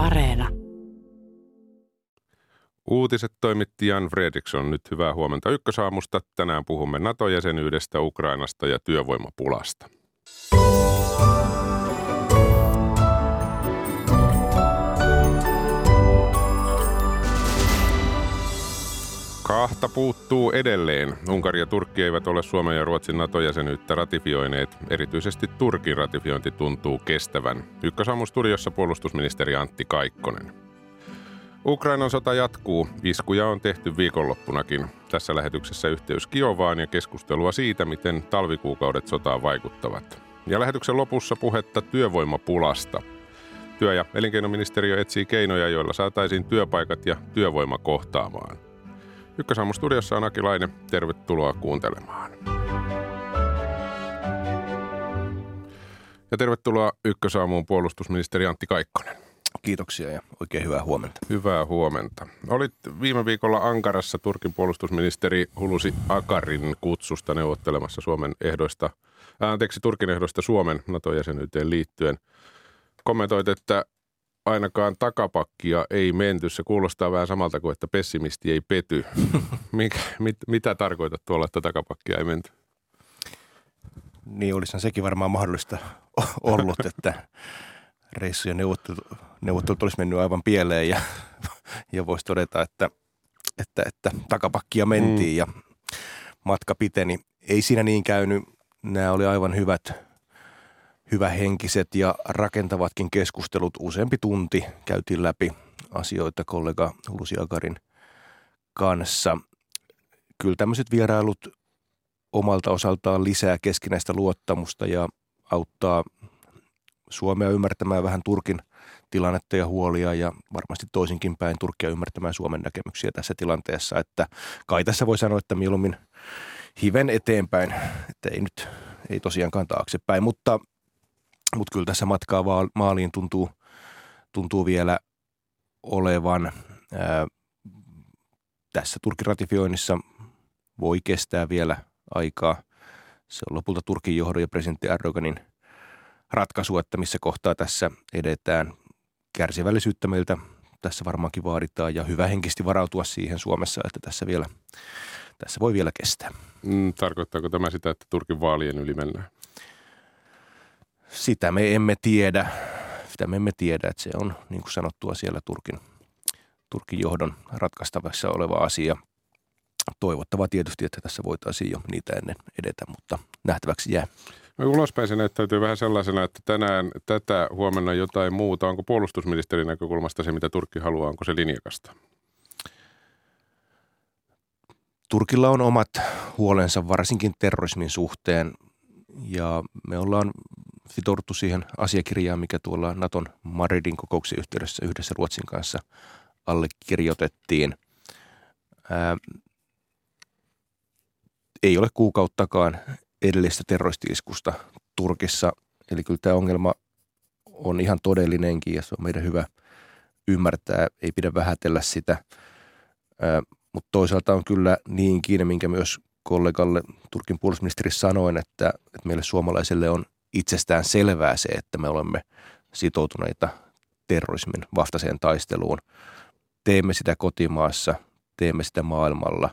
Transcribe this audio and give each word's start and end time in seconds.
Areena. 0.00 0.48
Uutiset 2.90 3.32
toimitti 3.40 3.86
Jan 3.86 4.08
Fredriksson. 4.08 4.70
Nyt 4.70 4.90
hyvää 4.90 5.14
huomenta 5.14 5.50
ykkösaamusta. 5.50 6.20
Tänään 6.36 6.64
puhumme 6.66 6.98
NATO-jäsenyydestä, 6.98 8.00
Ukrainasta 8.00 8.66
ja 8.66 8.78
työvoimapulasta. 8.78 9.88
Kahta 19.50 19.88
puuttuu 19.88 20.52
edelleen. 20.52 21.18
Unkari 21.28 21.60
ja 21.60 21.66
Turkki 21.66 22.02
eivät 22.02 22.26
ole 22.26 22.42
Suomen 22.42 22.76
ja 22.76 22.84
Ruotsin 22.84 23.18
NATO-jäsenyyttä 23.18 23.94
ratifioineet. 23.94 24.76
Erityisesti 24.90 25.46
Turkin 25.58 25.96
ratifiointi 25.96 26.50
tuntuu 26.50 26.98
kestävän. 26.98 27.64
Ykkösaamu-studiossa 27.82 28.70
puolustusministeri 28.70 29.56
Antti 29.56 29.84
Kaikkonen. 29.84 30.52
Ukrainan 31.66 32.10
sota 32.10 32.34
jatkuu. 32.34 32.88
Iskuja 33.02 33.46
on 33.46 33.60
tehty 33.60 33.96
viikonloppunakin. 33.96 34.86
Tässä 35.10 35.34
lähetyksessä 35.34 35.88
yhteys 35.88 36.26
Kiovaan 36.26 36.78
ja 36.78 36.86
keskustelua 36.86 37.52
siitä, 37.52 37.84
miten 37.84 38.22
talvikuukaudet 38.22 39.08
sotaan 39.08 39.42
vaikuttavat. 39.42 40.22
Ja 40.46 40.60
lähetyksen 40.60 40.96
lopussa 40.96 41.36
puhetta 41.36 41.82
työvoimapulasta. 41.82 43.02
Työ- 43.78 43.94
ja 43.94 44.04
elinkeinoministeriö 44.14 45.00
etsii 45.00 45.26
keinoja, 45.26 45.68
joilla 45.68 45.92
saataisiin 45.92 46.44
työpaikat 46.44 47.06
ja 47.06 47.16
työvoima 47.34 47.78
kohtaamaan. 47.78 48.69
Ykkösaamu 49.40 49.72
studiossa 49.72 50.16
on 50.16 50.24
Aki 50.24 50.42
Laine. 50.42 50.68
Tervetuloa 50.90 51.52
kuuntelemaan. 51.52 52.30
Ja 56.30 56.36
tervetuloa 56.38 56.92
Ykkösaamuun 57.04 57.66
puolustusministeri 57.66 58.46
Antti 58.46 58.66
Kaikkonen. 58.66 59.16
Kiitoksia 59.62 60.10
ja 60.10 60.20
oikein 60.40 60.64
hyvää 60.64 60.84
huomenta. 60.84 61.20
Hyvää 61.30 61.64
huomenta. 61.64 62.26
Olit 62.48 62.74
viime 63.00 63.24
viikolla 63.24 63.58
Ankarassa 63.58 64.18
Turkin 64.18 64.52
puolustusministeri 64.52 65.46
Hulusi 65.58 65.94
Akarin 66.08 66.76
kutsusta 66.80 67.34
neuvottelemassa 67.34 68.00
Suomen 68.00 68.32
ehdoista, 68.40 68.90
anteeksi, 69.40 69.80
Turkin 69.80 70.10
ehdoista 70.10 70.42
Suomen 70.42 70.82
NATO-jäsenyyteen 70.86 71.70
liittyen. 71.70 72.18
Kommentoit, 73.04 73.48
että 73.48 73.84
ainakaan 74.46 74.96
takapakkia 74.98 75.84
ei 75.90 76.12
menty. 76.12 76.48
Se 76.48 76.62
kuulostaa 76.66 77.12
vähän 77.12 77.26
samalta 77.26 77.60
kuin, 77.60 77.72
että 77.72 77.88
pessimisti 77.88 78.52
ei 78.52 78.60
pety. 78.60 79.04
Mikä, 79.72 79.98
mit, 80.18 80.36
mitä 80.48 80.74
tarkoitat 80.74 81.22
tuolla, 81.24 81.44
että 81.44 81.60
takapakkia 81.60 82.18
ei 82.18 82.24
menty? 82.24 82.52
Niin 84.24 84.54
olisihan 84.54 84.80
sekin 84.80 85.04
varmaan 85.04 85.30
mahdollista 85.30 85.78
ollut, 86.42 86.86
että 86.86 87.28
reissu 88.16 88.48
ja 88.48 88.54
neuvottelut, 88.54 89.06
neuvottelut 89.40 89.82
olisi 89.82 89.98
mennyt 89.98 90.18
aivan 90.18 90.42
pieleen 90.42 90.88
ja, 90.88 91.00
ja 91.92 92.06
voisi 92.06 92.24
todeta, 92.24 92.62
että, 92.62 92.90
että, 93.58 93.82
että 93.86 94.10
takapakkia 94.28 94.86
mentiin 94.86 95.32
mm. 95.32 95.36
ja 95.36 95.46
matka 96.44 96.74
piteni. 96.74 97.18
Ei 97.48 97.62
siinä 97.62 97.82
niin 97.82 98.04
käynyt. 98.04 98.42
Nämä 98.82 99.12
oli 99.12 99.26
aivan 99.26 99.56
hyvät, 99.56 100.09
hyvähenkiset 101.12 101.94
ja 101.94 102.14
rakentavatkin 102.28 103.10
keskustelut. 103.10 103.72
Useampi 103.80 104.16
tunti 104.20 104.64
käytiin 104.84 105.22
läpi 105.22 105.50
asioita 105.90 106.44
kollega 106.44 106.94
Lusi 107.08 107.34
Akarin 107.40 107.76
kanssa. 108.74 109.38
Kyllä 110.42 110.56
tämmöiset 110.56 110.90
vierailut 110.90 111.38
omalta 112.32 112.70
osaltaan 112.70 113.24
lisää 113.24 113.56
keskinäistä 113.62 114.12
luottamusta 114.12 114.86
ja 114.86 115.08
auttaa 115.50 116.04
Suomea 117.10 117.50
ymmärtämään 117.50 118.02
vähän 118.02 118.20
Turkin 118.24 118.58
tilannetta 119.10 119.56
ja 119.56 119.66
huolia 119.66 120.14
ja 120.14 120.32
varmasti 120.52 120.86
toisinkin 120.92 121.36
päin 121.36 121.56
Turkia 121.60 121.90
ymmärtämään 121.90 122.34
Suomen 122.34 122.60
näkemyksiä 122.60 123.10
tässä 123.14 123.34
tilanteessa. 123.36 123.98
Että 123.98 124.26
kai 124.66 124.84
tässä 124.84 125.06
voi 125.06 125.18
sanoa, 125.18 125.38
että 125.38 125.54
mieluummin 125.54 125.96
hiven 126.82 127.10
eteenpäin, 127.10 127.74
että 128.08 128.28
ei 128.32 128.40
nyt, 128.40 128.68
ei 129.10 129.20
tosiaankaan 129.20 129.66
taaksepäin, 129.66 130.22
mutta, 130.22 130.58
mutta 131.56 131.72
kyllä 131.72 131.86
tässä 131.86 132.06
matkaa 132.06 132.44
maaliin 132.74 133.12
tuntuu, 133.12 133.50
tuntuu 134.32 134.66
vielä 134.66 134.98
olevan. 135.82 136.52
Ää, 136.92 137.26
tässä 138.72 138.98
Turkin 139.02 139.26
ratifioinnissa 139.26 139.98
voi 140.80 140.98
kestää 141.04 141.48
vielä 141.48 141.76
aikaa. 142.14 142.62
Se 143.28 143.44
on 143.50 143.56
lopulta 143.56 143.80
Turkin 143.86 144.16
johdon 144.16 144.42
ja 144.42 144.48
presidentti 144.48 144.88
Erdoganin– 144.88 145.40
ratkaisu, 146.32 146.78
että 146.78 146.96
missä 146.96 147.18
kohtaa 147.20 147.54
tässä 147.54 147.90
edetään. 148.12 148.72
Kärsivällisyyttä 149.38 150.08
meiltä 150.08 150.36
tässä 150.80 151.04
varmaankin 151.04 151.44
vaaditaan 151.44 151.94
ja 151.94 152.04
hyvä 152.04 152.26
henkisesti 152.26 152.64
varautua 152.64 153.04
siihen 153.04 153.38
Suomessa, 153.38 153.80
että 153.84 154.00
tässä, 154.02 154.26
vielä, 154.26 154.46
tässä 155.38 155.60
voi 155.60 155.72
vielä 155.72 155.90
kestää. 156.00 156.30
Mm, 156.62 156.92
tarkoittaako 156.94 157.48
tämä 157.48 157.70
sitä, 157.70 157.90
että 157.90 158.06
Turkin 158.10 158.40
vaalien 158.40 158.78
yli 158.78 158.94
mennään? 158.94 159.30
Sitä 161.10 161.52
me 161.52 161.74
emme 161.74 161.94
tiedä. 162.02 162.46
Sitä 163.08 163.26
me 163.26 163.36
emme 163.36 163.50
tiedä, 163.56 163.88
että 163.88 164.02
se 164.02 164.10
on 164.14 164.34
niin 164.48 164.60
kuin 164.60 164.72
sanottua 164.72 165.14
siellä 165.14 165.40
Turkin, 165.44 165.80
Turkin 166.70 167.00
johdon 167.00 167.34
ratkaistavassa 167.52 168.30
oleva 168.30 168.54
asia. 168.54 168.96
Toivottavaa 170.00 170.48
tietysti, 170.48 170.84
että 170.84 171.00
tässä 171.00 171.22
voitaisiin 171.24 171.70
jo 171.70 171.80
niitä 171.90 172.12
ennen 172.12 172.36
edetä, 172.62 172.84
mutta 172.88 173.18
nähtäväksi 173.44 173.92
jää. 173.92 174.06
No 174.58 174.70
ulospäin 174.70 175.08
se 175.08 175.16
näyttäytyy 175.16 175.60
vähän 175.60 175.76
sellaisena, 175.76 176.22
että 176.22 176.40
tänään 176.44 176.90
tätä 177.06 177.48
huomenna 177.52 177.94
jotain 177.94 178.34
muuta. 178.34 178.68
Onko 178.68 178.82
puolustusministerin 178.82 179.66
näkökulmasta 179.66 180.22
se, 180.22 180.32
mitä 180.32 180.50
Turkki 180.50 180.78
haluaa, 180.78 181.08
onko 181.08 181.24
se 181.24 181.36
linjakasta? 181.36 181.92
Turkilla 185.08 185.50
on 185.50 185.60
omat 185.60 185.88
huolensa 186.38 186.88
varsinkin 186.88 187.32
terrorismin 187.38 187.90
suhteen 187.90 188.52
ja 189.22 189.62
me 189.88 189.98
ollaan 189.98 190.30
sitouduttu 190.90 191.34
siihen 191.34 191.64
asiakirjaan, 191.78 192.38
mikä 192.38 192.58
tuolla 192.62 192.94
Naton 192.94 193.26
Madridin 193.42 193.96
kokouksen 193.96 194.38
yhteydessä 194.38 194.86
yhdessä 194.86 195.14
Ruotsin 195.18 195.46
kanssa 195.46 195.78
allekirjoitettiin. 196.46 197.74
Ää, 198.90 199.16
ei 201.62 201.78
ole 201.78 201.88
kuukauttakaan 201.94 202.78
edellisestä 203.22 203.64
terroristiiskusta 203.66 204.52
Turkissa. 204.96 205.52
Eli 205.90 206.04
kyllä 206.04 206.18
tämä 206.22 206.36
ongelma 206.36 206.74
on 207.46 207.80
ihan 207.80 207.98
todellinenkin 208.02 208.74
ja 208.74 208.82
se 208.82 208.94
on 208.98 209.04
meidän 209.04 209.22
hyvä 209.22 209.44
ymmärtää. 210.28 210.88
Ei 211.02 211.12
pidä 211.12 211.34
vähätellä 211.34 211.80
sitä, 211.80 212.24
mutta 213.74 213.88
toisaalta 213.92 214.34
on 214.34 214.44
kyllä 214.44 214.76
niin 214.88 215.22
kiinni, 215.22 215.44
minkä 215.44 215.68
myös 215.68 216.00
kollegalle 216.22 216.82
Turkin 217.10 217.38
puolustusministeri 217.40 217.90
sanoin, 217.90 218.36
että, 218.36 218.68
että 218.68 219.08
meille 219.08 219.22
suomalaisille 219.22 219.90
on 219.90 220.04
itsestään 220.32 220.84
selvää 220.84 221.36
se, 221.36 221.48
että 221.48 221.78
me 221.78 221.88
olemme 221.88 222.20
sitoutuneita 222.74 223.48
terrorismin 224.08 224.66
vastaiseen 224.76 225.18
taisteluun. 225.20 225.78
Teemme 226.64 226.94
sitä 226.94 227.16
kotimaassa, 227.18 227.94
teemme 228.36 228.64
sitä 228.64 228.82
maailmalla. 228.82 229.50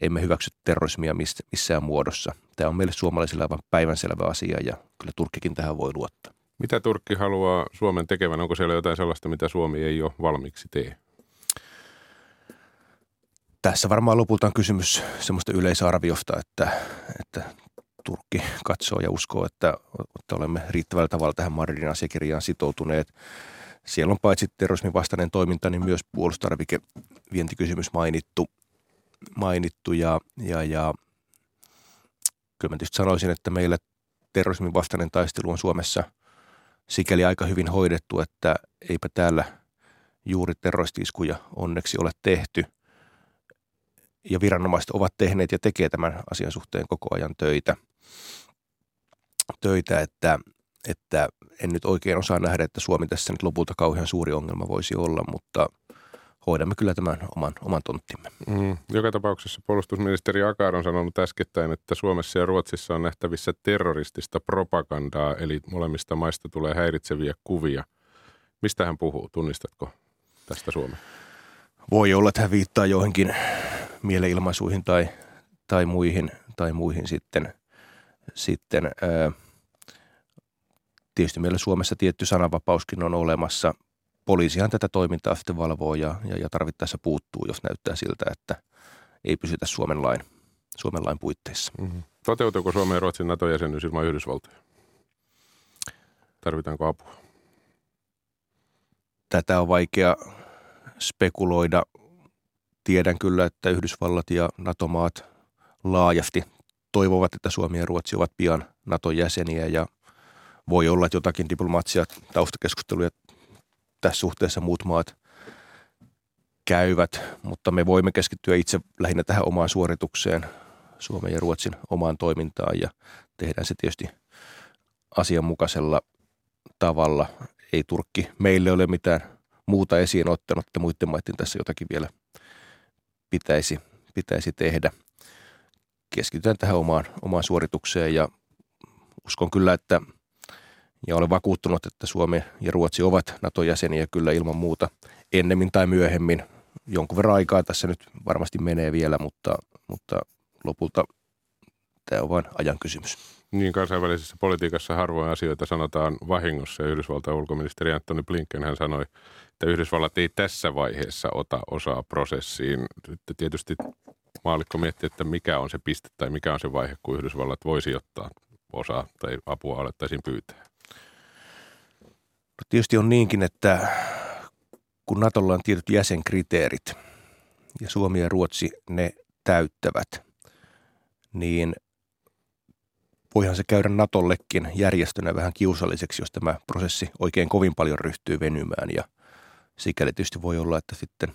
Emme 0.00 0.22
hyväksy 0.22 0.50
terrorismia 0.64 1.14
missään 1.52 1.82
muodossa. 1.82 2.34
Tämä 2.56 2.68
on 2.68 2.76
meille 2.76 2.92
suomalaisille 2.92 3.44
aivan 3.44 3.58
päivänselvä 3.70 4.24
asia 4.24 4.58
ja 4.64 4.76
kyllä 4.98 5.12
Turkkikin 5.16 5.54
tähän 5.54 5.78
voi 5.78 5.90
luottaa. 5.94 6.32
Mitä 6.58 6.80
Turkki 6.80 7.14
haluaa 7.14 7.66
Suomen 7.72 8.06
tekevän? 8.06 8.40
Onko 8.40 8.54
siellä 8.54 8.74
jotain 8.74 8.96
sellaista, 8.96 9.28
mitä 9.28 9.48
Suomi 9.48 9.82
ei 9.82 10.02
ole 10.02 10.12
valmiiksi 10.22 10.68
tee? 10.70 10.96
Tässä 13.62 13.88
varmaan 13.88 14.18
lopulta 14.18 14.46
on 14.46 14.52
kysymys 14.52 15.02
semmoista 15.20 15.52
yleisarviosta, 15.52 16.38
että, 16.38 16.70
että 17.20 17.50
Turkki 18.04 18.42
katsoo 18.64 19.00
ja 19.00 19.10
uskoo, 19.10 19.46
että, 19.46 19.74
että 20.20 20.36
olemme 20.36 20.62
riittävällä 20.70 21.08
tavalla 21.08 21.32
tähän 21.32 21.52
Madridin 21.52 21.88
asiakirjaan 21.88 22.42
sitoutuneet. 22.42 23.14
Siellä 23.86 24.12
on 24.12 24.18
paitsi 24.22 24.46
terrorismin 24.58 24.92
vastainen 24.92 25.30
toiminta, 25.30 25.70
niin 25.70 25.84
myös 25.84 26.00
puolustarvikevientikysymys 26.12 27.92
mainittu, 27.92 28.46
mainittu 29.36 29.92
ja, 29.92 30.20
ja, 30.36 30.62
ja 30.62 30.94
kyllä 32.58 32.72
mä 32.72 32.78
tietysti 32.78 32.96
sanoisin, 32.96 33.30
että 33.30 33.50
meillä 33.50 33.76
terrorismin 34.32 34.74
vastainen 34.74 35.10
taistelu 35.10 35.50
on 35.50 35.58
Suomessa 35.58 36.04
sikäli 36.88 37.24
aika 37.24 37.46
hyvin 37.46 37.68
hoidettu, 37.68 38.20
että 38.20 38.54
eipä 38.88 39.08
täällä 39.14 39.44
juuri 40.24 40.54
terroristiskuja 40.60 41.36
onneksi 41.56 41.96
ole 42.00 42.10
tehty. 42.22 42.64
Ja 44.30 44.40
viranomaiset 44.40 44.90
ovat 44.90 45.14
tehneet 45.18 45.52
ja 45.52 45.58
tekee 45.58 45.88
tämän 45.88 46.22
asian 46.30 46.52
suhteen 46.52 46.84
koko 46.88 47.08
ajan 47.14 47.34
töitä. 47.38 47.76
Töitä, 49.60 50.00
että, 50.00 50.38
että 50.88 51.28
en 51.62 51.70
nyt 51.70 51.84
oikein 51.84 52.18
osaa 52.18 52.38
nähdä, 52.38 52.64
että 52.64 52.80
Suomi 52.80 53.06
tässä 53.06 53.32
nyt 53.32 53.42
lopulta 53.42 53.74
kauhean 53.76 54.06
suuri 54.06 54.32
ongelma 54.32 54.68
voisi 54.68 54.94
olla, 54.96 55.24
mutta– 55.32 55.66
hoidamme 56.46 56.74
kyllä 56.78 56.94
tämän 56.94 57.18
oman, 57.36 57.52
oman 57.64 57.80
tonttimme. 57.84 58.28
Mm. 58.46 58.76
Joka 58.92 59.10
tapauksessa 59.10 59.60
puolustusministeri 59.66 60.42
Akar 60.42 60.76
on 60.76 60.84
sanonut 60.84 61.18
äskettäin, 61.18 61.72
että 61.72 61.94
Suomessa 61.94 62.38
ja 62.38 62.46
Ruotsissa 62.46 62.94
on 62.94 63.02
nähtävissä 63.02 63.52
terroristista 63.62 64.40
propagandaa, 64.40 65.34
eli 65.34 65.60
molemmista 65.70 66.16
maista 66.16 66.48
tulee 66.48 66.74
häiritseviä 66.74 67.34
kuvia. 67.44 67.84
Mistä 68.62 68.84
hän 68.86 68.98
puhuu? 68.98 69.28
Tunnistatko 69.32 69.90
tästä 70.46 70.70
Suomea? 70.70 70.96
Voi 71.90 72.14
olla, 72.14 72.28
että 72.28 72.40
hän 72.40 72.50
viittaa 72.50 72.86
joihinkin 72.86 73.34
mieleilmaisuihin 74.02 74.84
tai, 74.84 75.08
tai, 75.66 75.86
muihin, 75.86 76.30
tai 76.56 76.72
muihin 76.72 77.06
sitten. 77.06 77.54
Sitten 78.34 78.90
tietysti 81.14 81.40
meillä 81.40 81.58
Suomessa 81.58 81.94
tietty 81.98 82.26
sananvapauskin 82.26 83.02
on 83.02 83.14
olemassa. 83.14 83.74
Poliisihan 84.24 84.70
tätä 84.70 84.88
toimintaa 84.88 85.34
sitten 85.34 85.56
valvoo 85.56 85.94
ja, 85.94 86.14
ja, 86.24 86.36
ja 86.36 86.48
tarvittaessa 86.50 86.98
puuttuu, 87.02 87.44
jos 87.48 87.62
näyttää 87.62 87.96
siltä, 87.96 88.24
että 88.30 88.62
ei 89.24 89.36
pysytä 89.36 89.66
Suomen 89.66 90.02
lain, 90.02 90.20
Suomen 90.76 91.04
lain 91.04 91.18
puitteissa. 91.18 91.72
Mm-hmm. 91.80 92.02
Toteutuuko 92.24 92.72
Suomen 92.72 92.94
ja 92.94 93.00
Ruotsin 93.00 93.26
NATO-jäsenyys 93.26 93.84
ilman 93.84 94.04
Yhdysvaltoja? 94.04 94.56
Tarvitaanko 96.40 96.86
apua? 96.86 97.14
Tätä 99.28 99.60
on 99.60 99.68
vaikea 99.68 100.16
spekuloida. 100.98 101.82
Tiedän 102.84 103.18
kyllä, 103.18 103.44
että 103.44 103.70
Yhdysvallat 103.70 104.30
ja 104.30 104.48
NATO-maat 104.58 105.24
laajasti 105.84 106.44
toivovat, 106.92 107.34
että 107.34 107.50
Suomi 107.50 107.78
ja 107.78 107.86
Ruotsi 107.86 108.16
ovat 108.16 108.32
pian 108.36 108.64
NATO-jäseniä 108.86 109.66
ja 109.66 109.86
voi 110.68 110.88
olla, 110.88 111.06
että 111.06 111.16
jotakin 111.16 111.48
diplomaatsia 111.48 112.04
taustakeskusteluja 112.32 113.10
tässä 114.00 114.20
suhteessa 114.20 114.60
muut 114.60 114.84
maat 114.84 115.16
käyvät, 116.64 117.20
mutta 117.42 117.70
me 117.70 117.86
voimme 117.86 118.12
keskittyä 118.12 118.56
itse 118.56 118.80
lähinnä 119.00 119.24
tähän 119.24 119.48
omaan 119.48 119.68
suoritukseen, 119.68 120.46
Suomen 120.98 121.32
ja 121.32 121.40
Ruotsin 121.40 121.72
omaan 121.90 122.16
toimintaan 122.18 122.80
ja 122.80 122.90
tehdään 123.36 123.64
se 123.64 123.74
tietysti 123.80 124.08
asianmukaisella 125.16 126.00
tavalla. 126.78 127.26
Ei 127.72 127.82
Turkki 127.86 128.28
meille 128.38 128.72
ole 128.72 128.86
mitään 128.86 129.20
muuta 129.66 129.98
esiin 129.98 130.28
ottanut, 130.28 130.66
että 130.66 130.80
muiden 130.80 131.08
maiden 131.08 131.36
tässä 131.36 131.58
jotakin 131.58 131.86
vielä 131.92 132.08
pitäisi, 133.30 133.78
pitäisi 134.14 134.52
tehdä. 134.52 134.90
Keskitytään 136.14 136.56
tähän 136.58 136.76
omaan, 136.76 137.04
omaan 137.22 137.42
suoritukseen 137.42 138.14
ja 138.14 138.28
uskon 139.26 139.50
kyllä, 139.50 139.72
että 139.72 140.00
ja 141.06 141.16
olen 141.16 141.30
vakuuttunut, 141.30 141.86
että 141.86 142.06
Suomi 142.06 142.42
ja 142.60 142.70
Ruotsi 142.72 143.02
ovat 143.02 143.34
NATO-jäseniä 143.42 144.06
kyllä 144.10 144.32
ilman 144.32 144.56
muuta 144.56 144.88
ennemmin 145.32 145.72
tai 145.72 145.86
myöhemmin. 145.86 146.42
Jonkun 146.86 147.16
verran 147.16 147.34
aikaa 147.34 147.62
tässä 147.62 147.88
nyt 147.88 147.98
varmasti 148.24 148.58
menee 148.58 148.92
vielä, 148.92 149.18
mutta, 149.20 149.54
mutta 149.88 150.20
lopulta 150.64 151.04
tämä 152.10 152.22
on 152.22 152.28
vain 152.28 152.44
ajan 152.58 152.78
kysymys. 152.78 153.18
Niin 153.50 153.72
kansainvälisessä 153.72 154.36
politiikassa 154.40 154.96
harvoin 154.96 155.30
asioita 155.30 155.66
sanotaan 155.66 156.16
vahingossa 156.28 156.84
Yhdysvaltain 156.84 157.36
ulkoministeri 157.36 157.92
Antoni 157.92 158.22
Blinken 158.22 158.62
hän 158.62 158.76
sanoi, 158.76 159.02
että 159.52 159.66
Yhdysvallat 159.66 160.18
ei 160.18 160.28
tässä 160.28 160.74
vaiheessa 160.74 161.28
ota 161.34 161.60
osaa 161.70 162.02
prosessiin. 162.02 162.86
Tietysti 163.36 163.74
maalikko 164.44 164.78
miettii, 164.78 165.06
että 165.06 165.24
mikä 165.24 165.58
on 165.58 165.70
se 165.70 165.78
piste 165.78 166.08
tai 166.16 166.30
mikä 166.30 166.52
on 166.52 166.60
se 166.60 166.72
vaihe, 166.72 166.96
kun 167.02 167.18
Yhdysvallat 167.18 167.60
voisi 167.64 167.94
ottaa 167.94 168.30
osaa 168.72 169.06
tai 169.18 169.38
apua 169.46 169.80
alettaisiin 169.80 170.20
pyytää. 170.24 170.64
No 172.02 172.64
tietysti 172.68 172.96
on 172.96 173.08
niinkin, 173.08 173.42
että 173.42 173.88
kun 175.06 175.20
Natolla 175.20 175.54
on 175.54 175.60
tietyt 175.64 175.90
jäsenkriteerit 175.90 176.94
ja 177.80 177.90
Suomi 177.90 178.20
ja 178.20 178.28
Ruotsi 178.28 178.70
ne 178.90 179.12
täyttävät, 179.44 180.22
niin 181.32 181.74
voihan 183.34 183.56
se 183.56 183.62
käydä 183.68 183.88
Natollekin 183.88 184.68
järjestönä 184.74 185.34
vähän 185.34 185.52
kiusalliseksi, 185.54 186.22
jos 186.22 186.32
tämä 186.32 186.54
prosessi 186.66 187.10
oikein 187.18 187.48
kovin 187.48 187.74
paljon 187.74 187.98
ryhtyy 187.98 188.40
venymään. 188.40 188.90
Ja 188.94 189.04
sikäli 189.78 190.12
tietysti 190.12 190.42
voi 190.42 190.58
olla, 190.58 190.78
että 190.78 190.94
sitten 190.94 191.32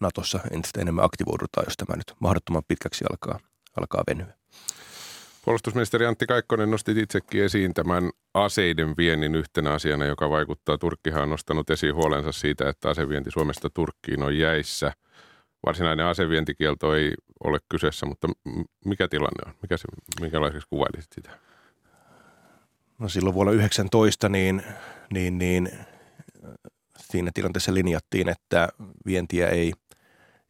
Natossa 0.00 0.40
entistä 0.50 0.80
enemmän 0.80 1.04
aktivoidutaan, 1.04 1.64
jos 1.66 1.76
tämä 1.76 1.96
nyt 1.96 2.12
mahdottoman 2.20 2.62
pitkäksi 2.68 3.04
alkaa, 3.10 3.38
alkaa 3.80 4.02
venyä. 4.08 4.34
Puolustusministeri 5.44 6.06
Antti 6.06 6.26
Kaikkonen 6.26 6.70
nosti 6.70 6.92
itsekin 6.96 7.44
esiin 7.44 7.74
tämän 7.74 8.10
aseiden 8.34 8.94
viennin 8.96 9.34
yhtenä 9.34 9.72
asiana, 9.72 10.04
joka 10.04 10.30
vaikuttaa. 10.30 10.78
Turkkihan 10.78 11.22
on 11.22 11.30
nostanut 11.30 11.70
esiin 11.70 11.94
huolensa 11.94 12.32
siitä, 12.32 12.68
että 12.68 12.90
asevienti 12.90 13.30
Suomesta 13.30 13.70
Turkkiin 13.70 14.22
on 14.22 14.38
jäissä. 14.38 14.92
Varsinainen 15.66 16.06
asevientikielto 16.06 16.94
ei 16.94 17.14
ole 17.44 17.58
kyseessä, 17.68 18.06
mutta 18.06 18.28
mikä 18.84 19.08
tilanne 19.08 19.42
on? 19.46 19.54
Mikä 19.62 19.76
se, 19.76 19.84
minkälaiseksi 20.20 20.68
kuvailisit 20.70 21.12
sitä? 21.12 21.38
No 22.98 23.08
silloin 23.08 23.34
vuonna 23.34 23.52
19 23.52 24.28
niin, 24.28 24.62
niin, 25.12 25.38
niin 25.38 25.70
siinä 26.98 27.30
tilanteessa 27.34 27.74
linjattiin, 27.74 28.28
että 28.28 28.68
vientiä 29.06 29.48
ei, 29.48 29.72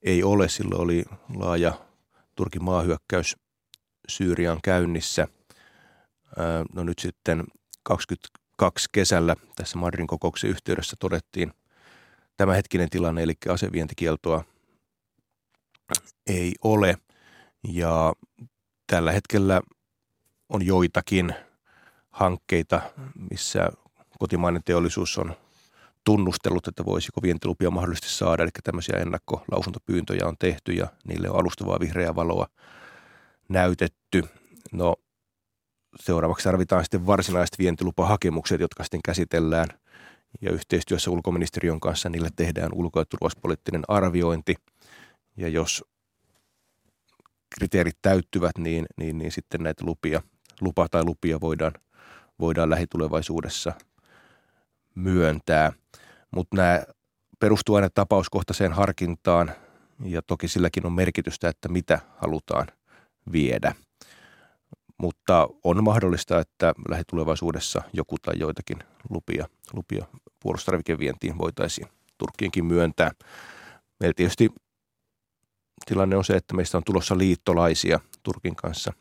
ei 0.02 0.22
ole. 0.22 0.48
Silloin 0.48 0.80
oli 0.80 1.04
laaja 1.34 1.72
Turkin 2.34 2.64
maahyökkäys 2.64 3.36
Syyrian 4.08 4.58
käynnissä. 4.64 5.28
No 6.74 6.84
nyt 6.84 6.98
sitten 6.98 7.44
22 7.82 8.88
kesällä 8.92 9.36
tässä 9.56 9.78
Madrin 9.78 10.06
kokouksen 10.06 10.50
yhteydessä 10.50 10.96
todettiin 10.98 11.52
tämänhetkinen 12.36 12.90
tilanne, 12.90 13.22
eli 13.22 13.34
asevientikieltoa 13.48 14.44
ei 16.26 16.52
ole. 16.64 16.96
Ja 17.68 18.12
tällä 18.86 19.12
hetkellä 19.12 19.62
on 20.48 20.66
joitakin 20.66 21.34
hankkeita, 22.10 22.80
missä 23.30 23.68
kotimainen 24.18 24.62
teollisuus 24.64 25.18
on 25.18 25.36
tunnustellut, 26.04 26.68
että 26.68 26.84
voisiko 26.84 27.22
vientilupia 27.22 27.70
mahdollisesti 27.70 28.08
saada. 28.08 28.42
Eli 28.42 28.50
tämmöisiä 28.64 28.96
ennakkolausuntopyyntöjä 28.96 30.26
on 30.26 30.36
tehty 30.38 30.72
ja 30.72 30.86
niille 31.08 31.30
on 31.30 31.40
alustavaa 31.40 31.80
vihreää 31.80 32.14
valoa 32.14 32.46
näytetty. 33.48 34.22
No 34.72 34.96
seuraavaksi 36.00 36.44
tarvitaan 36.44 36.84
sitten 36.84 37.06
varsinaiset 37.06 37.58
vientilupahakemukset, 37.58 38.60
jotka 38.60 38.82
sitten 38.82 39.00
käsitellään 39.04 39.66
ja 40.40 40.52
yhteistyössä 40.52 41.10
ulkoministeriön 41.10 41.80
kanssa 41.80 42.08
niille 42.08 42.28
tehdään 42.36 42.70
ulko- 42.72 43.00
ja 43.00 43.04
turvallisuuspoliittinen 43.04 43.82
arviointi. 43.88 44.56
Ja 45.36 45.48
jos 45.48 45.84
kriteerit 47.54 47.98
täyttyvät, 48.02 48.58
niin, 48.58 48.86
niin, 48.96 49.18
niin 49.18 49.32
sitten 49.32 49.62
näitä 49.62 49.84
lupia, 49.84 50.22
lupa 50.60 50.88
tai 50.88 51.04
lupia 51.04 51.40
voidaan, 51.40 51.72
voidaan 52.40 52.70
lähitulevaisuudessa 52.70 53.72
myöntää. 54.94 55.72
Mutta 56.30 56.56
nämä 56.56 56.82
perustuu 57.40 57.74
aina 57.74 57.90
tapauskohtaiseen 57.90 58.72
harkintaan 58.72 59.52
ja 60.04 60.22
toki 60.22 60.48
silläkin 60.48 60.86
on 60.86 60.92
merkitystä, 60.92 61.48
että 61.48 61.68
mitä 61.68 62.00
halutaan– 62.18 62.66
viedä. 63.32 63.74
Mutta 64.98 65.48
on 65.64 65.84
mahdollista, 65.84 66.40
että 66.40 66.74
lähitulevaisuudessa 66.88 67.82
joku 67.92 68.16
tai 68.18 68.34
joitakin 68.38 68.78
lupia, 69.10 69.48
lupia 69.72 70.06
puolustarvikevientiin 70.42 71.38
voitaisiin 71.38 71.88
Turkkiinkin 72.18 72.64
myöntää. 72.64 73.10
Meillä 74.00 74.14
tietysti 74.16 74.48
tilanne 75.86 76.16
on 76.16 76.24
se, 76.24 76.32
että 76.32 76.54
meistä 76.54 76.78
on 76.78 76.84
tulossa 76.84 77.18
liittolaisia 77.18 78.00
Turkin 78.22 78.56
kanssa. 78.56 78.92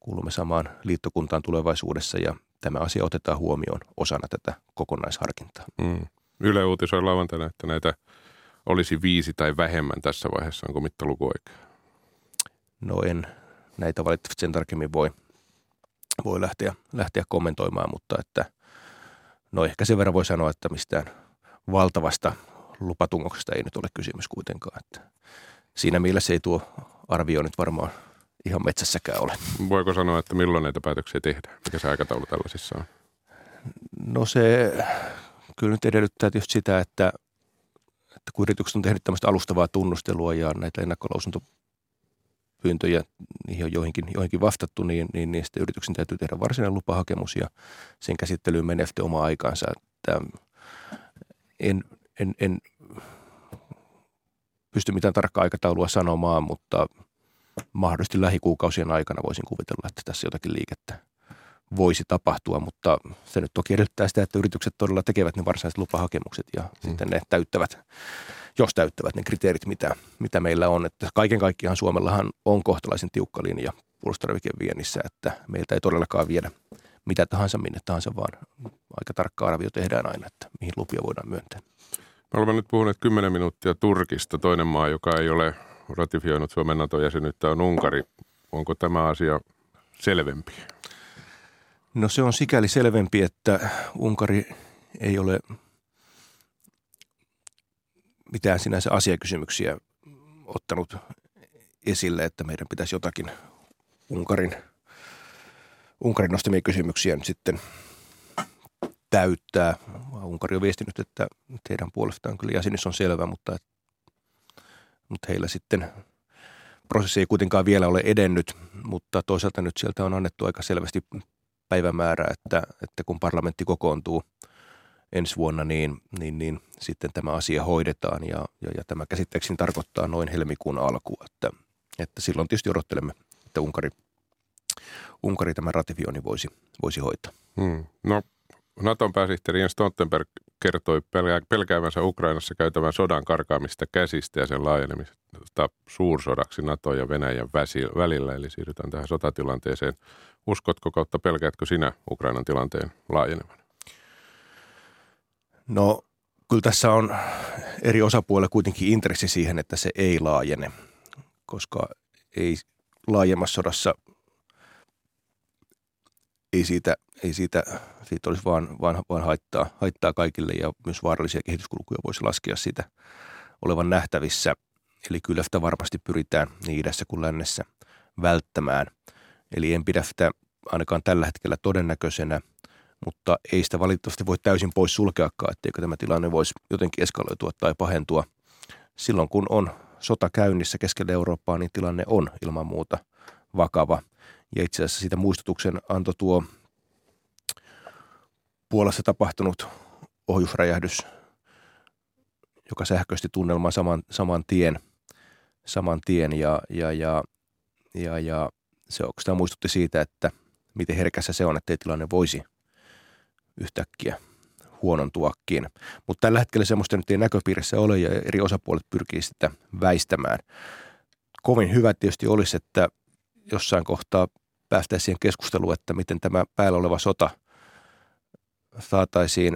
Kuulumme 0.00 0.30
samaan 0.30 0.68
liittokuntaan 0.84 1.42
tulevaisuudessa 1.42 2.18
ja 2.18 2.34
tämä 2.60 2.78
asia 2.78 3.04
otetaan 3.04 3.38
huomioon 3.38 3.80
osana 3.96 4.28
tätä 4.28 4.60
kokonaisharkintaa. 4.74 5.64
Mm. 5.78 6.06
Yle 6.40 6.64
uutisoi 6.64 7.02
lauantaina, 7.02 7.46
että 7.46 7.66
näitä 7.66 7.92
olisi 8.66 9.02
viisi 9.02 9.32
tai 9.36 9.56
vähemmän 9.56 10.02
tässä 10.02 10.28
vaiheessa. 10.36 10.66
Onko 10.68 10.80
mittaluku 10.80 11.26
oikea? 11.26 11.68
No 12.80 13.02
en 13.02 13.26
näitä 13.76 14.04
valitettavasti 14.04 14.40
sen 14.40 14.52
tarkemmin 14.52 14.92
voi, 14.92 15.10
voi 16.24 16.40
lähteä, 16.40 16.74
lähteä 16.92 17.22
kommentoimaan, 17.28 17.90
mutta 17.92 18.16
että 18.18 18.44
no 19.52 19.64
ehkä 19.64 19.84
sen 19.84 19.98
verran 19.98 20.14
voi 20.14 20.24
sanoa, 20.24 20.50
että 20.50 20.68
mistään 20.68 21.04
valtavasta 21.72 22.32
lupatungoksesta 22.80 23.52
ei 23.54 23.62
nyt 23.62 23.76
ole 23.76 23.88
kysymys 23.94 24.28
kuitenkaan. 24.28 24.80
Että 24.80 25.10
siinä 25.76 26.00
mielessä 26.00 26.32
ei 26.32 26.40
tuo 26.40 26.72
arvio 27.08 27.42
nyt 27.42 27.58
varmaan 27.58 27.90
ihan 28.44 28.64
metsässäkään 28.64 29.22
ole. 29.22 29.32
Voiko 29.68 29.94
sanoa, 29.94 30.18
että 30.18 30.34
milloin 30.34 30.62
näitä 30.62 30.80
päätöksiä 30.80 31.20
tehdään? 31.20 31.58
Mikä 31.64 31.78
se 31.78 31.88
aikataulu 31.88 32.26
tällaisissa 32.26 32.78
on? 32.78 32.84
No 34.06 34.26
se 34.26 34.72
kyllä 35.56 35.72
nyt 35.72 35.84
edellyttää 35.84 36.30
tietysti 36.30 36.52
sitä, 36.52 36.80
että, 36.80 37.12
että 38.06 38.30
kun 38.32 38.42
yritykset 38.42 38.76
on 38.76 38.82
tehnyt 38.82 39.04
tämmöistä 39.04 39.28
alustavaa 39.28 39.68
tunnustelua 39.68 40.34
ja 40.34 40.52
näitä 40.56 40.82
ennakkolausunto 40.82 41.42
pyyntöjä, 42.62 43.02
niihin 43.46 43.64
on 43.64 43.72
joihinkin, 43.72 44.04
joihinkin 44.14 44.40
vastattu, 44.40 44.82
niin, 44.82 45.06
niin, 45.14 45.32
niin 45.32 45.44
sitten 45.44 45.62
yrityksen 45.62 45.94
täytyy 45.94 46.18
tehdä 46.18 46.40
varsinainen 46.40 46.74
lupahakemus 46.74 47.36
ja 47.36 47.50
sen 48.00 48.16
käsittelyyn 48.16 48.66
menee 48.66 48.86
sitten 48.86 49.04
oma 49.04 49.22
aikaansa. 49.22 49.66
Että 49.76 50.20
en, 51.60 51.84
en, 52.20 52.34
en 52.40 52.58
pysty 54.70 54.92
mitään 54.92 55.14
tarkkaa 55.14 55.42
aikataulua 55.42 55.88
sanomaan, 55.88 56.42
mutta 56.42 56.86
mahdollisesti 57.72 58.20
lähikuukausien 58.20 58.90
aikana 58.90 59.22
voisin 59.26 59.44
kuvitella, 59.48 59.88
että 59.88 60.02
tässä 60.04 60.26
jotakin 60.26 60.52
liikettä 60.52 60.98
voisi 61.76 62.02
tapahtua, 62.08 62.60
mutta 62.60 62.98
se 63.24 63.40
nyt 63.40 63.50
toki 63.54 63.74
edellyttää 63.74 64.08
sitä, 64.08 64.22
että 64.22 64.38
yritykset 64.38 64.74
todella 64.78 65.02
tekevät 65.02 65.36
ne 65.36 65.44
varsinaiset 65.44 65.78
lupahakemukset 65.78 66.46
ja 66.56 66.62
mm. 66.62 66.68
sitten 66.88 67.08
ne 67.08 67.20
täyttävät, 67.28 67.78
jos 68.58 68.74
täyttävät 68.74 69.16
ne 69.16 69.22
kriteerit, 69.22 69.66
mitä, 69.66 69.96
mitä 70.18 70.40
meillä 70.40 70.68
on. 70.68 70.86
Että 70.86 71.08
kaiken 71.14 71.38
kaikkiaan 71.38 71.76
Suomellahan 71.76 72.30
on 72.44 72.62
kohtalaisen 72.62 73.10
tiukka 73.12 73.42
linja 73.42 73.72
puolustustarvikeviennissä, 74.00 75.00
että 75.04 75.32
meiltä 75.48 75.74
ei 75.74 75.80
todellakaan 75.80 76.28
viedä 76.28 76.50
mitä 77.04 77.26
tahansa 77.26 77.58
minne 77.58 77.78
tahansa, 77.84 78.16
vaan 78.16 78.46
aika 78.96 79.14
tarkka 79.14 79.46
arvio 79.46 79.70
tehdään 79.70 80.06
aina, 80.06 80.26
että 80.26 80.48
mihin 80.60 80.72
lupia 80.76 81.00
voidaan 81.06 81.28
myöntää. 81.28 81.60
Me 82.34 82.36
olemme 82.36 82.52
nyt 82.52 82.66
puhuneet 82.70 82.96
10 83.00 83.32
minuuttia 83.32 83.74
Turkista. 83.74 84.38
Toinen 84.38 84.66
maa, 84.66 84.88
joka 84.88 85.10
ei 85.20 85.28
ole 85.30 85.54
ratifioinut 85.88 86.50
Suomen 86.50 86.78
NATO-jäsenyyttä, 86.78 87.50
on 87.50 87.60
Unkari. 87.60 88.02
Onko 88.52 88.74
tämä 88.74 89.04
asia 89.04 89.40
selvempi? 90.00 90.52
No 91.94 92.08
se 92.08 92.22
on 92.22 92.32
sikäli 92.32 92.68
selvempi, 92.68 93.22
että 93.22 93.70
Unkari 93.94 94.50
ei 95.00 95.18
ole 95.18 95.40
mitään 98.32 98.58
sinänsä 98.58 98.90
asiakysymyksiä 98.92 99.76
ottanut 100.46 100.96
esille, 101.86 102.24
että 102.24 102.44
meidän 102.44 102.66
pitäisi 102.70 102.94
jotakin 102.94 103.30
Unkarin, 104.08 104.54
Unkarin 106.00 106.32
nostamia 106.32 106.60
kysymyksiä 106.62 107.16
nyt 107.16 107.24
sitten 107.24 107.60
täyttää. 109.10 109.76
Unkari 110.22 110.56
on 110.56 110.62
viestinyt, 110.62 110.98
että 110.98 111.26
teidän 111.68 111.92
puolestaan 111.92 112.38
kyllä 112.38 112.52
jäsenyys 112.52 112.86
on 112.86 112.94
selvä, 112.94 113.26
mutta, 113.26 113.56
mutta 115.08 115.26
heillä 115.28 115.48
sitten 115.48 115.92
prosessi 116.88 117.20
ei 117.20 117.26
kuitenkaan 117.26 117.64
vielä 117.64 117.88
ole 117.88 118.00
edennyt, 118.04 118.56
mutta 118.84 119.22
toisaalta 119.22 119.62
nyt 119.62 119.76
sieltä 119.76 120.04
on 120.04 120.14
annettu 120.14 120.44
aika 120.46 120.62
selvästi 120.62 121.00
päivämäärä, 121.68 122.24
että, 122.30 122.62
että 122.82 123.04
kun 123.06 123.20
parlamentti 123.20 123.64
kokoontuu 123.64 124.22
ensi 125.12 125.36
vuonna, 125.36 125.64
niin, 125.64 126.00
niin, 126.18 126.38
niin 126.38 126.60
sitten 126.80 127.10
tämä 127.14 127.32
asia 127.32 127.64
hoidetaan 127.64 128.24
ja, 128.24 128.44
ja, 128.60 128.70
ja 128.76 128.84
tämä 128.86 129.06
käsitteeksi 129.06 129.54
tarkoittaa 129.56 130.08
noin 130.08 130.28
helmikuun 130.28 130.78
alkua, 130.78 131.24
että, 131.24 131.50
että 131.98 132.20
silloin 132.20 132.48
tietysti 132.48 132.70
odottelemme, 132.70 133.12
että 133.46 133.60
Unkari, 133.60 133.90
Unkari 135.22 135.54
tämän 135.54 135.74
ratifioinnin 135.74 136.24
voisi, 136.24 136.48
voisi 136.82 137.00
hoitaa. 137.00 137.32
Hmm. 137.60 137.84
No 138.02 138.22
Naton 138.82 139.12
pääsihteeri 139.12 139.60
Jens 139.60 139.72
Stoltenberg 139.72 140.28
kertoi 140.60 141.00
pelkäävänsä 141.48 142.02
Ukrainassa 142.02 142.54
käytävän 142.54 142.92
sodan 142.92 143.24
karkaamista 143.24 143.84
käsistä 143.92 144.40
ja 144.40 144.46
sen 144.46 144.64
laajenemista 144.64 145.68
suursodaksi 145.88 146.62
NATO 146.62 146.94
ja 146.94 147.08
Venäjän 147.08 147.48
välillä, 147.96 148.34
eli 148.34 148.50
siirrytään 148.50 148.90
tähän 148.90 149.08
sotatilanteeseen. 149.08 149.94
Uskotko 150.46 150.90
kautta 150.90 151.18
pelkäätkö 151.18 151.66
sinä 151.66 151.92
Ukrainan 152.10 152.44
tilanteen 152.44 152.92
laajenevan? 153.08 153.58
No 155.68 156.00
kyllä 156.48 156.62
tässä 156.62 156.92
on 156.92 157.16
eri 157.82 158.02
osapuolilla 158.02 158.48
kuitenkin 158.48 158.88
intressi 158.88 159.28
siihen, 159.28 159.58
että 159.58 159.76
se 159.76 159.90
ei 159.94 160.20
laajene, 160.20 160.70
koska 161.46 161.88
ei 162.36 162.56
laajemmassa 163.06 163.54
sodassa 163.54 163.94
ei 166.52 166.64
siitä, 166.64 166.94
ei 167.24 167.32
siitä, 167.32 167.62
siitä 168.02 168.30
olisi 168.30 168.44
vaan, 168.44 168.76
vaan, 168.80 169.02
vaan 169.08 169.24
haittaa, 169.24 169.70
haittaa 169.80 170.12
kaikille 170.12 170.52
ja 170.52 170.72
myös 170.86 171.02
vaarallisia 171.02 171.40
kehityskulkuja 171.46 171.98
voisi 172.04 172.22
laskea 172.22 172.56
siitä 172.56 172.84
olevan 173.62 173.90
nähtävissä. 173.90 174.54
Eli 175.10 175.20
kyllä 175.20 175.42
sitä 175.42 175.60
varmasti 175.60 175.98
pyritään 175.98 176.46
niin 176.66 176.78
idässä 176.78 177.04
kuin 177.08 177.22
lännessä 177.22 177.64
välttämään. 178.22 178.86
Eli 179.56 179.74
en 179.74 179.84
pidä 179.84 180.02
sitä 180.02 180.30
ainakaan 180.66 181.02
tällä 181.04 181.26
hetkellä 181.26 181.56
todennäköisenä, 181.62 182.40
mutta 183.04 183.38
ei 183.52 183.64
sitä 183.64 183.78
valitettavasti 183.78 184.26
voi 184.26 184.38
täysin 184.42 184.70
pois 184.74 184.94
sulkeakaan, 184.94 185.52
etteikö 185.52 185.80
tämä 185.80 185.96
tilanne 185.98 186.30
voisi 186.30 186.54
jotenkin 186.70 187.02
eskaloitua 187.02 187.50
tai 187.60 187.74
pahentua. 187.78 188.24
Silloin 188.96 189.28
kun 189.28 189.46
on 189.50 189.70
sota 189.98 190.30
käynnissä 190.32 190.78
keskellä 190.78 191.12
Eurooppaa, 191.12 191.58
niin 191.58 191.70
tilanne 191.72 192.04
on 192.06 192.30
ilman 192.42 192.66
muuta 192.66 192.98
vakava. 193.56 194.02
Ja 194.56 194.64
itse 194.64 194.84
asiassa 194.84 195.00
siitä 195.00 195.16
muistutuksen 195.16 195.80
antoi 195.88 196.14
tuo 196.18 196.44
Puolassa 198.68 199.02
tapahtunut 199.02 199.68
ohjusräjähdys, 200.28 200.98
joka 202.70 202.84
sähköisti 202.84 203.28
tunnelman 203.32 203.72
saman, 203.72 204.02
saman 204.10 204.44
tien, 204.46 204.80
saman 205.66 206.00
tien 206.04 206.32
ja, 206.32 206.60
ja, 206.70 206.92
ja, 206.92 207.22
ja, 207.94 208.18
ja 208.18 208.50
se 208.88 209.04
oikeastaan 209.04 209.36
muistutti 209.36 209.68
siitä, 209.68 210.00
että 210.00 210.30
miten 210.74 210.96
herkässä 210.96 211.32
se 211.32 211.46
on, 211.46 211.56
että 211.56 211.76
tilanne 211.84 212.06
voisi 212.10 212.42
yhtäkkiä 213.60 214.18
huonontuakin. 214.82 215.66
Mutta 216.06 216.26
tällä 216.26 216.38
hetkellä 216.38 216.64
semmoista 216.64 216.96
nyt 216.96 217.10
ei 217.10 217.18
näköpiirissä 217.18 217.80
ole 217.80 217.98
ja 217.98 218.08
eri 218.08 218.40
osapuolet 218.40 218.90
pyrkii 218.90 219.22
sitä 219.22 219.50
väistämään. 219.80 220.38
Kovin 221.42 221.74
hyvä 221.74 221.94
tietysti 221.94 222.26
olisi, 222.26 222.56
että 222.56 222.88
jossain 223.52 223.84
kohtaa 223.84 224.28
päästäisiin 224.68 225.04
siihen 225.04 225.18
keskusteluun, 225.20 225.74
että 225.74 225.94
miten 225.94 226.20
tämä 226.20 226.44
päällä 226.56 226.78
oleva 226.78 226.98
sota 226.98 227.30
saataisiin 228.78 229.54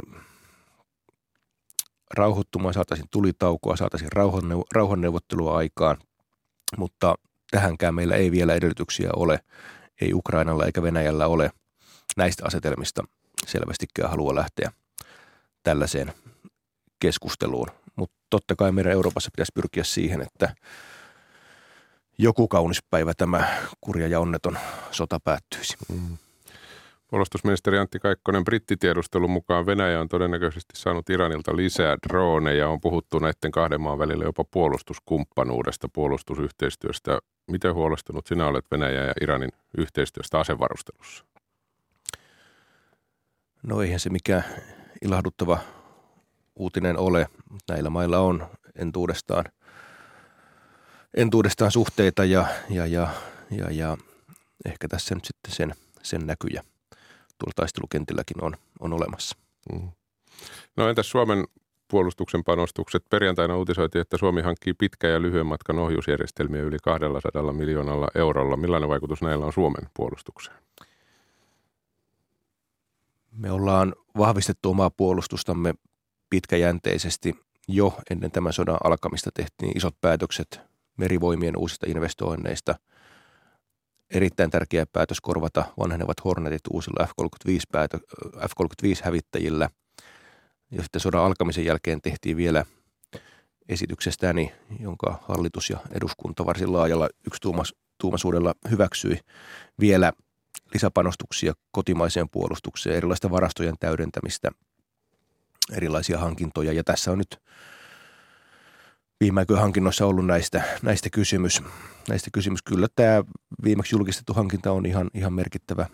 rauhoittumaan, 2.14 2.74
saataisiin 2.74 3.08
tulitaukoa, 3.10 3.76
saataisiin 3.76 4.12
rauhanneuvottelua 4.74 5.56
aikaan, 5.56 5.96
mutta 6.76 7.14
tähänkään 7.50 7.94
meillä 7.94 8.16
ei 8.16 8.30
vielä 8.30 8.54
edellytyksiä 8.54 9.10
ole. 9.16 9.40
Ei 10.00 10.14
Ukrainalla 10.14 10.66
eikä 10.66 10.82
Venäjällä 10.82 11.26
ole 11.26 11.50
näistä 12.16 12.46
asetelmista 12.46 13.04
selvästikään 13.46 14.10
halua 14.10 14.34
lähteä 14.34 14.72
tällaiseen 15.62 16.12
keskusteluun. 17.00 17.68
Mutta 17.96 18.16
totta 18.30 18.56
kai 18.56 18.72
meidän 18.72 18.92
Euroopassa 18.92 19.30
pitäisi 19.30 19.52
pyrkiä 19.54 19.84
siihen, 19.84 20.20
että 20.20 20.54
joku 22.18 22.48
kaunis 22.48 22.82
päivä 22.90 23.12
tämä 23.16 23.44
kurja 23.80 24.08
ja 24.08 24.20
onneton 24.20 24.58
sota 24.90 25.20
päättyisi. 25.20 25.76
Mm. 25.88 26.18
Puolustusministeri 27.08 27.78
Antti 27.78 27.98
Kaikkonen, 27.98 28.44
brittitiedustelun 28.44 29.30
mukaan 29.30 29.66
Venäjä 29.66 30.00
on 30.00 30.08
todennäköisesti 30.08 30.72
saanut 30.76 31.10
Iranilta 31.10 31.56
lisää 31.56 31.96
droneja. 32.08 32.68
On 32.68 32.80
puhuttu 32.80 33.18
näiden 33.18 33.50
kahden 33.50 33.80
maan 33.80 33.98
välillä 33.98 34.24
jopa 34.24 34.44
puolustuskumppanuudesta, 34.50 35.88
puolustusyhteistyöstä. 35.92 37.18
Miten 37.50 37.74
huolestunut 37.74 38.26
sinä 38.26 38.46
olet 38.46 38.64
Venäjä 38.70 39.04
ja 39.04 39.12
Iranin 39.20 39.50
yhteistyöstä 39.78 40.38
asevarustelussa? 40.38 41.24
No 43.62 43.82
eihän 43.82 44.00
se 44.00 44.10
mikään 44.10 44.44
ilahduttava 45.02 45.58
uutinen 46.56 46.98
ole. 46.98 47.26
Näillä 47.68 47.90
mailla 47.90 48.18
on 48.18 48.46
entuudestaan– 48.76 49.44
entuudestaan 51.14 51.70
suhteita 51.70 52.24
ja, 52.24 52.46
ja, 52.70 52.86
ja, 52.86 53.08
ja, 53.50 53.70
ja 53.70 53.96
ehkä 54.64 54.88
tässä 54.88 55.14
nyt 55.14 55.24
sitten 55.24 55.52
sen, 55.52 55.74
sen 56.02 56.26
näkyjä 56.26 56.62
tuolla 57.38 57.52
taistelukentilläkin 57.56 58.44
on, 58.44 58.56
on 58.80 58.92
olemassa. 58.92 59.36
Mm. 59.72 59.88
No 60.76 60.88
entäs 60.88 61.10
Suomen 61.10 61.44
puolustuksen 61.88 62.44
panostukset? 62.44 63.04
Perjantaina 63.10 63.56
uutisoitiin, 63.56 64.02
että 64.02 64.16
Suomi 64.16 64.42
hankkii 64.42 64.74
pitkä 64.74 65.08
ja 65.08 65.22
lyhyen 65.22 65.46
matkan 65.46 65.78
ohjusjärjestelmiä 65.78 66.62
yli 66.62 66.76
200 66.82 67.52
miljoonalla 67.52 68.08
eurolla. 68.14 68.56
Millainen 68.56 68.88
vaikutus 68.88 69.22
näillä 69.22 69.46
on 69.46 69.52
Suomen 69.52 69.88
puolustukseen? 69.94 70.56
Me 73.32 73.50
ollaan 73.50 73.94
vahvistettu 74.18 74.70
omaa 74.70 74.90
puolustustamme 74.90 75.74
pitkäjänteisesti. 76.30 77.38
Jo 77.68 77.94
ennen 78.10 78.30
tämän 78.30 78.52
sodan 78.52 78.78
alkamista 78.84 79.30
tehtiin 79.34 79.76
isot 79.76 79.94
päätökset 80.00 80.71
merivoimien 80.96 81.56
uusista 81.56 81.86
investoinneista. 81.88 82.74
Erittäin 84.10 84.50
tärkeä 84.50 84.86
päätös 84.92 85.20
korvata 85.20 85.64
vanhenevat 85.78 86.24
Hornetit 86.24 86.60
uusilla 86.70 87.06
F-35, 87.06 87.98
F-35-hävittäjillä. 88.48 89.68
Ja 90.70 90.82
sitten 90.82 91.00
sodan 91.00 91.24
alkamisen 91.24 91.64
jälkeen 91.64 92.00
tehtiin 92.00 92.36
vielä 92.36 92.64
esityksestäni, 93.68 94.52
jonka 94.80 95.18
hallitus 95.28 95.70
ja 95.70 95.78
eduskunta 95.92 96.46
varsin 96.46 96.72
laajalla 96.72 97.08
yksituumaisuudella 97.26 98.54
hyväksyi 98.70 99.18
vielä 99.80 100.12
lisäpanostuksia 100.74 101.52
kotimaiseen 101.70 102.28
puolustukseen, 102.28 102.96
erilaista 102.96 103.30
varastojen 103.30 103.74
täydentämistä, 103.80 104.50
erilaisia 105.72 106.18
hankintoja. 106.18 106.72
Ja 106.72 106.84
tässä 106.84 107.12
on 107.12 107.18
nyt 107.18 107.38
viime 109.22 109.40
aikoina 109.40 109.62
hankinnoissa 109.62 110.06
ollut 110.06 110.26
näistä, 110.26 110.62
näistä 110.82 111.10
kysymys. 111.10 111.62
Näistä 112.08 112.30
kysymys. 112.32 112.62
Kyllä 112.62 112.86
tämä 112.96 113.24
viimeksi 113.64 113.94
julkistettu 113.94 114.34
hankinta 114.34 114.72
on 114.72 114.86
ihan, 114.86 115.10
ihan 115.14 115.32
merkittävä, 115.32 115.86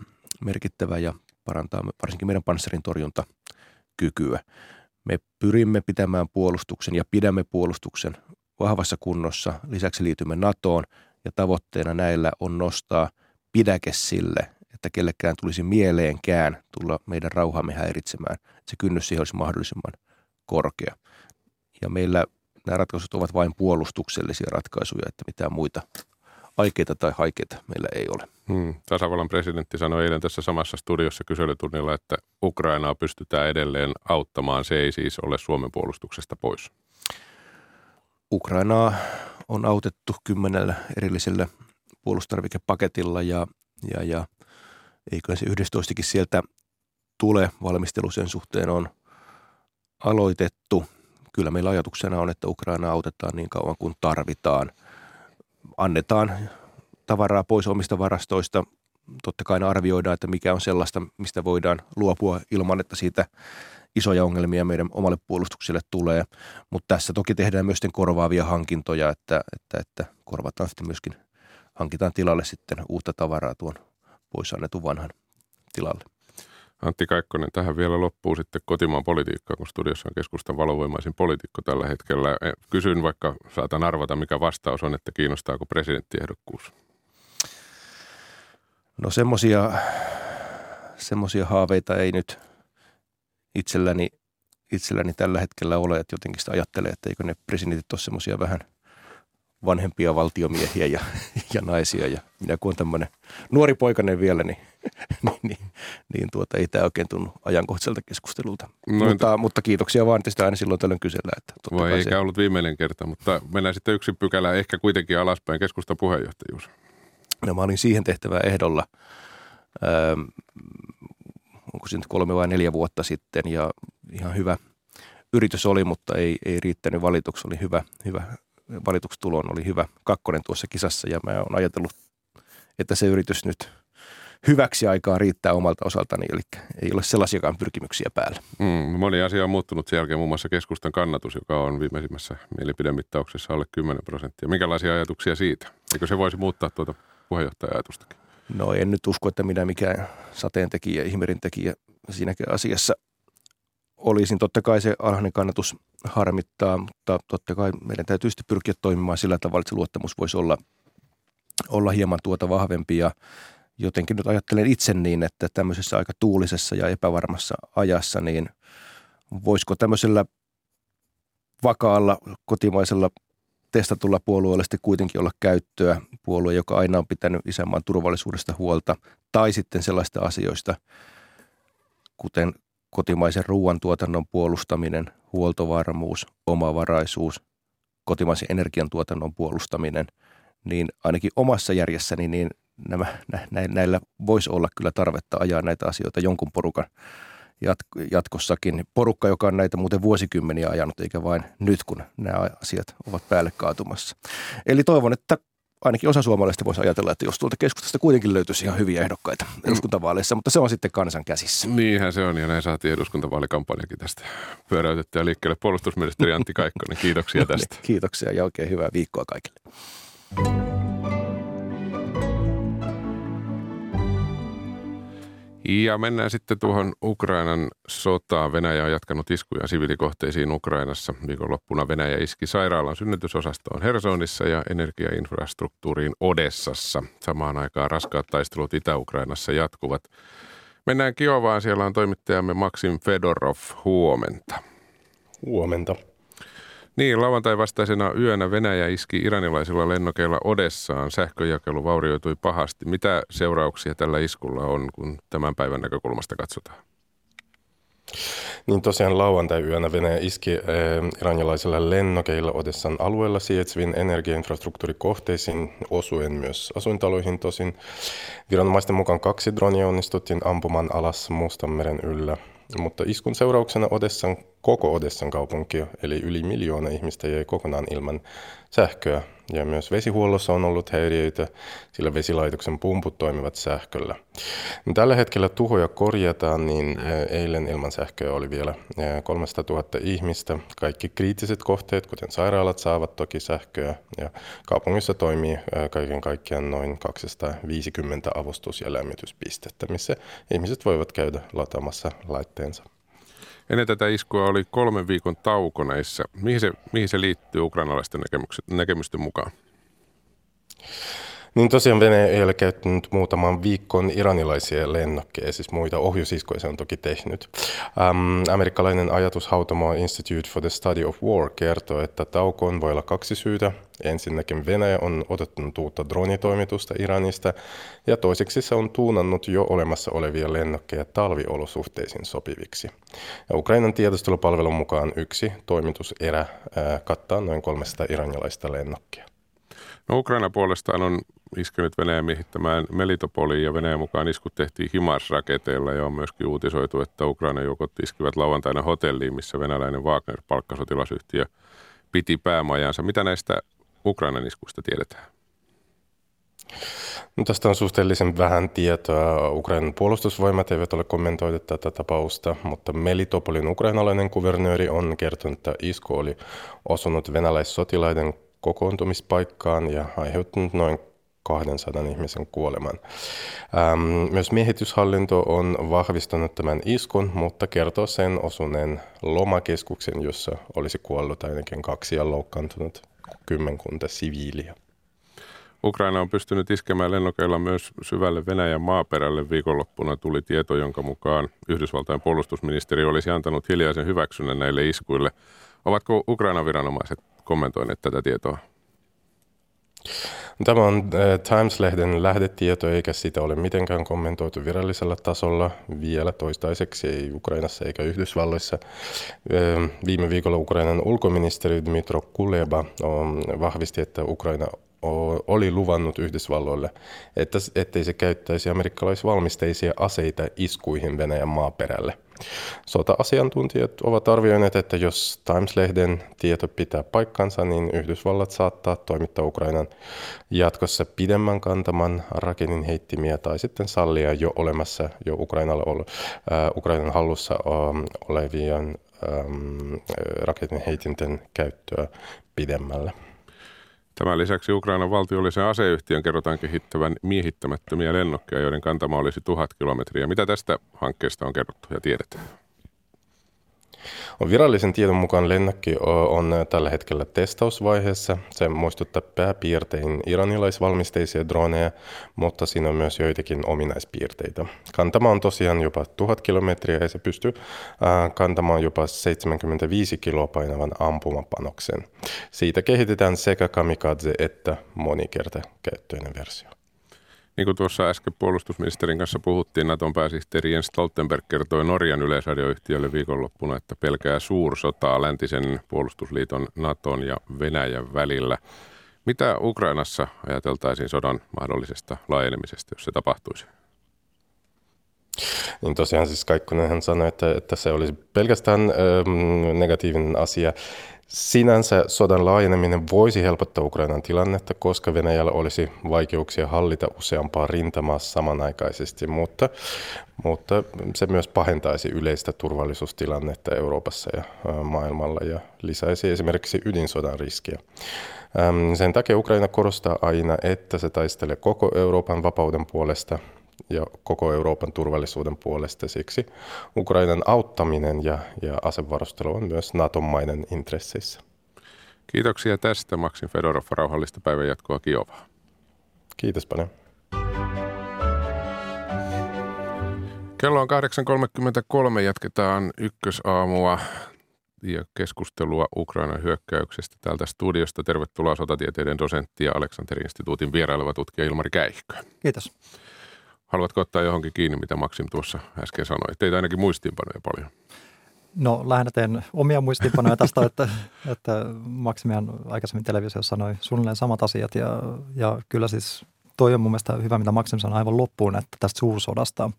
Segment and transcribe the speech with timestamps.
[0.45, 4.41] merkittävä ja parantaa varsinkin meidän panssarin torjuntakykyä.
[5.05, 8.17] Me pyrimme pitämään puolustuksen ja pidämme puolustuksen
[8.61, 9.61] vahvassa kunnossa.
[9.69, 10.85] Lisäksi liitymme NATOon
[11.25, 13.11] ja tavoitteena näillä on nostaa
[13.53, 18.37] pidäke sille, että kellekään tulisi mieleenkään tulla meidän rauhaamme häiritsemään.
[18.69, 19.93] Se kynnys siihen olisi mahdollisimman
[20.47, 20.97] korkea.
[21.83, 22.25] Ja meillä
[22.69, 25.83] nämä ratkaisut ovat vain puolustuksellisia ratkaisuja, että mitään muita
[26.57, 28.29] aikeita tai haikeita meillä ei ole.
[28.49, 28.75] Hmm.
[28.87, 34.65] Tasavallan presidentti sanoi eilen tässä samassa studiossa kyselytunnilla, että Ukrainaa pystytään edelleen auttamaan.
[34.65, 36.71] Se ei siis ole Suomen puolustuksesta pois.
[38.33, 38.95] Ukrainaa
[39.49, 41.47] on autettu kymmenellä erillisellä
[42.05, 43.47] puolustarvikepaketilla ja,
[43.95, 44.27] ja, ja
[45.13, 46.43] eikö se 11 sieltä
[47.21, 47.51] tule.
[47.63, 48.89] Valmistelu sen suhteen on
[50.05, 50.85] aloitettu.
[51.39, 54.73] Kyllä meillä ajatuksena on, että Ukraina autetaan niin kauan kuin tarvitaan.
[55.77, 56.33] Annetaan
[57.07, 58.65] tavaraa pois omista varastoista.
[59.23, 63.27] Totta kai arvioidaan, että mikä on sellaista, mistä voidaan luopua ilman, että siitä
[63.97, 66.25] isoja ongelmia meidän omalle puolustukselle tulee.
[66.71, 71.17] Mutta tässä toki tehdään myös korvaavia hankintoja, että, että, että korvataan sitten myöskin,
[71.75, 73.75] hankitaan tilalle sitten uutta tavaraa tuon
[74.31, 75.11] pois annetun vanhan
[75.73, 76.18] tilalle.
[76.83, 81.87] Antti Kaikkonen, tähän vielä loppuu sitten kotimaan politiikkaa, kun studiossa on keskustan valovoimaisin poliitikko tällä
[81.87, 82.37] hetkellä.
[82.43, 86.73] Eh, kysyn vaikka, saatan arvata, mikä vastaus on, että kiinnostaako presidenttiehdokkuus?
[89.03, 89.73] No semmoisia
[90.99, 92.39] semmosia haaveita ei nyt
[93.55, 94.09] itselläni,
[94.73, 98.59] itselläni tällä hetkellä ole, että jotenkin sitä ajattelee, että eikö ne presidentit ole semmoisia vähän
[99.65, 101.01] vanhempia valtiomiehiä ja,
[101.55, 102.07] ja naisia.
[102.07, 103.09] Ja minä kun tämmöinen
[103.53, 104.59] nuori poikainen vielä, niin,
[105.23, 105.59] niin, niin,
[106.15, 108.69] niin tuota, ei tämä oikein tunnu ajankohtaiselta keskustelulta.
[108.87, 111.39] No, mutta, mutta, kiitoksia vaan, että sitä aina silloin tällöin kysellään.
[111.39, 112.17] Että Vai eikä se...
[112.17, 116.71] ollut viimeinen kerta, mutta mennään sitten yksi pykälä ehkä kuitenkin alaspäin keskustan puheenjohtajuus.
[117.47, 118.85] No mä olin siihen tehtävää ehdolla,
[119.83, 120.17] öö,
[121.75, 123.71] onko se nyt kolme vai neljä vuotta sitten ja
[124.13, 124.57] ihan hyvä
[125.33, 127.49] yritys oli, mutta ei, ei riittänyt valituksi.
[127.49, 128.23] Oli hyvä, hyvä
[128.87, 131.93] valituksi oli hyvä kakkonen tuossa kisassa ja mä oon ajatellut,
[132.79, 133.71] että se yritys nyt
[134.47, 136.41] hyväksi aikaa riittää omalta osaltani, eli
[136.83, 138.41] ei ole sellaisiakaan pyrkimyksiä päällä.
[138.59, 143.55] Mm, moni asia on muuttunut sen jälkeen, muun muassa keskustan kannatus, joka on viimeisimmässä mielipidemittauksessa
[143.55, 144.49] alle 10 prosenttia.
[144.49, 145.67] Minkälaisia ajatuksia siitä?
[145.93, 146.95] Eikö se voisi muuttaa tuota
[147.29, 148.19] puheenjohtaja-ajatustakin?
[148.55, 151.75] No en nyt usko, että minä mikään sateentekijä, ihmerin tekijä
[152.11, 152.95] siinäkin asiassa
[153.99, 154.39] olisin.
[154.39, 159.39] Totta kai se alhainen kannatus harmittaa, mutta totta kai meidän täytyy sitten pyrkiä toimimaan sillä
[159.39, 160.59] tavalla, että se luottamus voisi olla,
[161.69, 163.11] olla hieman tuota vahvempi ja
[163.79, 168.49] jotenkin nyt ajattelen itse niin, että tämmöisessä aika tuulisessa ja epävarmassa ajassa, niin
[169.45, 170.25] voisiko tämmöisellä
[171.63, 173.11] vakaalla kotimaisella
[173.73, 178.97] testatulla puolueella sitten kuitenkin olla käyttöä puolue, joka aina on pitänyt isänmaan turvallisuudesta huolta,
[179.33, 180.75] tai sitten sellaista asioista,
[182.17, 182.55] kuten
[182.91, 187.43] kotimaisen ruoantuotannon puolustaminen, huoltovarmuus, omavaraisuus,
[188.05, 190.07] kotimaisen energiantuotannon puolustaminen,
[190.65, 192.51] niin ainakin omassa järjessäni niin
[192.89, 196.87] nämä, nä, näillä voisi olla kyllä tarvetta ajaa näitä asioita jonkun porukan
[198.11, 198.85] jatkossakin.
[198.95, 203.53] Porukka, joka on näitä muuten vuosikymmeniä ajanut, eikä vain nyt, kun nämä asiat ovat päälle
[203.57, 204.17] kaatumassa.
[204.67, 205.39] Eli toivon, että
[205.85, 210.35] ainakin osa suomalaisista voisi ajatella, että jos tuolta keskustasta kuitenkin löytyisi ihan hyviä ehdokkaita eduskuntavaaleissa,
[210.35, 211.69] mutta se on sitten kansan käsissä.
[211.69, 214.23] Niinhän se on, ja näin saatiin eduskuntavaalikampanjakin tästä
[214.69, 215.57] pyöräytettyä liikkeelle.
[215.61, 217.77] Puolustusministeri Antti Kaikkonen, kiitoksia no niin, tästä.
[217.83, 220.78] Kiitoksia ja oikein hyvää viikkoa kaikille.
[225.69, 228.53] Ja mennään sitten tuohon Ukrainan sotaan.
[228.53, 231.15] Venäjä on jatkanut iskuja siviilikohteisiin Ukrainassa.
[231.27, 237.03] Viikonloppuna Venäjä iski sairaalan synnytysosastoon Hersonissa ja energiainfrastruktuuriin Odessassa.
[237.21, 240.03] Samaan aikaan raskaat taistelut Itä-Ukrainassa jatkuvat.
[240.87, 241.63] Mennään Kiovaan.
[241.63, 243.57] Siellä on toimittajamme Maxim Fedorov.
[243.85, 244.63] Huomenta.
[245.47, 245.97] Huomenta.
[246.99, 251.11] Niin, lauantai vastaisena yönä Venäjä iski iranilaisilla lennokeilla Odessaan.
[251.11, 252.85] Sähköjakelu vaurioitui pahasti.
[252.85, 256.79] Mitä seurauksia tällä iskulla on, kun tämän päivän näkökulmasta katsotaan?
[258.67, 260.61] Niin tosiaan lauantai-yönä Venäjä iski äh,
[261.21, 267.77] iranilaisilla lennokeilla Odessan alueella sijaitseviin energiainfrastruktuurikohteisiin, osuen myös asuintaloihin tosin.
[268.51, 272.37] Viranomaisten mukaan kaksi dronia onnistuttiin ampumaan alas Mustanmeren yllä.
[272.77, 278.21] Mutta iskun seurauksena Odessan, koko Odessan kaupunki, eli yli miljoona ihmistä jäi kokonaan ilman
[278.71, 279.23] sähköä.
[279.53, 281.49] Ja myös vesihuollossa on ollut häiriöitä,
[281.93, 284.15] sillä vesilaitoksen pumput toimivat sähköllä.
[284.87, 288.75] No, tällä hetkellä tuhoja korjataan, niin eilen ilman sähköä oli vielä
[289.23, 290.59] 300 000 ihmistä.
[290.81, 293.95] Kaikki kriittiset kohteet, kuten sairaalat, saavat toki sähköä.
[294.19, 294.31] Ja
[294.67, 295.59] kaupungissa toimii
[295.91, 300.17] kaiken kaikkiaan noin 250 avustus- ja lämmityspistettä, missä
[300.51, 302.85] ihmiset voivat käydä lataamassa laitteensa.
[303.71, 306.25] Ennen tätä iskua oli kolmen viikon tauko näissä.
[306.33, 308.23] Mihin se, mihin se liittyy ukrainalaisten
[308.71, 309.53] näkemysten mukaan?
[311.59, 316.77] Niin tosiaan Venäjä ei ole käyttänyt muutaman viikon iranilaisia lennokkeja, siis muita ohjusiskuja se on
[316.77, 317.49] toki tehnyt.
[318.01, 323.35] Ähm, amerikkalainen ajatushautomo Institute for the Study of War kertoo, että taukoon voi olla kaksi
[323.35, 323.73] syytä.
[324.05, 327.53] Ensinnäkin Venäjä on odottanut uutta dronitoimitusta Iranista
[328.07, 332.91] ja toiseksi se on tuunannut jo olemassa olevia lennokkeja talviolosuhteisiin sopiviksi.
[333.51, 339.25] Ja Ukrainan tiedustelupalvelun mukaan yksi toimituserä ää, kattaa noin 300 iranilaista lennokkia.
[340.09, 341.19] No Ukraina puolestaan on
[341.59, 347.27] iskenyt Venäjän miehittämään Melitopoliin ja Venäjän mukaan iskut tehtiin Himars-raketeilla ja on myöskin uutisoitu, että
[347.27, 351.45] Ukraina joukot iskivät lauantaina hotelliin, missä venäläinen Wagner-palkkasotilasyhtiö
[352.13, 353.03] piti päämajansa.
[353.03, 353.59] Mitä näistä
[354.07, 355.25] Ukrainan iskuista tiedetään?
[357.37, 359.51] No, tästä on suhteellisen vähän tietoa.
[359.51, 366.15] Ukrainan puolustusvoimat eivät ole kommentoineet tätä tapausta, mutta Melitopolin ukrainalainen kuvernööri on kertonut, että isku
[366.15, 366.37] oli
[366.89, 370.99] osunut venäläissotilaiden kokoontumispaikkaan ja aiheuttanut noin
[371.49, 372.99] 200 ihmisen kuoleman.
[373.79, 374.01] Ähm,
[374.33, 381.83] myös miehityshallinto on vahvistanut tämän iskun, mutta kertoo sen osuneen lomakeskuksen, jossa olisi kuollut ainakin
[381.83, 383.03] kaksi ja loukkaantunut
[383.47, 384.75] kymmenkunta siviiliä.
[385.85, 389.51] Ukraina on pystynyt iskemään lennokeilla myös syvälle Venäjän maaperälle.
[389.51, 395.31] Viikonloppuna tuli tieto, jonka mukaan Yhdysvaltain puolustusministeri olisi antanut hiljaisen hyväksynnän näille iskuille.
[395.85, 398.59] Ovatko Ukrainan viranomaiset kommentoineet tätä tietoa?
[400.65, 407.31] Tämä on äh, Times-lehden lähdetieto, eikä sitä ole mitenkään kommentoitu virallisella tasolla vielä toistaiseksi, ei
[407.33, 408.79] Ukrainassa eikä Yhdysvalloissa.
[409.55, 414.67] Äh, viime viikolla Ukrainan ulkoministeri Dmitro Kuleba ähm, vahvisti, että Ukraina
[415.47, 416.91] oli luvannut Yhdysvalloille,
[417.37, 422.19] että, ettei se käyttäisi amerikkalaisvalmisteisia aseita iskuihin Venäjän maaperälle.
[422.87, 429.87] Sota-asiantuntijat ovat arvioineet, että jos Times-lehden tieto pitää paikkansa, niin Yhdysvallat saattaa toimittaa Ukrainan
[430.51, 436.05] jatkossa pidemmän kantaman raketin heittimiä tai sitten sallia jo olemassa jo Ukrainalla
[436.53, 438.99] äh, Ukrainan hallussa äh, olevien
[439.29, 439.95] ähm,
[440.41, 442.09] raketin heitinten käyttöä
[442.57, 443.13] pidemmälle.
[444.19, 450.27] Tämän lisäksi Ukrainan valtiollisen aseyhtiön kerrotaan kehittävän miehittämättömiä lennokkeja, joiden kantama olisi tuhat kilometriä.
[450.27, 452.45] Mitä tästä hankkeesta on kerrottu ja tiedetään?
[454.51, 455.97] Virallisen tiedon mukaan lennokki
[456.29, 458.39] on tällä hetkellä testausvaiheessa.
[458.51, 461.91] Se muistuttaa pääpiirtein iranilaisvalmisteisia droneja,
[462.37, 464.65] mutta siinä on myös joitakin ominaispiirteitä.
[464.95, 467.55] Kantama on tosiaan jopa 1000 kilometriä ja se pystyy
[468.35, 472.05] kantamaan jopa 75 kiloa painavan ampumapanoksen.
[472.51, 476.78] Siitä kehitetään sekä kamikaze että monikertakäyttöinen versio.
[477.59, 483.77] Niin kuin tuossa äsken puolustusministerin kanssa puhuttiin, Naton pääsihteeri Jens Stoltenberg kertoi Norjan yleisradioyhtiölle viikonloppuna,
[483.77, 488.59] että pelkää suursotaa läntisen puolustusliiton Naton ja Venäjän välillä.
[489.25, 493.67] Mitä Ukrainassa ajateltaisiin sodan mahdollisesta laajenemisesta, jos se tapahtuisi?
[495.83, 500.73] Niin tosiaan siis Kaikkonenhan sanoi, että, että se olisi pelkästään ähm, negatiivinen asia.
[501.29, 509.27] Sinänsä sodan laajeneminen voisi helpottaa Ukrainan tilannetta, koska Venäjällä olisi vaikeuksia hallita useampaa rintamaa samanaikaisesti,
[509.27, 509.69] mutta,
[510.45, 517.79] mutta se myös pahentaisi yleistä turvallisuustilannetta Euroopassa ja maailmalla ja lisäisi esimerkiksi ydinsodan riskiä.
[518.95, 523.39] Sen takia Ukraina korostaa aina, että se taistelee koko Euroopan vapauden puolesta
[523.91, 526.09] ja koko Euroopan turvallisuuden puolesta.
[526.09, 526.47] Siksi
[526.97, 531.41] Ukrainan auttaminen ja, ja asevarustelu on myös NATO-maiden intresseissä.
[532.33, 533.85] Kiitoksia tästä Maksin Fedorov.
[533.91, 535.47] Rauhallista päivän jatkoa Kiovaa.
[536.37, 536.91] Kiitos paljon.
[540.61, 540.89] Kello on
[542.17, 542.21] 8.33.
[542.21, 543.99] Jatketaan ykkösaamua
[544.83, 548.03] ja keskustelua Ukrainan hyökkäyksestä täältä studiosta.
[548.03, 552.15] Tervetuloa sotatieteiden dosentti ja Aleksanterin instituutin vieraileva tutkija Ilmari Käihkö.
[552.41, 552.73] Kiitos.
[553.69, 556.35] Haluatko ottaa johonkin kiinni, mitä Maksim tuossa äsken sanoi?
[556.39, 557.71] Teitä ainakin muistiinpanoja paljon.
[558.55, 560.89] No lähinnä teen omia muistiinpanoja tästä, että,
[561.27, 565.03] että Maksimian aikaisemmin televisiossa sanoi suunnilleen samat asiat ja,
[565.35, 566.25] ja kyllä siis
[566.57, 569.71] toi on mun mielestä hyvä, mitä Maksim sanoi aivan loppuun, että tästä suursodasta.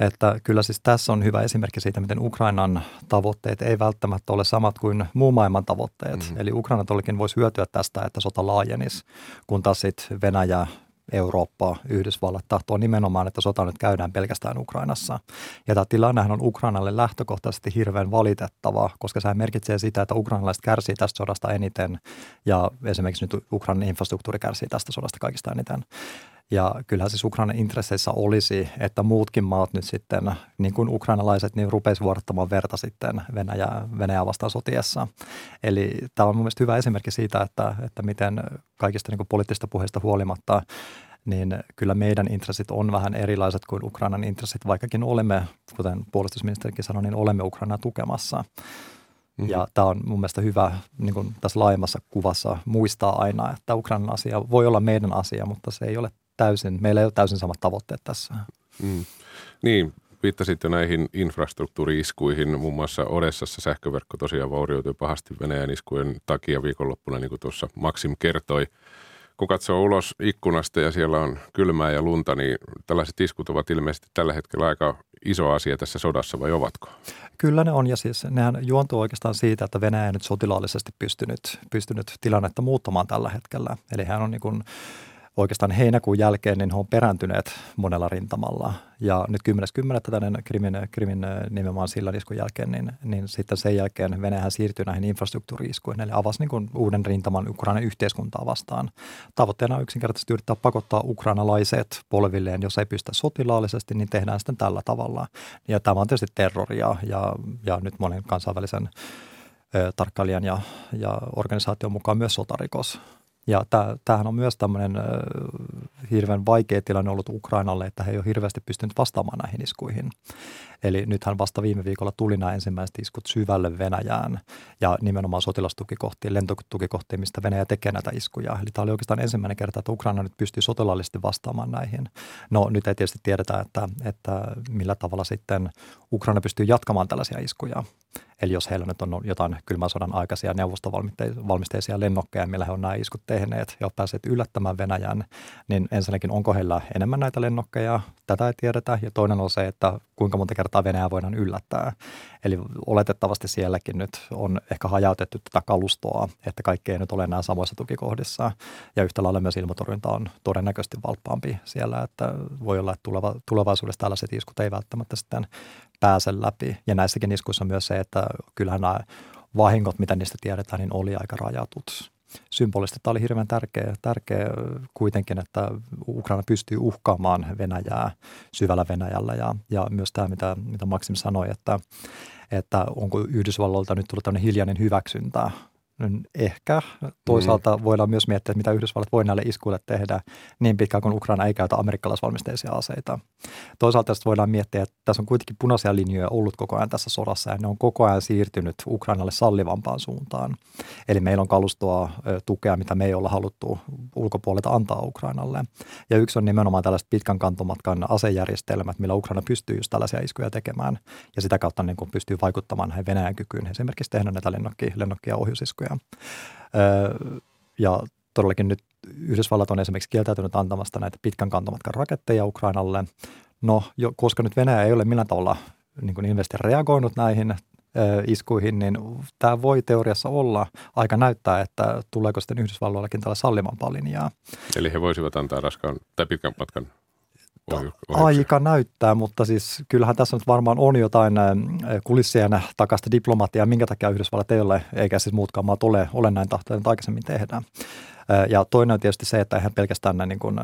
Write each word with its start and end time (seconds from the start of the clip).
Että 0.00 0.40
kyllä 0.44 0.62
siis 0.62 0.80
tässä 0.82 1.12
on 1.12 1.24
hyvä 1.24 1.42
esimerkki 1.42 1.80
siitä, 1.80 2.00
miten 2.00 2.18
Ukrainan 2.18 2.82
tavoitteet 3.08 3.62
ei 3.62 3.78
välttämättä 3.78 4.32
ole 4.32 4.44
samat 4.44 4.78
kuin 4.78 5.04
muun 5.14 5.34
maailman 5.34 5.64
tavoitteet. 5.64 6.20
Mm-hmm. 6.20 6.40
Eli 6.40 6.52
Ukraina 6.52 6.84
todellakin 6.84 7.18
voisi 7.18 7.36
hyötyä 7.36 7.64
tästä, 7.72 8.02
että 8.06 8.20
sota 8.20 8.46
laajenisi, 8.46 9.04
kun 9.46 9.62
taas 9.62 9.80
sitten 9.80 10.20
Venäjä 10.22 10.66
Eurooppaa, 11.12 11.76
Yhdysvallat 11.88 12.44
tahtoo 12.48 12.76
nimenomaan, 12.76 13.26
että 13.26 13.40
sota 13.40 13.64
nyt 13.64 13.78
käydään 13.78 14.12
pelkästään 14.12 14.58
Ukrainassa. 14.58 15.18
Ja 15.66 15.74
tämä 15.74 15.84
tilannehan 15.88 16.32
on 16.32 16.42
Ukrainalle 16.42 16.96
lähtökohtaisesti 16.96 17.74
hirveän 17.74 18.10
valitettava, 18.10 18.90
koska 18.98 19.20
se 19.20 19.34
merkitsee 19.34 19.78
sitä, 19.78 20.02
että 20.02 20.14
ukrainalaiset 20.14 20.62
kärsii 20.62 20.94
tästä 20.94 21.16
sodasta 21.16 21.52
eniten 21.52 22.00
ja 22.46 22.70
esimerkiksi 22.84 23.24
nyt 23.24 23.44
Ukrainan 23.52 23.88
infrastruktuuri 23.88 24.38
kärsii 24.38 24.68
tästä 24.68 24.92
sodasta 24.92 25.18
kaikista 25.20 25.52
eniten. 25.52 25.84
Ja 26.50 26.74
kyllähän 26.86 27.10
siis 27.10 27.24
Ukrainan 27.24 27.56
intresseissä 27.56 28.10
olisi, 28.10 28.68
että 28.78 29.02
muutkin 29.02 29.44
maat 29.44 29.72
nyt 29.72 29.84
sitten, 29.84 30.30
niin 30.58 30.74
kuin 30.74 30.88
ukrainalaiset, 30.88 31.56
niin 31.56 31.72
rupeisi 31.72 32.02
vuorottamaan 32.02 32.50
verta 32.50 32.76
sitten 32.76 33.22
Venäjä, 33.34 33.68
Venäjä 33.98 34.26
vastaan 34.26 34.50
sotiessa. 34.50 35.06
Eli 35.62 35.98
tämä 36.14 36.28
on 36.28 36.36
mun 36.36 36.44
mielestä 36.44 36.64
hyvä 36.64 36.76
esimerkki 36.76 37.10
siitä, 37.10 37.42
että, 37.42 37.74
että 37.82 38.02
miten 38.02 38.40
kaikista 38.78 39.12
niin 39.12 39.26
poliittisista 39.28 39.68
puheista 39.68 40.00
huolimatta 40.02 40.62
niin 41.24 41.58
kyllä 41.76 41.94
meidän 41.94 42.26
intressit 42.32 42.70
on 42.70 42.92
vähän 42.92 43.14
erilaiset 43.14 43.66
kuin 43.66 43.84
Ukrainan 43.84 44.24
intressit, 44.24 44.66
vaikkakin 44.66 45.02
olemme, 45.02 45.42
kuten 45.76 46.00
puolustusministerikin 46.12 46.84
sanoi, 46.84 47.02
niin 47.02 47.14
olemme 47.14 47.42
Ukrainaa 47.42 47.78
tukemassa. 47.78 48.36
Mm-hmm. 48.36 49.50
Ja 49.50 49.68
tämä 49.74 49.86
on 49.86 50.00
mun 50.04 50.20
mielestä 50.20 50.40
hyvä 50.40 50.72
niin 50.98 51.14
kuin 51.14 51.34
tässä 51.40 51.60
laajemmassa 51.60 51.98
kuvassa 52.10 52.58
muistaa 52.64 53.22
aina, 53.22 53.52
että 53.52 53.74
Ukrainan 53.74 54.12
asia 54.12 54.50
voi 54.50 54.66
olla 54.66 54.80
meidän 54.80 55.12
asia, 55.12 55.46
mutta 55.46 55.70
se 55.70 55.84
ei 55.84 55.96
ole 55.96 56.10
täysin, 56.36 56.78
meillä 56.80 57.00
ei 57.00 57.04
ole 57.04 57.12
täysin 57.12 57.38
samat 57.38 57.60
tavoitteet 57.60 58.00
tässä. 58.04 58.34
Mm. 58.82 59.04
Niin, 59.62 59.92
viittasit 60.22 60.64
jo 60.64 60.70
näihin 60.70 61.08
infrastruktuuriiskuihin. 61.12 62.60
Muun 62.60 62.74
muassa 62.74 63.04
Odessassa 63.04 63.60
sähköverkko 63.60 64.16
tosiaan 64.16 64.50
vaurioitui 64.50 64.94
pahasti 64.94 65.34
Venäjän 65.40 65.70
iskujen 65.70 66.16
takia 66.26 66.62
viikonloppuna, 66.62 67.18
niin 67.18 67.28
kuin 67.28 67.40
tuossa 67.40 67.68
Maxim 67.74 68.16
kertoi. 68.18 68.66
Kun 69.36 69.48
katsoo 69.48 69.82
ulos 69.82 70.14
ikkunasta 70.20 70.80
ja 70.80 70.92
siellä 70.92 71.20
on 71.20 71.38
kylmää 71.52 71.90
ja 71.90 72.02
lunta, 72.02 72.34
niin 72.34 72.58
tällaiset 72.86 73.20
iskut 73.20 73.48
ovat 73.48 73.70
ilmeisesti 73.70 74.08
tällä 74.14 74.32
hetkellä 74.32 74.66
aika 74.66 74.96
iso 75.24 75.50
asia 75.50 75.76
tässä 75.76 75.98
sodassa, 75.98 76.40
vai 76.40 76.52
ovatko? 76.52 76.88
Kyllä 77.38 77.64
ne 77.64 77.72
on, 77.72 77.86
ja 77.86 77.96
siis 77.96 78.24
nehän 78.24 78.58
juontuu 78.62 79.00
oikeastaan 79.00 79.34
siitä, 79.34 79.64
että 79.64 79.80
Venäjä 79.80 80.06
ei 80.06 80.12
nyt 80.12 80.22
sotilaallisesti 80.22 80.92
pystynyt, 80.98 81.58
pystynyt 81.70 82.14
tilannetta 82.20 82.62
muuttamaan 82.62 83.06
tällä 83.06 83.28
hetkellä. 83.28 83.76
Eli 83.92 84.04
hän 84.04 84.22
on 84.22 84.30
niin 84.30 84.40
kuin 84.40 84.64
oikeastaan 85.36 85.70
heinäkuun 85.70 86.18
jälkeen 86.18 86.58
niin 86.58 86.70
he 86.70 86.76
on 86.76 86.86
perääntyneet 86.86 87.52
monella 87.76 88.08
rintamalla. 88.08 88.74
Ja 89.00 89.24
nyt 89.28 89.40
10.10. 89.48 90.00
tällainen 90.02 90.42
krimin, 90.44 90.76
krimin 90.90 91.26
nimenomaan 91.50 91.88
sillä 91.88 92.12
iskun 92.16 92.36
jälkeen, 92.36 92.70
niin, 92.70 92.92
niin 93.04 93.28
sitten 93.28 93.58
sen 93.58 93.76
jälkeen 93.76 94.22
Venäjä 94.22 94.50
siirtyi 94.50 94.84
näihin 94.84 95.04
infrastruktuuriiskuihin, 95.04 96.00
eli 96.00 96.10
avasi 96.14 96.38
niin 96.38 96.48
kuin 96.48 96.70
uuden 96.74 97.06
rintaman 97.06 97.48
Ukrainan 97.48 97.82
yhteiskuntaa 97.82 98.46
vastaan. 98.46 98.90
Tavoitteena 99.34 99.76
on 99.76 99.82
yksinkertaisesti 99.82 100.32
yrittää 100.32 100.56
pakottaa 100.56 101.02
ukrainalaiset 101.04 102.02
polvilleen, 102.08 102.62
jos 102.62 102.78
ei 102.78 102.86
pystytä 102.86 103.14
sotilaallisesti, 103.14 103.94
niin 103.94 104.08
tehdään 104.08 104.40
sitten 104.40 104.56
tällä 104.56 104.82
tavalla. 104.84 105.26
Ja 105.68 105.80
tämä 105.80 106.00
on 106.00 106.06
tietysti 106.06 106.26
terroria 106.34 106.96
ja, 107.02 107.34
ja 107.66 107.78
nyt 107.82 107.94
monen 107.98 108.22
kansainvälisen 108.22 108.88
tarkkailijan 109.96 110.44
ja, 110.44 110.58
ja 110.98 111.18
organisaation 111.36 111.92
mukaan 111.92 112.18
myös 112.18 112.34
sotarikos. 112.34 113.00
Ja 113.46 113.64
tämähän 114.04 114.26
on 114.26 114.34
myös 114.34 114.56
tämmöinen 114.56 114.92
hirveän 116.10 116.46
vaikea 116.46 116.82
tilanne 116.82 117.10
ollut 117.10 117.28
Ukrainalle, 117.28 117.86
että 117.86 118.04
he 118.04 118.10
ei 118.10 118.16
ole 118.16 118.26
hirveästi 118.26 118.60
pystynyt 118.66 118.98
vastaamaan 118.98 119.38
näihin 119.38 119.62
iskuihin. 119.62 120.10
Eli 120.84 121.06
nythän 121.06 121.38
vasta 121.38 121.62
viime 121.62 121.84
viikolla 121.84 122.12
tuli 122.16 122.36
nämä 122.36 122.54
ensimmäiset 122.54 122.98
iskut 122.98 123.26
syvälle 123.26 123.78
Venäjään 123.78 124.40
ja 124.80 124.98
nimenomaan 125.00 125.42
sotilastukikohtiin, 125.42 126.34
lentotukikohtiin, 126.34 127.20
mistä 127.20 127.42
Venäjä 127.42 127.64
tekee 127.64 127.92
näitä 127.92 128.10
iskuja. 128.14 128.52
Eli 128.52 128.70
tämä 128.72 128.82
oli 128.82 128.90
oikeastaan 128.90 129.20
ensimmäinen 129.20 129.56
kerta, 129.56 129.78
että 129.78 129.92
Ukraina 129.92 130.22
nyt 130.22 130.36
pystyy 130.36 130.62
sotilaallisesti 130.62 131.22
vastaamaan 131.22 131.70
näihin. 131.70 132.08
No 132.50 132.68
nyt 132.70 132.86
ei 132.86 132.94
tietysti 132.94 133.18
tiedetä, 133.22 133.60
että, 133.60 133.88
että 134.04 134.42
millä 134.70 134.94
tavalla 134.94 135.24
sitten 135.24 135.70
Ukraina 136.12 136.40
pystyy 136.40 136.66
jatkamaan 136.66 137.08
tällaisia 137.08 137.38
iskuja. 137.38 137.84
Eli 138.42 138.52
jos 138.52 138.70
heillä 138.70 138.86
nyt 138.86 139.02
on 139.02 139.20
jotain 139.24 139.56
kylmän 139.66 139.90
sodan 139.90 140.14
aikaisia 140.14 140.54
neuvostovalmisteisia 140.54 142.00
lennokkeja, 142.00 142.46
millä 142.46 142.64
he 142.64 142.72
on 142.72 142.80
nämä 142.80 142.94
iskut 142.94 143.22
tehneet 143.26 143.76
ja 143.80 143.88
päässeet 143.96 144.26
yllättämään 144.26 144.78
Venäjän, 144.78 145.24
niin 145.68 145.88
ensinnäkin 145.90 146.30
onko 146.30 146.54
heillä 146.54 146.80
enemmän 146.94 147.20
näitä 147.20 147.40
lennokkeja, 147.40 148.00
tätä 148.26 148.46
ei 148.46 148.52
tiedetä. 148.56 148.98
Ja 149.02 149.10
toinen 149.10 149.40
on 149.40 149.50
se, 149.50 149.66
että 149.66 149.98
kuinka 150.16 150.38
monta 150.38 150.54
kertaa 150.54 150.73
Venäjä 150.84 151.10
voidaan 151.10 151.34
yllättää. 151.34 151.92
Eli 152.44 152.58
oletettavasti 152.86 153.48
sielläkin 153.48 153.98
nyt 153.98 154.10
on 154.30 154.60
ehkä 154.70 154.88
hajautettu 154.88 155.38
tätä 155.38 155.62
kalustoa, 155.66 156.28
että 156.46 156.62
kaikki 156.62 156.92
ei 156.92 156.98
nyt 156.98 157.12
ole 157.12 157.24
enää 157.24 157.42
samoissa 157.42 157.76
tukikohdissa. 157.76 158.50
Ja 158.96 159.04
yhtä 159.04 159.22
lailla 159.22 159.40
myös 159.40 159.56
ilmatorjunta 159.56 160.08
on 160.08 160.26
todennäköisesti 160.44 160.96
valppaampi 161.06 161.58
siellä, 161.64 162.02
että 162.02 162.34
voi 162.64 162.78
olla, 162.78 162.92
että 162.92 163.02
tuleva, 163.02 163.34
tulevaisuudessa 163.48 163.98
tällaiset 163.98 164.32
iskut 164.32 164.60
ei 164.60 164.70
välttämättä 164.70 165.16
sitten 165.16 165.46
pääse 166.00 166.40
läpi. 166.40 166.76
Ja 166.86 166.94
näissäkin 166.94 167.32
iskuissa 167.32 167.64
on 167.64 167.68
myös 167.68 167.86
se, 167.86 168.00
että 168.00 168.26
kyllähän 168.54 168.80
nämä 168.80 169.00
vahingot, 169.56 169.98
mitä 169.98 170.16
niistä 170.16 170.38
tiedetään, 170.40 170.80
niin 170.80 170.94
oli 170.94 171.16
aika 171.16 171.36
rajatut 171.36 172.13
symbolista. 172.50 172.96
Tämä 173.02 173.12
oli 173.12 173.20
hirveän 173.20 173.48
tärkeä, 173.48 173.94
tärkeä 174.02 174.46
kuitenkin, 174.94 175.38
että 175.38 175.68
Ukraina 176.08 176.42
pystyy 176.46 176.78
uhkaamaan 176.78 177.46
Venäjää 177.58 178.10
syvällä 178.52 178.84
Venäjällä. 178.88 179.34
Ja, 179.34 179.54
ja 179.70 179.86
myös 179.90 180.12
tämä, 180.12 180.28
mitä, 180.28 180.56
mitä 180.64 180.86
Maxim 180.86 181.14
sanoi, 181.14 181.50
että, 181.50 181.78
että 182.50 182.86
onko 182.96 183.20
Yhdysvalloilta 183.20 183.94
nyt 183.94 184.06
tullut 184.08 184.24
tämmöinen 184.24 184.42
hiljainen 184.42 184.78
hyväksyntä 184.78 185.50
ehkä. 186.34 186.82
Toisaalta 187.24 187.76
mm. 187.76 187.84
voidaan 187.84 188.10
myös 188.10 188.28
miettiä, 188.28 188.52
että 188.52 188.58
mitä 188.58 188.72
Yhdysvallat 188.72 189.12
voi 189.12 189.24
näille 189.24 189.42
iskuille 189.42 189.78
tehdä 189.86 190.20
niin 190.58 190.76
pitkään, 190.76 191.00
kun 191.00 191.12
Ukraina 191.12 191.46
ei 191.46 191.54
käytä 191.54 191.76
amerikkalaisvalmisteisia 191.76 192.72
aseita. 192.72 193.18
Toisaalta 193.78 194.06
tästä 194.06 194.24
voidaan 194.24 194.50
miettiä, 194.50 194.82
että 194.82 194.94
tässä 195.04 195.22
on 195.22 195.26
kuitenkin 195.26 195.56
punaisia 195.60 195.96
linjoja 195.96 196.28
ollut 196.28 196.56
koko 196.56 196.76
ajan 196.76 196.88
tässä 196.88 197.10
sodassa 197.10 197.50
ja 197.50 197.56
ne 197.60 197.68
on 197.68 197.78
koko 197.78 198.04
ajan 198.04 198.22
siirtynyt 198.22 198.74
Ukrainalle 198.86 199.30
sallivampaan 199.30 200.00
suuntaan. 200.00 200.56
Eli 201.08 201.20
meillä 201.20 201.40
on 201.40 201.48
kalustoa 201.48 202.10
tukea, 202.46 202.76
mitä 202.76 202.94
me 202.94 203.04
ei 203.04 203.14
olla 203.14 203.28
haluttu 203.28 203.78
ulkopuolelta 204.16 204.70
antaa 204.70 205.00
Ukrainalle. 205.00 205.64
Ja 206.10 206.16
yksi 206.16 206.38
on 206.38 206.44
nimenomaan 206.44 206.82
tällaiset 206.82 207.10
pitkän 207.10 207.38
kantomatkan 207.38 208.10
asejärjestelmät, 208.10 208.98
millä 208.98 209.14
Ukraina 209.14 209.42
pystyy 209.48 209.76
just 209.76 209.90
tällaisia 209.90 210.20
iskuja 210.20 210.50
tekemään 210.50 210.98
ja 211.36 211.42
sitä 211.42 211.58
kautta 211.58 211.82
niin 211.82 211.96
kuin 211.96 212.10
pystyy 212.10 212.36
vaikuttamaan 212.42 212.94
Venäjän 213.06 213.34
kykyyn 213.34 213.66
esimerkiksi 213.66 214.10
tehdä 214.10 214.30
näitä 214.30 214.52
lennokki, 214.52 214.92
lennokki- 214.94 215.30
ja 215.30 215.36
ohjusiskuja 215.36 215.93
Öö, 216.74 217.38
ja 217.78 218.00
todellakin 218.34 218.68
nyt 218.68 218.78
Yhdysvallat 219.18 219.70
on 219.70 219.80
esimerkiksi 219.80 220.10
kieltäytynyt 220.10 220.56
antamasta 220.56 221.00
näitä 221.00 221.18
pitkän 221.22 221.50
kantomatkan 221.50 221.94
raketteja 221.94 222.46
Ukrainalle. 222.46 223.04
No, 223.62 223.82
jo, 223.96 224.12
koska 224.16 224.42
nyt 224.42 224.56
Venäjä 224.56 224.82
ei 224.82 224.92
ole 224.92 225.04
millään 225.04 225.26
tavalla 225.26 225.56
niin 226.02 226.14
kuin 226.14 226.26
ilmeisesti 226.26 226.56
reagoinut 226.60 227.16
näihin 227.16 227.54
iskuihin, 228.26 228.78
niin 228.78 228.98
tämä 229.38 229.62
voi 229.62 229.82
teoriassa 229.82 230.28
olla 230.28 230.66
aika 230.96 231.16
näyttää, 231.16 231.60
että 231.60 232.02
tuleeko 232.10 232.40
sitten 232.40 232.58
Yhdysvalloillakin 232.58 233.20
tällä 233.20 233.34
sallimampaa 233.34 233.92
linjaa. 233.92 234.30
Eli 234.76 234.92
he 234.92 235.00
voisivat 235.00 235.36
antaa 235.36 235.60
raskaan 235.60 235.96
tai 236.16 236.26
pitkän 236.26 236.52
matkan 236.58 236.86
Aika 238.08 238.60
näyttää, 238.60 239.14
mutta 239.14 239.44
siis 239.44 239.82
kyllähän 239.88 240.16
tässä 240.16 240.36
nyt 240.36 240.46
varmaan 240.46 240.78
on 240.78 240.96
jotain 240.96 241.34
kulissien 242.04 242.60
takasta 242.76 243.10
diplomatiaa, 243.10 243.66
minkä 243.66 243.86
takia 243.86 244.10
Yhdysvallat 244.10 244.50
ei 244.50 244.60
ole, 244.60 244.84
eikä 244.96 245.18
siis 245.18 245.32
muutkaan 245.32 245.66
maat 245.66 245.82
ole, 245.82 246.08
ole 246.12 246.30
näin 246.30 246.48
tahtoja, 246.48 246.80
aikaisemmin 246.84 247.22
tehdään. 247.22 247.62
Ja 248.48 248.64
toinen 248.64 248.94
on 248.94 249.00
tietysti 249.00 249.26
se, 249.26 249.40
että 249.40 249.56
eihän 249.56 249.72
pelkästään 249.72 250.16
nämä 250.16 250.26
niin 250.26 250.38
kuin, 250.38 250.56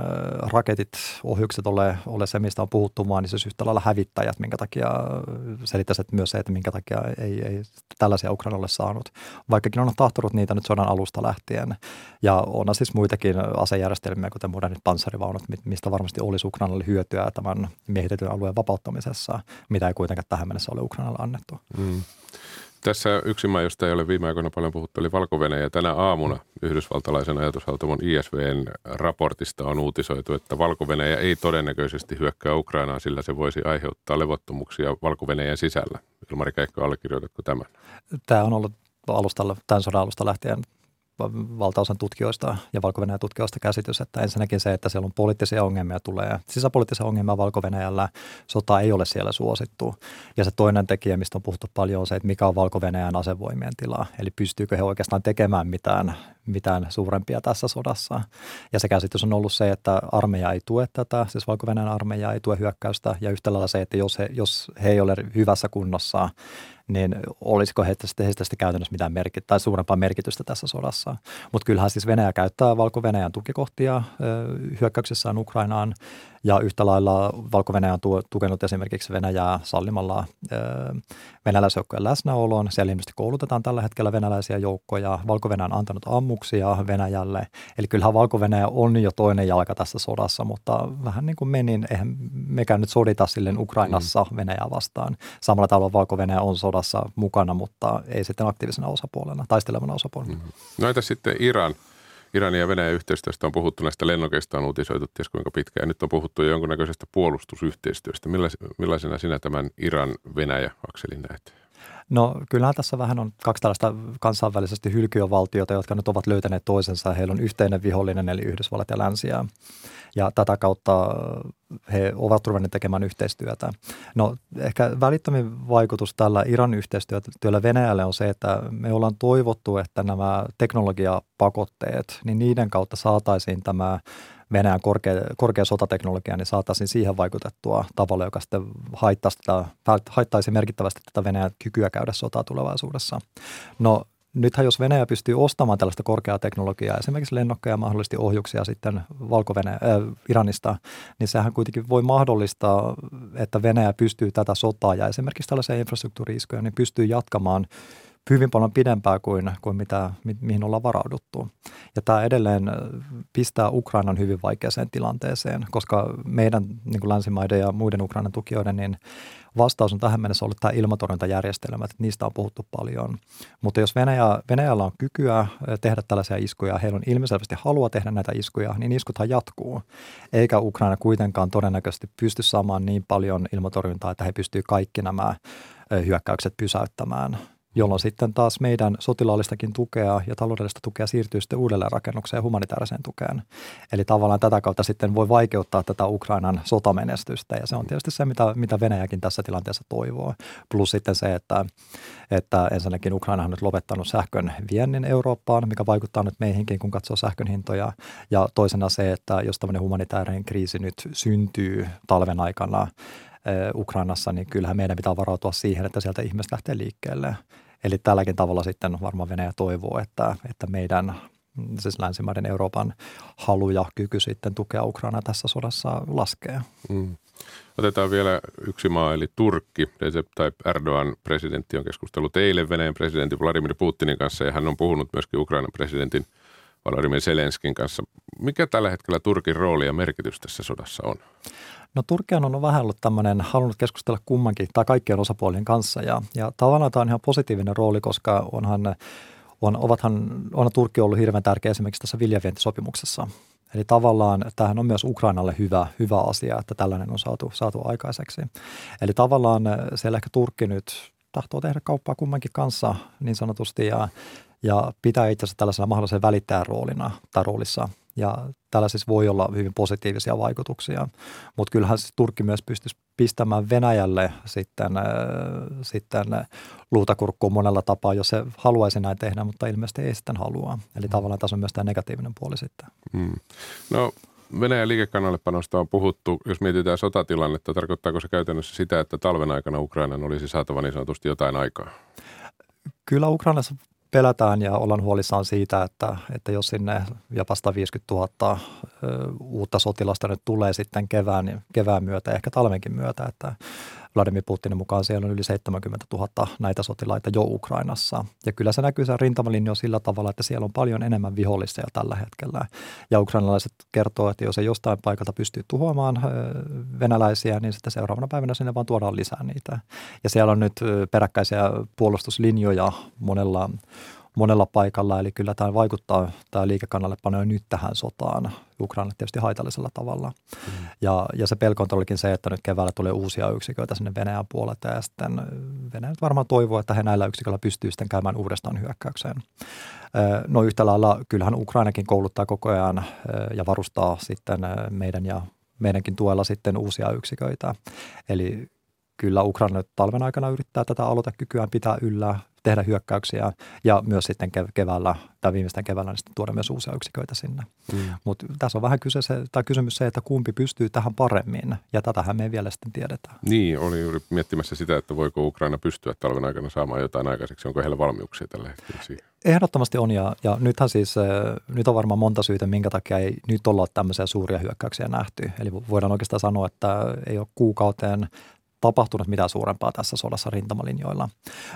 raketit, 0.53 0.89
ohjukset 1.25 1.67
ole, 1.67 1.99
ole 2.07 2.27
se, 2.27 2.39
mistä 2.39 2.63
on 2.63 2.69
puhuttu, 2.69 3.09
vaan 3.09 3.23
niin 3.23 3.31
siis 3.31 3.47
yhtä 3.47 3.65
lailla 3.65 3.83
hävittäjät, 3.85 4.39
minkä 4.39 4.57
takia 4.57 4.91
selittäisi 5.65 6.03
myös 6.13 6.31
se, 6.31 6.39
että 6.39 6.53
minkä 6.53 6.73
takia 6.73 6.99
ei, 7.19 7.43
ei 7.43 7.63
tällaisia 7.99 8.33
Ukraina 8.33 8.59
ole 8.59 8.69
saanut. 8.69 9.09
Vaikkakin 9.51 9.83
on 9.83 9.93
tahtonut 9.97 10.33
niitä 10.33 10.55
nyt 10.55 10.67
sodan 10.67 10.89
alusta 10.89 11.23
lähtien. 11.23 11.77
Ja 12.23 12.45
on 12.47 12.75
siis 12.75 12.95
muitakin 12.95 13.37
asejärjestelmiä, 13.57 14.31
kuten 14.31 14.51
modernit 14.51 14.85
panssarivaunut, 14.85 15.43
mistä 15.65 15.91
varmasti 15.91 16.21
olisi 16.21 16.47
Ukrainalle 16.47 16.85
hyötyä 16.87 17.31
tämän 17.35 17.69
miehitetyn 17.87 18.31
alueen 18.31 18.57
vapauttamisessa, 18.57 19.41
mitä 19.69 19.89
ei 19.89 19.95
kuitenkaan 19.95 20.25
tähän 20.29 20.49
mennessä 20.49 20.73
ole 20.73 20.81
Ukrainalle 20.81 21.19
annettu. 21.21 21.61
Mm. 21.77 22.03
Tässä 22.85 23.23
yksi 23.25 23.49
maa, 23.49 23.63
josta 23.63 23.87
ei 23.87 23.93
ole 23.93 24.09
viime 24.09 24.27
aikoina 24.27 24.51
paljon 24.55 24.73
puhuttu, 24.73 25.01
oli 25.01 25.13
valko 25.13 25.39
ja 25.61 25.71
tänä 25.71 25.95
aamuna 25.95 26.39
yhdysvaltalaisen 26.63 27.39
ajatushaltamon 27.39 27.99
ISVn 28.03 28.65
raportista 28.85 29.65
on 29.65 29.79
uutisoitu, 29.79 30.35
että 30.35 30.59
valko 30.59 30.87
ei 31.17 31.37
todennäköisesti 31.37 32.19
hyökkää 32.19 32.55
Ukrainaan, 32.55 33.01
sillä 33.01 33.23
se 33.23 33.37
voisi 33.37 33.61
aiheuttaa 33.65 34.19
levottomuuksia 34.19 34.97
valko 35.03 35.27
sisällä. 35.57 35.99
Ilmari 36.31 36.53
Keikko, 36.53 36.85
allekirjoitatko 36.85 37.43
tämän? 37.43 37.67
Tämä 38.27 38.45
on 38.45 38.53
ollut 38.53 38.73
alustalla, 39.09 39.57
tämän 39.67 39.83
sodan 39.83 40.01
alusta 40.01 40.25
lähtien 40.25 40.63
valtaosan 41.59 41.99
tutkijoista 41.99 42.57
ja 42.73 42.83
valko 42.83 43.03
tutkijoista 43.21 43.61
käsitys, 43.61 44.01
että 44.01 44.21
ensinnäkin 44.21 44.61
se, 44.61 44.73
että 44.73 44.89
siellä 44.89 45.07
on 45.07 45.13
poliittisia 45.13 45.65
ongelmia 45.65 46.01
tulee. 46.01 46.39
Sisäpoliittisia 46.49 47.07
ongelmia 47.07 47.37
valko 47.37 47.61
sota 48.47 48.81
ei 48.81 48.93
ole 48.93 49.05
siellä 49.05 49.33
suosittu. 49.33 49.95
Ja 50.37 50.45
se 50.45 50.51
toinen 50.51 50.87
tekijä, 50.87 51.17
mistä 51.17 51.39
on 51.39 51.43
puhuttu 51.43 51.67
paljon, 51.75 52.01
on 52.01 52.07
se, 52.07 52.17
että 52.17 52.27
mikä 52.27 52.47
on 52.47 52.55
valko 52.55 52.81
asevoimien 53.15 53.73
tila. 53.77 54.07
Eli 54.19 54.31
pystyykö 54.31 54.77
he 54.77 54.83
oikeastaan 54.83 55.23
tekemään 55.23 55.67
mitään, 55.67 56.15
mitään 56.47 56.87
suurempia 56.89 57.41
tässä 57.41 57.69
sodassa. 57.69 58.21
Ja 58.73 58.81
se 58.81 58.89
käsitys 58.89 59.25
on 59.25 59.33
ollut 59.33 59.53
se, 59.53 59.71
että 59.71 60.03
armeija 60.13 60.53
ei 60.53 60.61
tue 60.67 60.89
tätä, 60.93 61.27
siis 61.29 61.47
valko 61.47 61.67
armeija 61.93 62.33
ei 62.33 62.41
tue 62.41 62.59
hyökkäystä. 62.59 63.17
Ja 63.21 63.31
yhtä 63.31 63.53
lailla 63.53 63.67
se, 63.67 63.81
että 63.81 63.97
jos 63.97 64.19
he, 64.19 64.29
jos 64.33 64.71
he 64.83 64.91
ei 64.91 65.01
ole 65.01 65.15
hyvässä 65.35 65.69
kunnossa, 65.69 66.29
niin 66.93 67.17
olisiko 67.41 67.85
heistä 67.85 68.07
sitten 68.07 68.59
käytännössä 68.59 68.93
mitään 68.93 69.13
merkit- 69.13 69.45
tai 69.47 69.61
suurempaa 69.61 69.97
merkitystä 69.97 70.45
tässä 70.45 70.67
sodassa. 70.67 71.17
Mutta 71.53 71.67
kyllähän 71.67 71.91
siis 71.91 72.07
Venäjä 72.07 72.33
käyttää 72.33 72.77
Valko-Venäjän 72.77 73.33
tukikohtia 73.33 74.03
hyökkäyksessään 74.81 75.39
Ukrainaan 75.39 75.95
ja 76.45 76.61
yhtä 76.61 76.87
lailla 76.87 77.33
valko 77.53 77.73
on 77.73 78.23
tukenut 78.31 78.63
esimerkiksi 78.63 79.13
Venäjää 79.13 79.61
sallimalla 79.63 80.25
venäläisjoukkojen 81.45 82.05
läsnäoloon. 82.05 82.67
Siellä 82.71 82.93
ilmeisesti 82.93 83.13
koulutetaan 83.17 83.63
tällä 83.63 83.83
hetkellä 83.83 84.13
venäläisiä 84.13 84.59
joukkoja. 84.59 85.19
valko 85.27 85.49
on 85.49 85.73
antanut 85.73 86.03
ammuksia 86.07 86.77
Venäjälle. 86.87 87.47
Eli 87.79 87.89
kyllähän 87.89 88.15
valko 88.15 88.41
on 88.71 89.03
jo 89.03 89.11
toinen 89.17 89.49
jalka 89.49 89.75
tässä 89.75 89.99
sodassa, 89.99 90.45
mutta 90.45 90.89
vähän 91.05 91.27
niin 91.27 91.37
kuin 91.37 91.49
menin, 91.49 91.87
eihän 91.91 92.17
mekään 92.33 92.81
nyt 92.81 92.91
sodita 92.91 93.27
silleen 93.27 93.59
Ukrainassa 93.59 94.27
mm. 94.31 94.37
Venäjää 94.37 94.67
vastaan. 94.71 95.17
Samalla 95.41 95.69
tavalla 95.69 95.93
valko 95.93 96.17
on 96.41 96.57
sodassa 96.57 97.03
mukana, 97.15 97.55
mutta 97.55 98.03
ei 98.09 98.25
sitten 98.25 98.47
aktiivisena 98.47 98.87
osapuolena, 98.87 99.45
taistelevana 99.49 99.95
osapuolena. 99.95 100.35
Mm. 100.35 100.41
No 100.81 100.89
entä 100.89 101.01
sitten 101.01 101.37
Iran? 101.39 101.75
Iranin 102.35 102.61
ja 102.61 102.69
Venäjän 102.69 102.93
yhteistyöstä 102.93 103.47
on 103.47 103.53
puhuttu, 103.53 103.83
näistä 103.83 104.07
lennokeista 104.07 104.59
on 104.59 104.65
uutisoitu 104.65 105.07
ties 105.15 105.29
kuinka 105.29 105.51
pitkään. 105.51 105.89
Nyt 105.89 106.03
on 106.03 106.09
puhuttu 106.09 106.43
jo 106.43 106.51
jonkunnäköisestä 106.51 107.07
puolustusyhteistyöstä. 107.13 108.29
Millaisena 108.79 109.19
sinä 109.19 109.39
tämän 109.39 109.71
Iran-Venäjä-akselin 109.79 111.23
näet? 111.31 111.60
No 112.11 112.35
kyllähän 112.51 112.75
tässä 112.75 112.99
vähän 112.99 113.19
on 113.19 113.33
kaksi 113.45 113.61
tällaista 113.61 113.95
kansainvälisesti 114.21 114.93
hylkyövaltiota, 114.93 115.75
jotka 115.75 115.95
nyt 115.95 116.09
ovat 116.09 116.27
löytäneet 116.27 116.65
toisensa. 116.65 117.13
Heillä 117.13 117.33
on 117.33 117.41
yhteinen 117.41 117.83
vihollinen 117.83 118.29
eli 118.29 118.43
Yhdysvallat 118.43 118.91
ja 118.91 118.99
Länsiä. 118.99 119.45
Ja 120.17 120.31
tätä 120.35 120.57
kautta 120.57 121.15
he 121.93 122.13
ovat 122.17 122.47
ruvenneet 122.47 122.71
tekemään 122.71 123.03
yhteistyötä. 123.03 123.71
No 124.15 124.37
ehkä 124.59 124.91
välittömin 125.01 125.69
vaikutus 125.69 126.15
tällä 126.15 126.45
Iran 126.47 126.75
yhteistyöllä 126.75 127.63
Venäjälle 127.63 128.05
on 128.05 128.15
se, 128.15 128.29
että 128.29 128.63
me 128.71 128.93
ollaan 128.93 129.17
toivottu, 129.19 129.79
että 129.79 130.03
nämä 130.03 130.47
teknologiapakotteet, 130.59 132.21
niin 132.25 132.39
niiden 132.39 132.71
kautta 132.71 132.97
saataisiin 132.97 133.63
tämä 133.63 134.01
Venäjän 134.53 134.81
korkea, 134.81 135.15
korkea 135.37 135.65
sotateknologia, 135.65 136.37
niin 136.37 136.47
saataisiin 136.47 136.89
siihen 136.89 137.17
vaikutettua 137.17 137.85
tavalla, 137.97 138.25
joka 138.25 138.41
sitten 138.41 138.63
haittaisi, 138.93 139.39
tätä, 139.47 139.65
haittaisi 140.11 140.51
merkittävästi 140.51 141.01
tätä 141.13 141.25
Venäjän 141.25 141.51
kykyä 141.65 141.91
käydä 141.91 142.13
sotaa 142.13 142.45
tulevaisuudessa. 142.45 143.19
No 143.79 144.05
nythän 144.35 144.65
jos 144.65 144.81
Venäjä 144.81 145.07
pystyy 145.07 145.45
ostamaan 145.45 145.79
tällaista 145.79 146.03
korkeaa 146.03 146.39
teknologiaa, 146.39 146.97
esimerkiksi 146.97 147.35
lennokkeja 147.35 147.73
ja 147.73 147.77
mahdollisesti 147.77 148.17
ohjuksia 148.17 148.65
sitten 148.65 149.01
valko 149.11 149.55
äh, 149.67 149.75
Iranista, 150.29 150.77
niin 151.19 151.29
sehän 151.29 151.53
kuitenkin 151.53 151.89
voi 151.89 152.03
mahdollistaa, 152.03 152.95
että 153.35 153.63
Venäjä 153.63 153.93
pystyy 153.93 154.33
tätä 154.33 154.55
sotaa 154.55 154.95
ja 154.95 155.09
esimerkiksi 155.09 155.49
tällaisia 155.49 155.77
infrastruktuuriiskuja, 155.77 156.63
niin 156.63 156.75
pystyy 156.75 157.05
jatkamaan 157.05 157.67
hyvin 158.31 158.51
paljon 158.51 158.73
pidempää 158.73 159.19
kuin, 159.19 159.51
kuin 159.61 159.77
mitä, 159.77 160.11
mi, 160.25 160.37
mihin 160.41 160.65
ollaan 160.65 160.83
varauduttu. 160.83 161.49
Ja 161.97 162.03
tämä 162.03 162.23
edelleen 162.23 162.71
pistää 163.33 163.71
Ukrainan 163.71 164.19
hyvin 164.19 164.39
vaikeaseen 164.43 164.91
tilanteeseen, 164.91 165.67
koska 165.71 166.15
meidän 166.25 166.65
niin 166.85 167.01
kuin 167.01 167.09
länsimaiden 167.09 167.61
ja 167.61 167.73
muiden 167.73 168.03
Ukrainan 168.03 168.33
tukijoiden 168.33 168.77
niin 168.77 168.97
vastaus 169.57 169.93
on 169.93 169.99
tähän 169.99 170.21
mennessä 170.21 170.45
ollut 170.45 170.57
tämä 170.61 170.73
ilmatorjuntajärjestelmät, 170.73 171.91
että 171.91 172.03
niistä 172.03 172.27
on 172.27 172.33
puhuttu 172.35 172.67
paljon. 172.77 173.19
Mutta 173.61 173.81
jos 173.81 173.95
Venäjä, 173.95 174.25
Venäjällä 174.51 174.85
on 174.85 174.93
kykyä 174.99 175.47
tehdä 175.81 176.03
tällaisia 176.09 176.37
iskuja, 176.37 176.79
heillä 176.79 176.97
on 176.97 177.03
ilmiselvästi 177.07 177.55
halua 177.59 177.91
tehdä 177.91 178.11
näitä 178.11 178.33
iskuja, 178.35 178.75
niin 178.79 178.93
iskuthan 178.93 179.29
jatkuu. 179.29 179.83
Eikä 180.33 180.59
Ukraina 180.59 180.97
kuitenkaan 180.97 181.51
todennäköisesti 181.51 182.11
pysty 182.21 182.43
saamaan 182.43 182.87
niin 182.87 183.05
paljon 183.09 183.47
ilmatorjuntaa, 183.53 184.11
että 184.11 184.25
he 184.25 184.33
pystyvät 184.33 184.65
kaikki 184.69 185.03
nämä 185.03 185.35
hyökkäykset 186.07 186.55
pysäyttämään 186.57 187.39
jolloin 187.75 188.01
sitten 188.01 188.35
taas 188.35 188.61
meidän 188.61 188.97
sotilaallistakin 188.99 189.73
tukea 189.73 190.21
ja 190.27 190.37
taloudellista 190.37 190.81
tukea 190.83 191.07
siirtyy 191.07 191.41
sitten 191.41 191.59
uudelleen 191.59 191.93
rakennukseen 191.93 192.39
ja 192.39 192.43
humanitaariseen 192.43 193.03
tukeen. 193.03 193.43
Eli 193.93 194.05
tavallaan 194.05 194.41
tätä 194.41 194.61
kautta 194.61 194.83
sitten 194.83 195.15
voi 195.15 195.29
vaikeuttaa 195.29 195.83
tätä 195.83 196.07
Ukrainan 196.07 196.61
sotamenestystä 196.65 197.57
ja 197.57 197.67
se 197.67 197.77
on 197.77 197.87
tietysti 197.87 198.11
se, 198.11 198.25
mitä, 198.25 198.53
mitä 198.57 198.81
Venäjäkin 198.81 199.21
tässä 199.21 199.43
tilanteessa 199.43 199.85
toivoo. 199.89 200.35
Plus 200.69 200.91
sitten 200.91 201.15
se, 201.15 201.35
että, 201.35 201.65
että 202.31 202.69
ensinnäkin 202.73 203.13
Ukraina 203.13 203.45
on 203.45 203.51
nyt 203.51 203.63
lopettanut 203.63 204.09
sähkön 204.09 204.53
viennin 204.71 205.05
Eurooppaan, 205.05 205.69
mikä 205.69 205.87
vaikuttaa 205.87 206.23
nyt 206.23 206.41
meihinkin, 206.41 206.79
kun 206.79 206.91
katsoo 206.91 207.17
sähkön 207.17 207.47
hintoja. 207.47 207.93
Ja 208.31 208.49
toisena 208.55 208.89
se, 208.89 209.13
että 209.13 209.41
jos 209.45 209.59
tämmöinen 209.59 209.83
humanitaarinen 209.83 210.45
kriisi 210.45 210.79
nyt 210.79 210.95
syntyy 211.13 211.89
talven 212.07 212.41
aikana, 212.41 212.87
Ukrainassa, 213.75 214.33
niin 214.33 214.47
kyllähän 214.47 214.77
meidän 214.77 214.97
pitää 214.97 215.17
varautua 215.17 215.53
siihen, 215.53 215.87
että 215.87 216.01
sieltä 216.01 216.23
ihmiset 216.23 216.53
lähtee 216.53 216.79
liikkeelle. 216.79 217.37
Eli 217.85 217.99
tälläkin 217.99 218.37
tavalla 218.37 218.63
sitten 218.63 219.01
varmaan 219.01 219.29
Venäjä 219.29 219.53
toivoo, 219.57 219.99
että, 219.99 220.37
että 220.51 220.67
meidän 220.67 221.15
siis 221.79 221.99
länsimaiden 221.99 222.47
Euroopan 222.47 222.95
halu 223.37 223.71
ja 223.71 223.85
kyky 223.95 224.21
sitten 224.21 224.55
tukea 224.55 224.85
Ukrainaa 224.85 225.23
tässä 225.23 225.49
sodassa 225.49 226.03
laskee. 226.07 226.61
Mm. 226.89 227.17
Otetaan 227.79 228.11
vielä 228.11 228.41
yksi 228.67 228.89
maa, 228.89 229.15
eli 229.15 229.27
Turkki. 229.37 229.87
Recep 230.01 230.27
Tayyip 230.35 230.55
Erdogan 230.67 231.17
presidentti 231.25 231.77
on 231.79 231.85
keskustellut 231.85 232.37
eilen 232.37 232.69
Venäjän 232.69 232.95
presidentin 232.95 233.39
Vladimir 233.39 233.75
Putinin 233.75 234.19
kanssa 234.19 234.45
ja 234.45 234.53
hän 234.53 234.69
on 234.69 234.77
puhunut 234.77 235.09
myöskin 235.13 235.41
Ukrainan 235.41 235.71
presidentin 235.73 236.27
Vladimir 236.85 237.21
Zelenskin 237.21 237.75
kanssa. 237.75 238.03
Mikä 238.39 238.67
tällä 238.67 238.91
hetkellä 238.91 239.21
Turkin 239.21 239.57
rooli 239.57 239.87
ja 239.87 239.93
merkitys 239.93 240.41
tässä 240.41 240.63
sodassa 240.63 241.03
on? 241.07 241.17
No 241.95 242.03
Turkki 242.07 242.35
on 242.35 242.63
vähän 242.63 242.83
ollut 242.83 242.97
tämmöinen, 243.01 243.41
halunnut 243.41 243.77
keskustella 243.77 244.19
kummankin 244.27 244.69
tai 244.73 244.85
kaikkien 244.85 245.21
osapuolien 245.21 245.65
kanssa 245.65 246.03
ja, 246.03 246.23
ja 246.35 246.53
tavallaan 246.57 246.93
tämä 246.93 247.01
on 247.01 247.09
ihan 247.09 247.21
positiivinen 247.25 247.77
rooli, 247.77 248.01
koska 248.01 248.49
onhan, 248.53 248.97
on, 249.61 249.77
ovathan, 249.77 250.31
on 250.55 250.71
Turkki 250.75 251.01
ollut 251.01 251.19
hirveän 251.19 251.43
tärkeä 251.43 251.71
esimerkiksi 251.71 252.01
tässä 252.01 252.19
viljavientisopimuksessa. 252.19 253.27
Eli 253.75 253.85
tavallaan 253.85 254.45
tämähän 254.57 254.79
on 254.79 254.87
myös 254.87 255.05
Ukrainalle 255.05 255.55
hyvä, 255.59 255.87
hyvä 255.99 256.21
asia, 256.21 256.59
että 256.61 256.75
tällainen 256.75 257.11
on 257.11 257.19
saatu, 257.19 257.51
saatu 257.55 257.81
aikaiseksi. 257.85 258.43
Eli 259.01 259.13
tavallaan 259.15 259.63
siellä 259.95 260.17
ehkä 260.17 260.29
Turkki 260.33 260.67
nyt 260.67 261.13
tahtoo 261.33 261.61
tehdä 261.61 261.81
kauppaa 261.85 262.15
kummankin 262.15 262.51
kanssa 262.55 262.95
niin 263.21 263.37
sanotusti 263.37 263.87
ja, 263.87 264.09
ja 264.63 264.93
pitää 265.03 265.29
itse 265.29 265.45
asiassa 265.45 265.57
tällaisena 265.57 265.87
mahdollisen 265.87 266.23
välittäjän 266.23 266.67
roolina 266.67 267.11
tai 267.33 267.45
roolissa– 267.45 267.89
ja 268.17 268.39
tällä 268.71 268.89
siis 268.89 269.09
voi 269.09 269.29
olla 269.29 269.49
hyvin 269.57 269.75
positiivisia 269.75 270.39
vaikutuksia. 270.39 271.09
Mutta 271.57 271.73
kyllähän 271.73 271.99
siis 271.99 272.13
Turkki 272.17 272.43
myös 272.43 272.63
pystyisi 272.63 272.97
pistämään 273.17 273.71
Venäjälle 273.71 274.33
sitten, 274.45 274.97
äh, 274.97 275.05
sitten 275.83 276.25
luutakurkkuun 276.91 277.53
monella 277.53 277.83
tapaa, 277.83 278.15
jos 278.15 278.29
se 278.29 278.45
haluaisi 278.57 279.01
näin 279.01 279.19
tehdä, 279.19 279.45
mutta 279.45 279.67
ilmeisesti 279.67 280.03
ei 280.03 280.15
sitten 280.15 280.37
halua. 280.37 280.79
Eli 280.97 281.07
mm. 281.07 281.11
tavallaan 281.11 281.39
tässä 281.39 281.57
on 281.57 281.61
myös 281.61 281.73
tämä 281.73 281.85
negatiivinen 281.85 282.33
puoli 282.41 282.57
sitten. 282.57 282.89
Mm. 283.13 283.35
No 283.91 284.13
Venäjän 284.61 284.89
liikekannallepanosta 284.89 285.79
on 285.79 285.89
puhuttu, 285.89 286.39
jos 286.47 286.61
mietitään 286.61 286.99
sotatilannetta, 286.99 287.75
tarkoittaako 287.75 288.21
se 288.21 288.29
käytännössä 288.29 288.77
sitä, 288.77 289.01
että 289.01 289.19
talven 289.19 289.51
aikana 289.51 289.81
Ukrainan 289.81 290.23
olisi 290.23 290.49
saatava 290.49 290.83
niin 290.83 290.93
sanotusti 290.93 291.29
jotain 291.29 291.57
aikaa? 291.57 291.91
Kyllä 293.07 293.29
Ukrainassa 293.29 293.75
pelätään 294.11 294.63
ja 294.63 294.77
ollaan 294.77 295.03
huolissaan 295.03 295.45
siitä, 295.45 295.83
että, 295.83 296.17
että 296.35 296.53
jos 296.53 296.67
sinne 296.67 297.03
jopa 297.31 297.55
150 297.55 298.15
000 298.15 298.59
uutta 299.41 299.79
sotilasta 299.79 300.29
nyt 300.29 300.41
tulee 300.45 300.73
sitten 300.73 301.09
kevään, 301.09 301.63
kevään 301.73 302.05
myötä, 302.05 302.31
ehkä 302.31 302.51
talvenkin 302.51 302.93
myötä, 302.93 303.25
että 303.29 303.55
Vladimir 304.15 304.43
Putinin 304.47 304.79
mukaan 304.79 305.05
siellä 305.05 305.25
on 305.25 305.31
yli 305.31 305.45
70 305.45 306.07
000 306.13 306.29
näitä 306.59 306.83
sotilaita 306.83 307.31
jo 307.35 307.43
Ukrainassa. 307.43 308.25
Ja 308.47 308.53
kyllä 308.53 308.73
se 308.73 308.83
näkyy 308.83 309.05
se 309.05 309.17
rintamalinjo 309.17 309.75
sillä 309.75 310.01
tavalla, 310.01 310.31
että 310.31 310.43
siellä 310.43 310.65
on 310.65 310.73
paljon 310.73 311.03
enemmän 311.03 311.37
vihollisia 311.37 311.85
tällä 311.93 312.17
hetkellä. 312.17 312.67
Ja 313.11 313.21
ukrainalaiset 313.21 313.73
kertoo, 313.93 314.31
että 314.31 314.45
jos 314.45 314.59
ei 314.59 314.65
jostain 314.65 314.99
paikalta 315.05 315.33
pystyy 315.33 315.63
tuhoamaan 315.69 316.23
venäläisiä, 317.01 317.61
niin 317.61 317.73
sitten 317.73 317.91
seuraavana 317.91 318.29
päivänä 318.29 318.55
sinne 318.55 318.75
vaan 318.75 318.87
tuodaan 318.87 319.17
lisää 319.17 319.43
niitä. 319.43 319.79
Ja 320.25 320.31
siellä 320.31 320.53
on 320.53 320.61
nyt 320.61 320.81
peräkkäisiä 321.11 321.63
puolustuslinjoja 321.97 322.93
monella 323.19 323.71
monella 324.37 324.67
paikalla, 324.67 325.21
eli 325.21 325.33
kyllä 325.33 325.55
tämä 325.55 325.75
vaikuttaa, 325.75 326.31
tämä 326.51 326.69
liikekannallepano 326.69 327.45
nyt 327.45 327.63
tähän 327.69 327.95
sotaan 327.95 328.53
Ukrainalle 328.81 329.15
tietysti 329.19 329.39
haitallisella 329.39 329.89
tavalla. 329.95 330.33
Mm. 330.67 330.87
Ja, 331.01 331.27
ja 331.35 331.47
se 331.47 331.57
pelko 331.57 331.83
on 331.83 331.89
todellakin 331.89 332.19
se, 332.19 332.33
että 332.33 332.51
nyt 332.51 332.61
keväällä 332.63 332.93
tulee 332.95 333.13
uusia 333.13 333.49
yksiköitä 333.49 333.95
sinne 333.95 334.13
Venäjän 334.17 334.45
puolelta 334.53 334.89
ja 334.89 335.03
sitten 335.03 335.43
Venäjä 335.95 336.13
varmaan 336.23 336.47
toivoo, 336.47 336.79
että 336.79 336.95
he 336.95 337.03
näillä 337.03 337.27
yksiköillä 337.27 337.59
pystyy 337.59 337.91
sitten 337.91 338.09
käymään 338.09 338.37
uudestaan 338.37 338.81
hyökkäykseen. 338.81 339.37
No 340.49 340.63
yhtä 340.63 340.87
lailla 340.87 341.21
kyllähän 341.29 341.55
Ukrainakin 341.55 342.07
kouluttaa 342.07 342.47
koko 342.47 342.69
ajan 342.71 343.05
ja 343.55 343.67
varustaa 343.67 344.17
sitten 344.21 344.61
meidän 344.91 345.27
ja 345.27 345.43
meidänkin 345.79 346.17
tuella 346.17 346.45
sitten 346.45 346.77
uusia 346.77 347.11
yksiköitä. 347.11 347.75
Eli 348.29 348.67
kyllä 349.17 349.43
Ukraina 349.43 349.79
nyt 349.79 349.89
talven 349.97 350.23
aikana 350.23 350.49
yrittää 350.49 350.85
tätä 350.85 351.07
aloitekykyään 351.07 351.71
pitää 351.71 351.99
yllä 352.03 352.39
tehdä 352.63 352.83
hyökkäyksiä 352.83 353.53
ja 353.85 354.03
myös 354.07 354.25
sitten 354.25 354.51
keväällä 354.75 355.15
tai 355.41 355.53
viimeistään 355.53 355.85
keväällä 355.85 356.11
niin 356.11 356.19
sitten 356.19 356.35
tuoda 356.35 356.53
myös 356.53 356.71
uusia 356.71 356.93
yksiköitä 356.95 357.35
sinne. 357.35 357.63
Mm. 357.93 357.99
Mutta 358.25 358.47
tässä 358.59 358.79
on 358.79 358.83
vähän 358.83 359.01
kyse 359.01 359.23
se, 359.23 359.45
tai 359.53 359.65
kysymys 359.65 359.97
se, 359.97 360.07
että 360.07 360.21
kumpi 360.21 360.53
pystyy 360.53 360.91
tähän 360.91 361.15
paremmin 361.15 361.75
ja 361.93 362.03
tätähän 362.03 362.37
me 362.37 362.43
ei 362.43 362.51
vielä 362.51 362.71
sitten 362.71 362.93
tiedetä. 362.93 363.31
Niin, 363.43 363.79
oli 363.79 364.01
juuri 364.01 364.19
miettimässä 364.31 364.75
sitä, 364.75 364.97
että 364.97 365.17
voiko 365.17 365.47
Ukraina 365.47 365.79
pystyä 365.79 366.15
talven 366.21 366.45
aikana 366.45 366.71
saamaan 366.71 367.01
jotain 367.01 367.29
aikaiseksi. 367.29 367.69
Onko 367.69 367.81
heillä 367.81 367.99
valmiuksia 367.99 368.49
tällä 368.49 368.69
hetkellä 368.69 369.03
siihen? 369.03 369.25
Ehdottomasti 369.45 369.99
on 369.99 370.11
ja, 370.11 370.37
ja 370.45 370.57
nythän 370.61 370.89
siis, 370.89 371.15
nyt 371.75 371.89
on 371.89 371.95
varmaan 371.95 372.19
monta 372.19 372.43
syytä, 372.43 372.67
minkä 372.67 372.91
takia 372.91 373.19
ei 373.19 373.37
nyt 373.49 373.67
olla 373.67 373.87
tämmöisiä 373.95 374.27
suuria 374.27 374.59
hyökkäyksiä 374.59 375.09
nähty. 375.09 375.51
Eli 375.61 375.73
voidaan 375.73 376.13
oikeastaan 376.13 376.41
sanoa, 376.41 376.67
että 376.67 376.97
ei 377.27 377.39
ole 377.39 377.47
kuukauteen 377.55 378.29
tapahtunut 378.81 379.29
mitään 379.29 379.49
suurempaa 379.49 379.93
tässä 379.93 380.17
sodassa 380.17 380.51
rintamalinjoilla. 380.51 381.29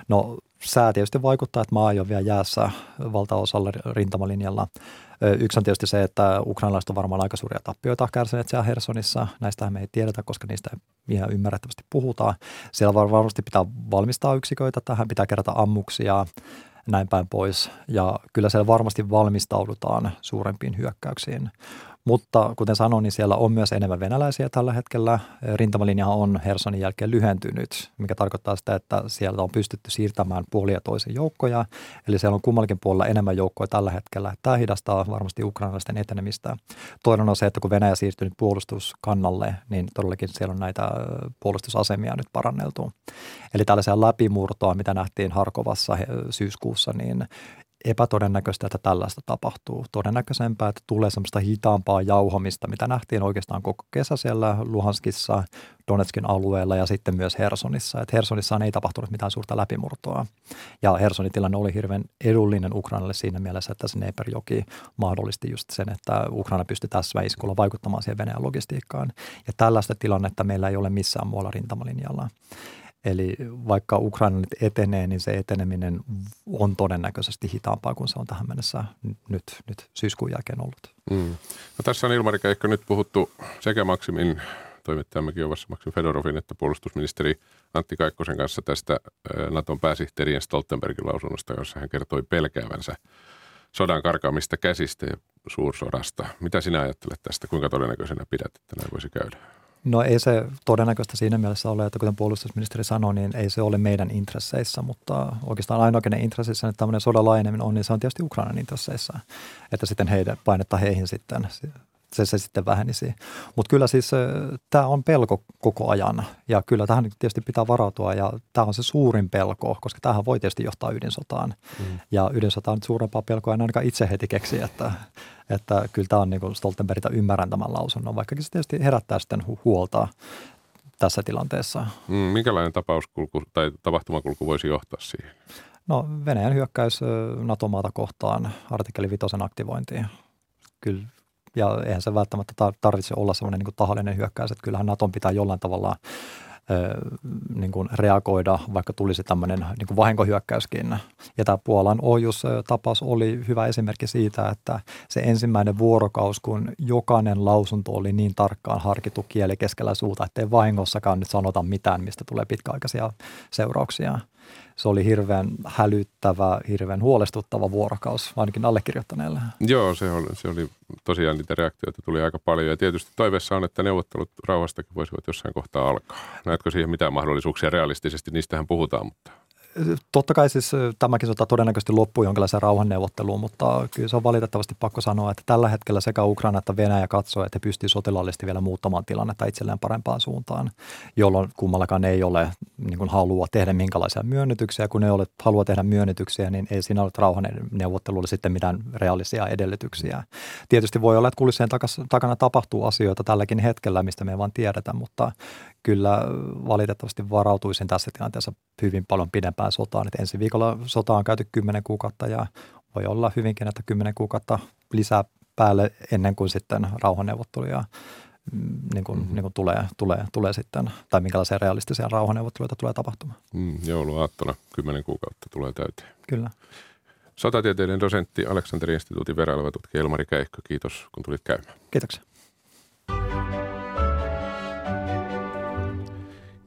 No 0.08 0.36
sää 0.64 0.92
tietysti 0.92 1.22
vaikuttaa, 1.22 1.62
että 1.62 1.74
maa 1.74 1.92
ei 1.92 2.00
ole 2.00 2.08
vielä 2.08 2.20
jäässä 2.20 2.70
valtaosalla 3.12 3.70
rintamalinjalla. 3.90 4.66
Yksi 5.40 5.58
on 5.58 5.64
tietysti 5.64 5.86
se, 5.86 6.02
että 6.02 6.40
ukrainalaiset 6.46 6.90
on 6.90 6.96
varmaan 6.96 7.22
aika 7.22 7.36
suuria 7.36 7.60
tappioita 7.64 8.08
kärsineet 8.12 8.48
siellä 8.48 8.64
Hersonissa. 8.64 9.26
Näistä 9.40 9.70
me 9.70 9.80
ei 9.80 9.88
tiedetä, 9.92 10.22
koska 10.22 10.46
niistä 10.46 10.70
ihan 11.08 11.32
ymmärrettävästi 11.32 11.84
puhutaan. 11.90 12.34
Siellä 12.72 12.94
varmasti 12.94 13.42
pitää 13.42 13.64
valmistaa 13.90 14.34
yksiköitä 14.34 14.80
tähän, 14.84 15.08
pitää 15.08 15.26
kerätä 15.26 15.52
ammuksia, 15.54 16.26
näin 16.86 17.08
päin 17.08 17.28
pois. 17.28 17.70
Ja 17.88 18.18
kyllä 18.32 18.48
siellä 18.48 18.66
varmasti 18.66 19.10
valmistaudutaan 19.10 20.10
suurempiin 20.20 20.78
hyökkäyksiin. 20.78 21.50
Mutta 22.06 22.54
kuten 22.56 22.76
sanoin, 22.76 23.02
niin 23.02 23.12
siellä 23.12 23.36
on 23.36 23.52
myös 23.52 23.72
enemmän 23.72 24.00
venäläisiä 24.00 24.48
tällä 24.48 24.72
hetkellä. 24.72 25.18
Rintamalinja 25.54 26.06
on 26.06 26.40
Hersonin 26.44 26.80
jälkeen 26.80 27.10
lyhentynyt, 27.10 27.92
mikä 27.98 28.14
tarkoittaa 28.14 28.56
sitä, 28.56 28.74
että 28.74 29.02
siellä 29.06 29.42
on 29.42 29.50
pystytty 29.50 29.90
siirtämään 29.90 30.44
puolia 30.50 30.80
toisen 30.84 31.14
joukkoja. 31.14 31.64
Eli 32.08 32.18
siellä 32.18 32.34
on 32.34 32.42
kummallakin 32.42 32.78
puolella 32.82 33.06
enemmän 33.06 33.36
joukkoja 33.36 33.68
tällä 33.68 33.90
hetkellä. 33.90 34.34
Tämä 34.42 34.56
hidastaa 34.56 35.06
varmasti 35.10 35.44
ukrainalaisten 35.44 35.96
etenemistä. 35.96 36.56
Toinen 37.02 37.28
on 37.28 37.36
se, 37.36 37.46
että 37.46 37.60
kun 37.60 37.70
Venäjä 37.70 37.94
siirtyy 37.94 38.26
nyt 38.26 38.34
puolustuskannalle, 38.36 39.54
niin 39.68 39.88
todellakin 39.94 40.28
siellä 40.28 40.52
on 40.52 40.60
näitä 40.60 40.90
puolustusasemia 41.40 42.16
nyt 42.16 42.26
paranneltu. 42.32 42.92
Eli 43.54 43.64
tällaisia 43.64 44.00
läpimurtoa, 44.00 44.74
mitä 44.74 44.94
nähtiin 44.94 45.32
Harkovassa 45.32 45.98
syyskuussa, 46.30 46.92
niin 46.92 47.28
epätodennäköistä, 47.84 48.66
että 48.66 48.78
tällaista 48.78 49.20
tapahtuu. 49.26 49.84
Todennäköisempää, 49.92 50.68
että 50.68 50.82
tulee 50.86 51.10
semmoista 51.10 51.40
hitaampaa 51.40 52.02
jauhamista, 52.02 52.68
mitä 52.68 52.86
nähtiin 52.86 53.22
oikeastaan 53.22 53.62
koko 53.62 53.84
kesä 53.90 54.16
siellä 54.16 54.56
Luhanskissa, 54.60 55.42
Donetskin 55.88 56.30
alueella 56.30 56.76
ja 56.76 56.86
sitten 56.86 57.16
myös 57.16 57.38
Hersonissa. 57.38 58.00
Et 58.00 58.12
Hersonissa 58.12 58.58
ei 58.64 58.72
tapahtunut 58.72 59.10
mitään 59.10 59.30
suurta 59.30 59.56
läpimurtoa. 59.56 60.26
Ja 60.82 60.94
Hersonin 60.94 61.32
tilanne 61.32 61.56
oli 61.56 61.74
hirveän 61.74 62.04
edullinen 62.24 62.74
Ukrainalle 62.74 63.14
siinä 63.14 63.38
mielessä, 63.38 63.72
että 63.72 63.88
se 63.88 63.98
Dnieperjoki 63.98 64.64
mahdollisti 64.96 65.50
just 65.50 65.70
sen, 65.70 65.88
että 65.88 66.26
Ukraina 66.30 66.64
pystyi 66.64 66.88
tässä 66.88 67.20
iskulla 67.20 67.56
vaikuttamaan 67.56 68.02
siihen 68.02 68.18
Venäjän 68.18 68.42
logistiikkaan. 68.42 69.12
Ja 69.46 69.52
tällaista 69.56 69.94
tilannetta 69.94 70.44
meillä 70.44 70.68
ei 70.68 70.76
ole 70.76 70.90
missään 70.90 71.26
muualla 71.26 71.50
rintamalinjalla. 71.50 72.28
Eli 73.04 73.36
vaikka 73.40 73.98
Ukraina 73.98 74.38
nyt 74.38 74.54
etenee, 74.60 75.06
niin 75.06 75.20
se 75.20 75.30
eteneminen 75.30 76.00
on 76.46 76.76
todennäköisesti 76.76 77.50
hitaampaa 77.52 77.94
kuin 77.94 78.08
se 78.08 78.18
on 78.18 78.26
tähän 78.26 78.48
mennessä 78.48 78.84
nyt, 79.28 79.42
nyt 79.68 79.90
syyskuun 79.94 80.30
jälkeen 80.30 80.60
ollut. 80.60 80.94
Mm. 81.10 81.30
No 81.78 81.82
tässä 81.84 82.06
on 82.06 82.12
Ilmari 82.12 82.38
Keikko 82.38 82.68
nyt 82.68 82.82
puhuttu 82.86 83.30
sekä 83.60 83.84
Maksimin 83.84 84.42
toimittajamme 84.84 85.32
Kiovassa 85.32 85.66
Maksim 85.70 85.92
Fedorovin 85.92 86.36
että 86.36 86.54
puolustusministeri 86.54 87.40
Antti 87.74 87.96
Kaikkosen 87.96 88.36
kanssa 88.36 88.62
tästä 88.62 89.00
Naton 89.50 89.80
pääsihteerien 89.80 90.42
Stoltenbergin 90.42 91.06
lausunnosta, 91.06 91.54
jossa 91.54 91.80
hän 91.80 91.88
kertoi 91.88 92.22
pelkäävänsä 92.22 92.94
sodan 93.72 94.02
karkaamista 94.02 94.56
käsistä 94.56 95.06
ja 95.06 95.16
suursodasta. 95.48 96.26
Mitä 96.40 96.60
sinä 96.60 96.80
ajattelet 96.80 97.22
tästä? 97.22 97.46
Kuinka 97.46 97.68
todennäköisenä 97.68 98.26
pidät, 98.30 98.52
että 98.56 98.76
näin 98.76 98.88
voisi 98.92 99.10
käydä? 99.10 99.36
No 99.84 100.02
ei 100.02 100.18
se 100.18 100.44
todennäköistä 100.64 101.16
siinä 101.16 101.38
mielessä 101.38 101.70
ole, 101.70 101.86
että 101.86 101.98
kuten 101.98 102.16
puolustusministeri 102.16 102.84
sanoi, 102.84 103.14
niin 103.14 103.36
ei 103.36 103.50
se 103.50 103.62
ole 103.62 103.78
meidän 103.78 104.10
intresseissä, 104.10 104.82
mutta 104.82 105.36
oikeastaan 105.46 105.80
ainoa, 105.80 106.00
kenen 106.00 106.20
intresseissä 106.20 106.72
tämmöinen 106.76 107.00
sodan 107.00 107.24
laajeneminen 107.24 107.66
on, 107.66 107.74
niin 107.74 107.84
se 107.84 107.92
on 107.92 108.00
tietysti 108.00 108.22
Ukrainan 108.22 108.58
intresseissä, 108.58 109.12
että 109.72 109.86
sitten 109.86 110.08
heidän 110.08 110.36
painetta 110.44 110.76
heihin 110.76 111.08
sitten 111.08 111.48
se, 112.14 112.26
se 112.26 112.38
sitten 112.38 112.64
vähenisi. 112.64 113.14
Mutta 113.56 113.70
kyllä 113.70 113.86
siis 113.86 114.10
tämä 114.70 114.86
on 114.86 115.04
pelko 115.04 115.42
koko 115.58 115.88
ajan 115.88 116.26
ja 116.48 116.62
kyllä 116.66 116.86
tähän 116.86 117.10
tietysti 117.18 117.40
pitää 117.40 117.66
varautua 117.66 118.14
ja 118.14 118.32
tämä 118.52 118.64
on 118.64 118.74
se 118.74 118.82
suurin 118.82 119.30
pelko, 119.30 119.78
koska 119.80 119.98
tähän 120.02 120.24
voi 120.24 120.40
tietysti 120.40 120.64
johtaa 120.64 120.90
ydinsotaan. 120.90 121.54
Mm. 121.78 122.00
Ja 122.10 122.30
ydinsota 122.32 122.70
on 122.70 122.76
nyt 122.76 122.82
suurempaa 122.82 123.22
pelkoa 123.22 123.54
en 123.54 123.60
ainakaan 123.60 123.86
itse 123.86 124.08
heti 124.10 124.28
keksi, 124.28 124.62
että, 124.62 124.92
että 125.50 125.84
kyllä 125.92 126.08
tämä 126.08 126.22
on 126.22 126.30
niin 126.30 126.40
kuin 126.40 126.54
Stoltenbergiltä 126.54 127.08
ymmärrän 127.08 127.50
tämän 127.50 127.72
lausunnon, 127.72 128.16
vaikkakin 128.16 128.44
se 128.44 128.50
tietysti 128.50 128.84
herättää 128.84 129.18
sitten 129.18 129.42
huolta 129.64 130.08
tässä 130.98 131.22
tilanteessa. 131.22 131.86
Mm, 132.08 132.14
minkälainen 132.14 132.72
tapauskulku 132.72 133.42
tai 133.52 133.72
tapahtumakulku 133.82 134.46
voisi 134.46 134.66
johtaa 134.66 135.00
siihen? 135.00 135.34
No 135.86 136.08
Venäjän 136.24 136.54
hyökkäys 136.54 137.00
NATO-maata 137.42 137.90
kohtaan, 137.94 138.52
artikkeli 138.70 139.10
5 139.10 139.26
aktivointiin. 139.40 140.06
Kyllä 140.80 141.02
ja 141.56 141.82
eihän 141.86 142.02
se 142.02 142.14
välttämättä 142.14 142.72
tarvitse 142.80 143.14
olla 143.16 143.34
semmoinen 143.34 143.60
niin 143.60 143.74
tahallinen 143.76 144.16
hyökkäys, 144.16 144.50
että 144.50 144.62
kyllähän 144.64 144.86
Naton 144.86 145.12
pitää 145.12 145.30
jollain 145.30 145.60
tavalla 145.60 145.96
niin 147.54 147.72
kuin 147.72 147.88
reagoida, 147.92 148.58
vaikka 148.74 148.92
tulisi 148.92 149.22
tämmöinen 149.22 149.58
niin 149.58 149.86
kuin 149.86 149.96
vahinkohyökkäyskin. 149.96 150.96
Ja 151.38 151.44
tämä 151.44 151.58
Puolan 151.64 151.98
ohjustapaus 152.02 153.02
oli 153.02 153.44
hyvä 153.48 153.66
esimerkki 153.66 154.06
siitä, 154.06 154.48
että 154.48 154.80
se 155.08 155.20
ensimmäinen 155.20 155.78
vuorokaus, 155.78 156.40
kun 156.40 156.72
jokainen 156.78 157.44
lausunto 157.44 157.92
oli 157.92 158.12
niin 158.12 158.34
tarkkaan 158.34 158.80
harkittu 158.80 159.24
kieli 159.28 159.56
keskellä 159.56 159.94
suuta, 159.94 160.24
ettei 160.24 160.50
vahingossakaan 160.50 161.18
nyt 161.20 161.30
sanota 161.30 161.62
mitään, 161.62 162.04
mistä 162.04 162.24
tulee 162.28 162.44
pitkäaikaisia 162.44 163.10
seurauksia 163.50 164.18
se 164.76 164.88
oli 164.88 165.04
hirveän 165.04 165.48
hälyttävä, 165.66 166.60
hirveän 166.68 167.02
huolestuttava 167.02 167.70
vuorokaus, 167.70 168.32
ainakin 168.36 168.64
allekirjoittaneelle. 168.64 169.40
Joo, 169.60 169.94
se 169.94 170.10
oli, 170.10 170.26
se 170.32 170.48
oli 170.48 170.68
tosiaan 171.04 171.36
niitä 171.36 171.54
reaktioita 171.54 172.02
tuli 172.02 172.22
aika 172.22 172.38
paljon. 172.38 172.68
Ja 172.68 172.76
tietysti 172.76 173.12
toiveessa 173.16 173.56
on, 173.56 173.64
että 173.64 173.82
neuvottelut 173.82 174.30
rauhastakin 174.48 174.94
voisivat 174.94 175.26
jossain 175.26 175.54
kohtaa 175.54 175.88
alkaa. 175.88 176.18
Näetkö 176.46 176.70
siihen 176.70 176.90
mitään 176.90 177.12
mahdollisuuksia 177.12 177.70
realistisesti? 177.70 178.30
Niistähän 178.30 178.66
puhutaan, 178.66 179.06
mutta 179.06 179.30
Totta 180.12 180.34
kai 180.34 180.48
siis 180.48 180.72
tämäkin 180.98 181.26
sota 181.26 181.46
todennäköisesti 181.46 181.92
loppuu 181.92 182.24
jonkinlaiseen 182.24 182.62
rauhanneuvotteluun, 182.62 183.40
mutta 183.40 183.88
kyllä 183.94 184.08
se 184.08 184.16
on 184.16 184.22
valitettavasti 184.22 184.76
pakko 184.80 185.00
sanoa, 185.00 185.30
että 185.30 185.42
tällä 185.46 185.68
hetkellä 185.68 186.00
sekä 186.00 186.24
Ukraina 186.24 186.58
että 186.58 186.76
Venäjä 186.76 187.08
katsoo, 187.08 187.44
että 187.44 187.56
he 187.56 187.60
pystyvät 187.60 187.92
sotilaallisesti 187.92 188.46
vielä 188.46 188.60
muuttamaan 188.60 189.04
tilannetta 189.04 189.46
itselleen 189.46 189.78
parempaan 189.78 190.20
suuntaan, 190.20 190.70
jolloin 191.16 191.48
kummallakaan 191.56 192.04
ei 192.04 192.22
ole 192.22 192.50
niin 192.78 192.98
kuin 192.98 193.10
halua 193.10 193.46
tehdä 193.52 193.72
minkälaisia 193.72 194.22
myönnytyksiä. 194.22 194.88
Kun 194.88 195.04
ei 195.04 195.10
ole 195.10 195.26
halua 195.42 195.64
tehdä 195.64 195.82
myönnytyksiä, 195.82 196.50
niin 196.50 196.66
ei 196.70 196.82
siinä 196.82 197.02
ole 197.02 197.10
rauhanneuvottelulle 197.18 198.26
sitten 198.26 198.52
mitään 198.52 198.78
reaalisia 198.94 199.46
edellytyksiä. 199.46 200.24
Tietysti 200.68 201.00
voi 201.00 201.16
olla, 201.16 201.28
että 201.28 201.38
kulisseen 201.38 201.68
takana 202.08 202.36
tapahtuu 202.36 202.84
asioita 202.84 203.24
tälläkin 203.24 203.58
hetkellä, 203.58 204.02
mistä 204.02 204.24
me 204.24 204.30
ei 204.30 204.38
vaan 204.38 204.52
tiedetä, 204.52 204.92
mutta 204.92 205.32
kyllä 205.82 206.20
valitettavasti 206.68 207.30
varautuisin 207.30 207.86
tässä 207.86 208.10
tilanteessa 208.16 208.52
hyvin 208.82 209.04
paljon 209.08 209.30
pidempään 209.30 209.63
sotaan. 209.70 210.06
Et 210.06 210.20
ensi 210.20 210.38
viikolla 210.38 210.78
sota 210.86 211.12
on 211.12 211.24
käyty 211.24 211.48
10 211.52 211.82
kuukautta 211.82 212.26
ja 212.26 212.46
voi 212.94 213.06
olla 213.06 213.32
hyvinkin, 213.36 213.68
että 213.68 213.82
10 213.86 214.14
kuukautta 214.14 214.58
lisää 214.92 215.24
päälle 215.56 215.92
ennen 216.12 216.36
kuin 216.36 216.50
sitten 216.50 216.86
rauhanneuvotteluja 217.02 217.84
mm, 218.52 218.78
niin 218.94 219.04
kuin, 219.04 219.18
mm-hmm. 219.18 219.34
niin 219.34 219.42
kuin 219.42 219.54
tulee, 219.54 219.84
tulee, 219.96 220.24
tulee 220.32 220.52
sitten, 220.52 220.90
tai 221.08 221.20
minkälaisia 221.20 221.58
realistisia 221.58 222.08
rauhanneuvotteluita 222.08 222.76
tulee 222.76 222.92
tapahtumaan. 222.92 223.38
Mm, 223.54 223.78
jouluaattona 223.84 224.54
10 224.74 225.04
kuukautta 225.04 225.46
tulee 225.50 225.72
täyteen. 225.72 226.08
Kyllä. 226.28 226.50
Sotatieteiden 227.36 228.00
dosentti 228.00 228.46
Aleksanteri 228.46 228.94
instituutin 228.94 229.36
verailuva 229.36 229.70
tutkija 229.70 230.00
Elmari 230.00 230.26
Käikkö, 230.26 230.62
kiitos 230.68 231.06
kun 231.12 231.22
tulit 231.22 231.40
käymään. 231.44 231.74
Kiitoksia. 231.90 232.22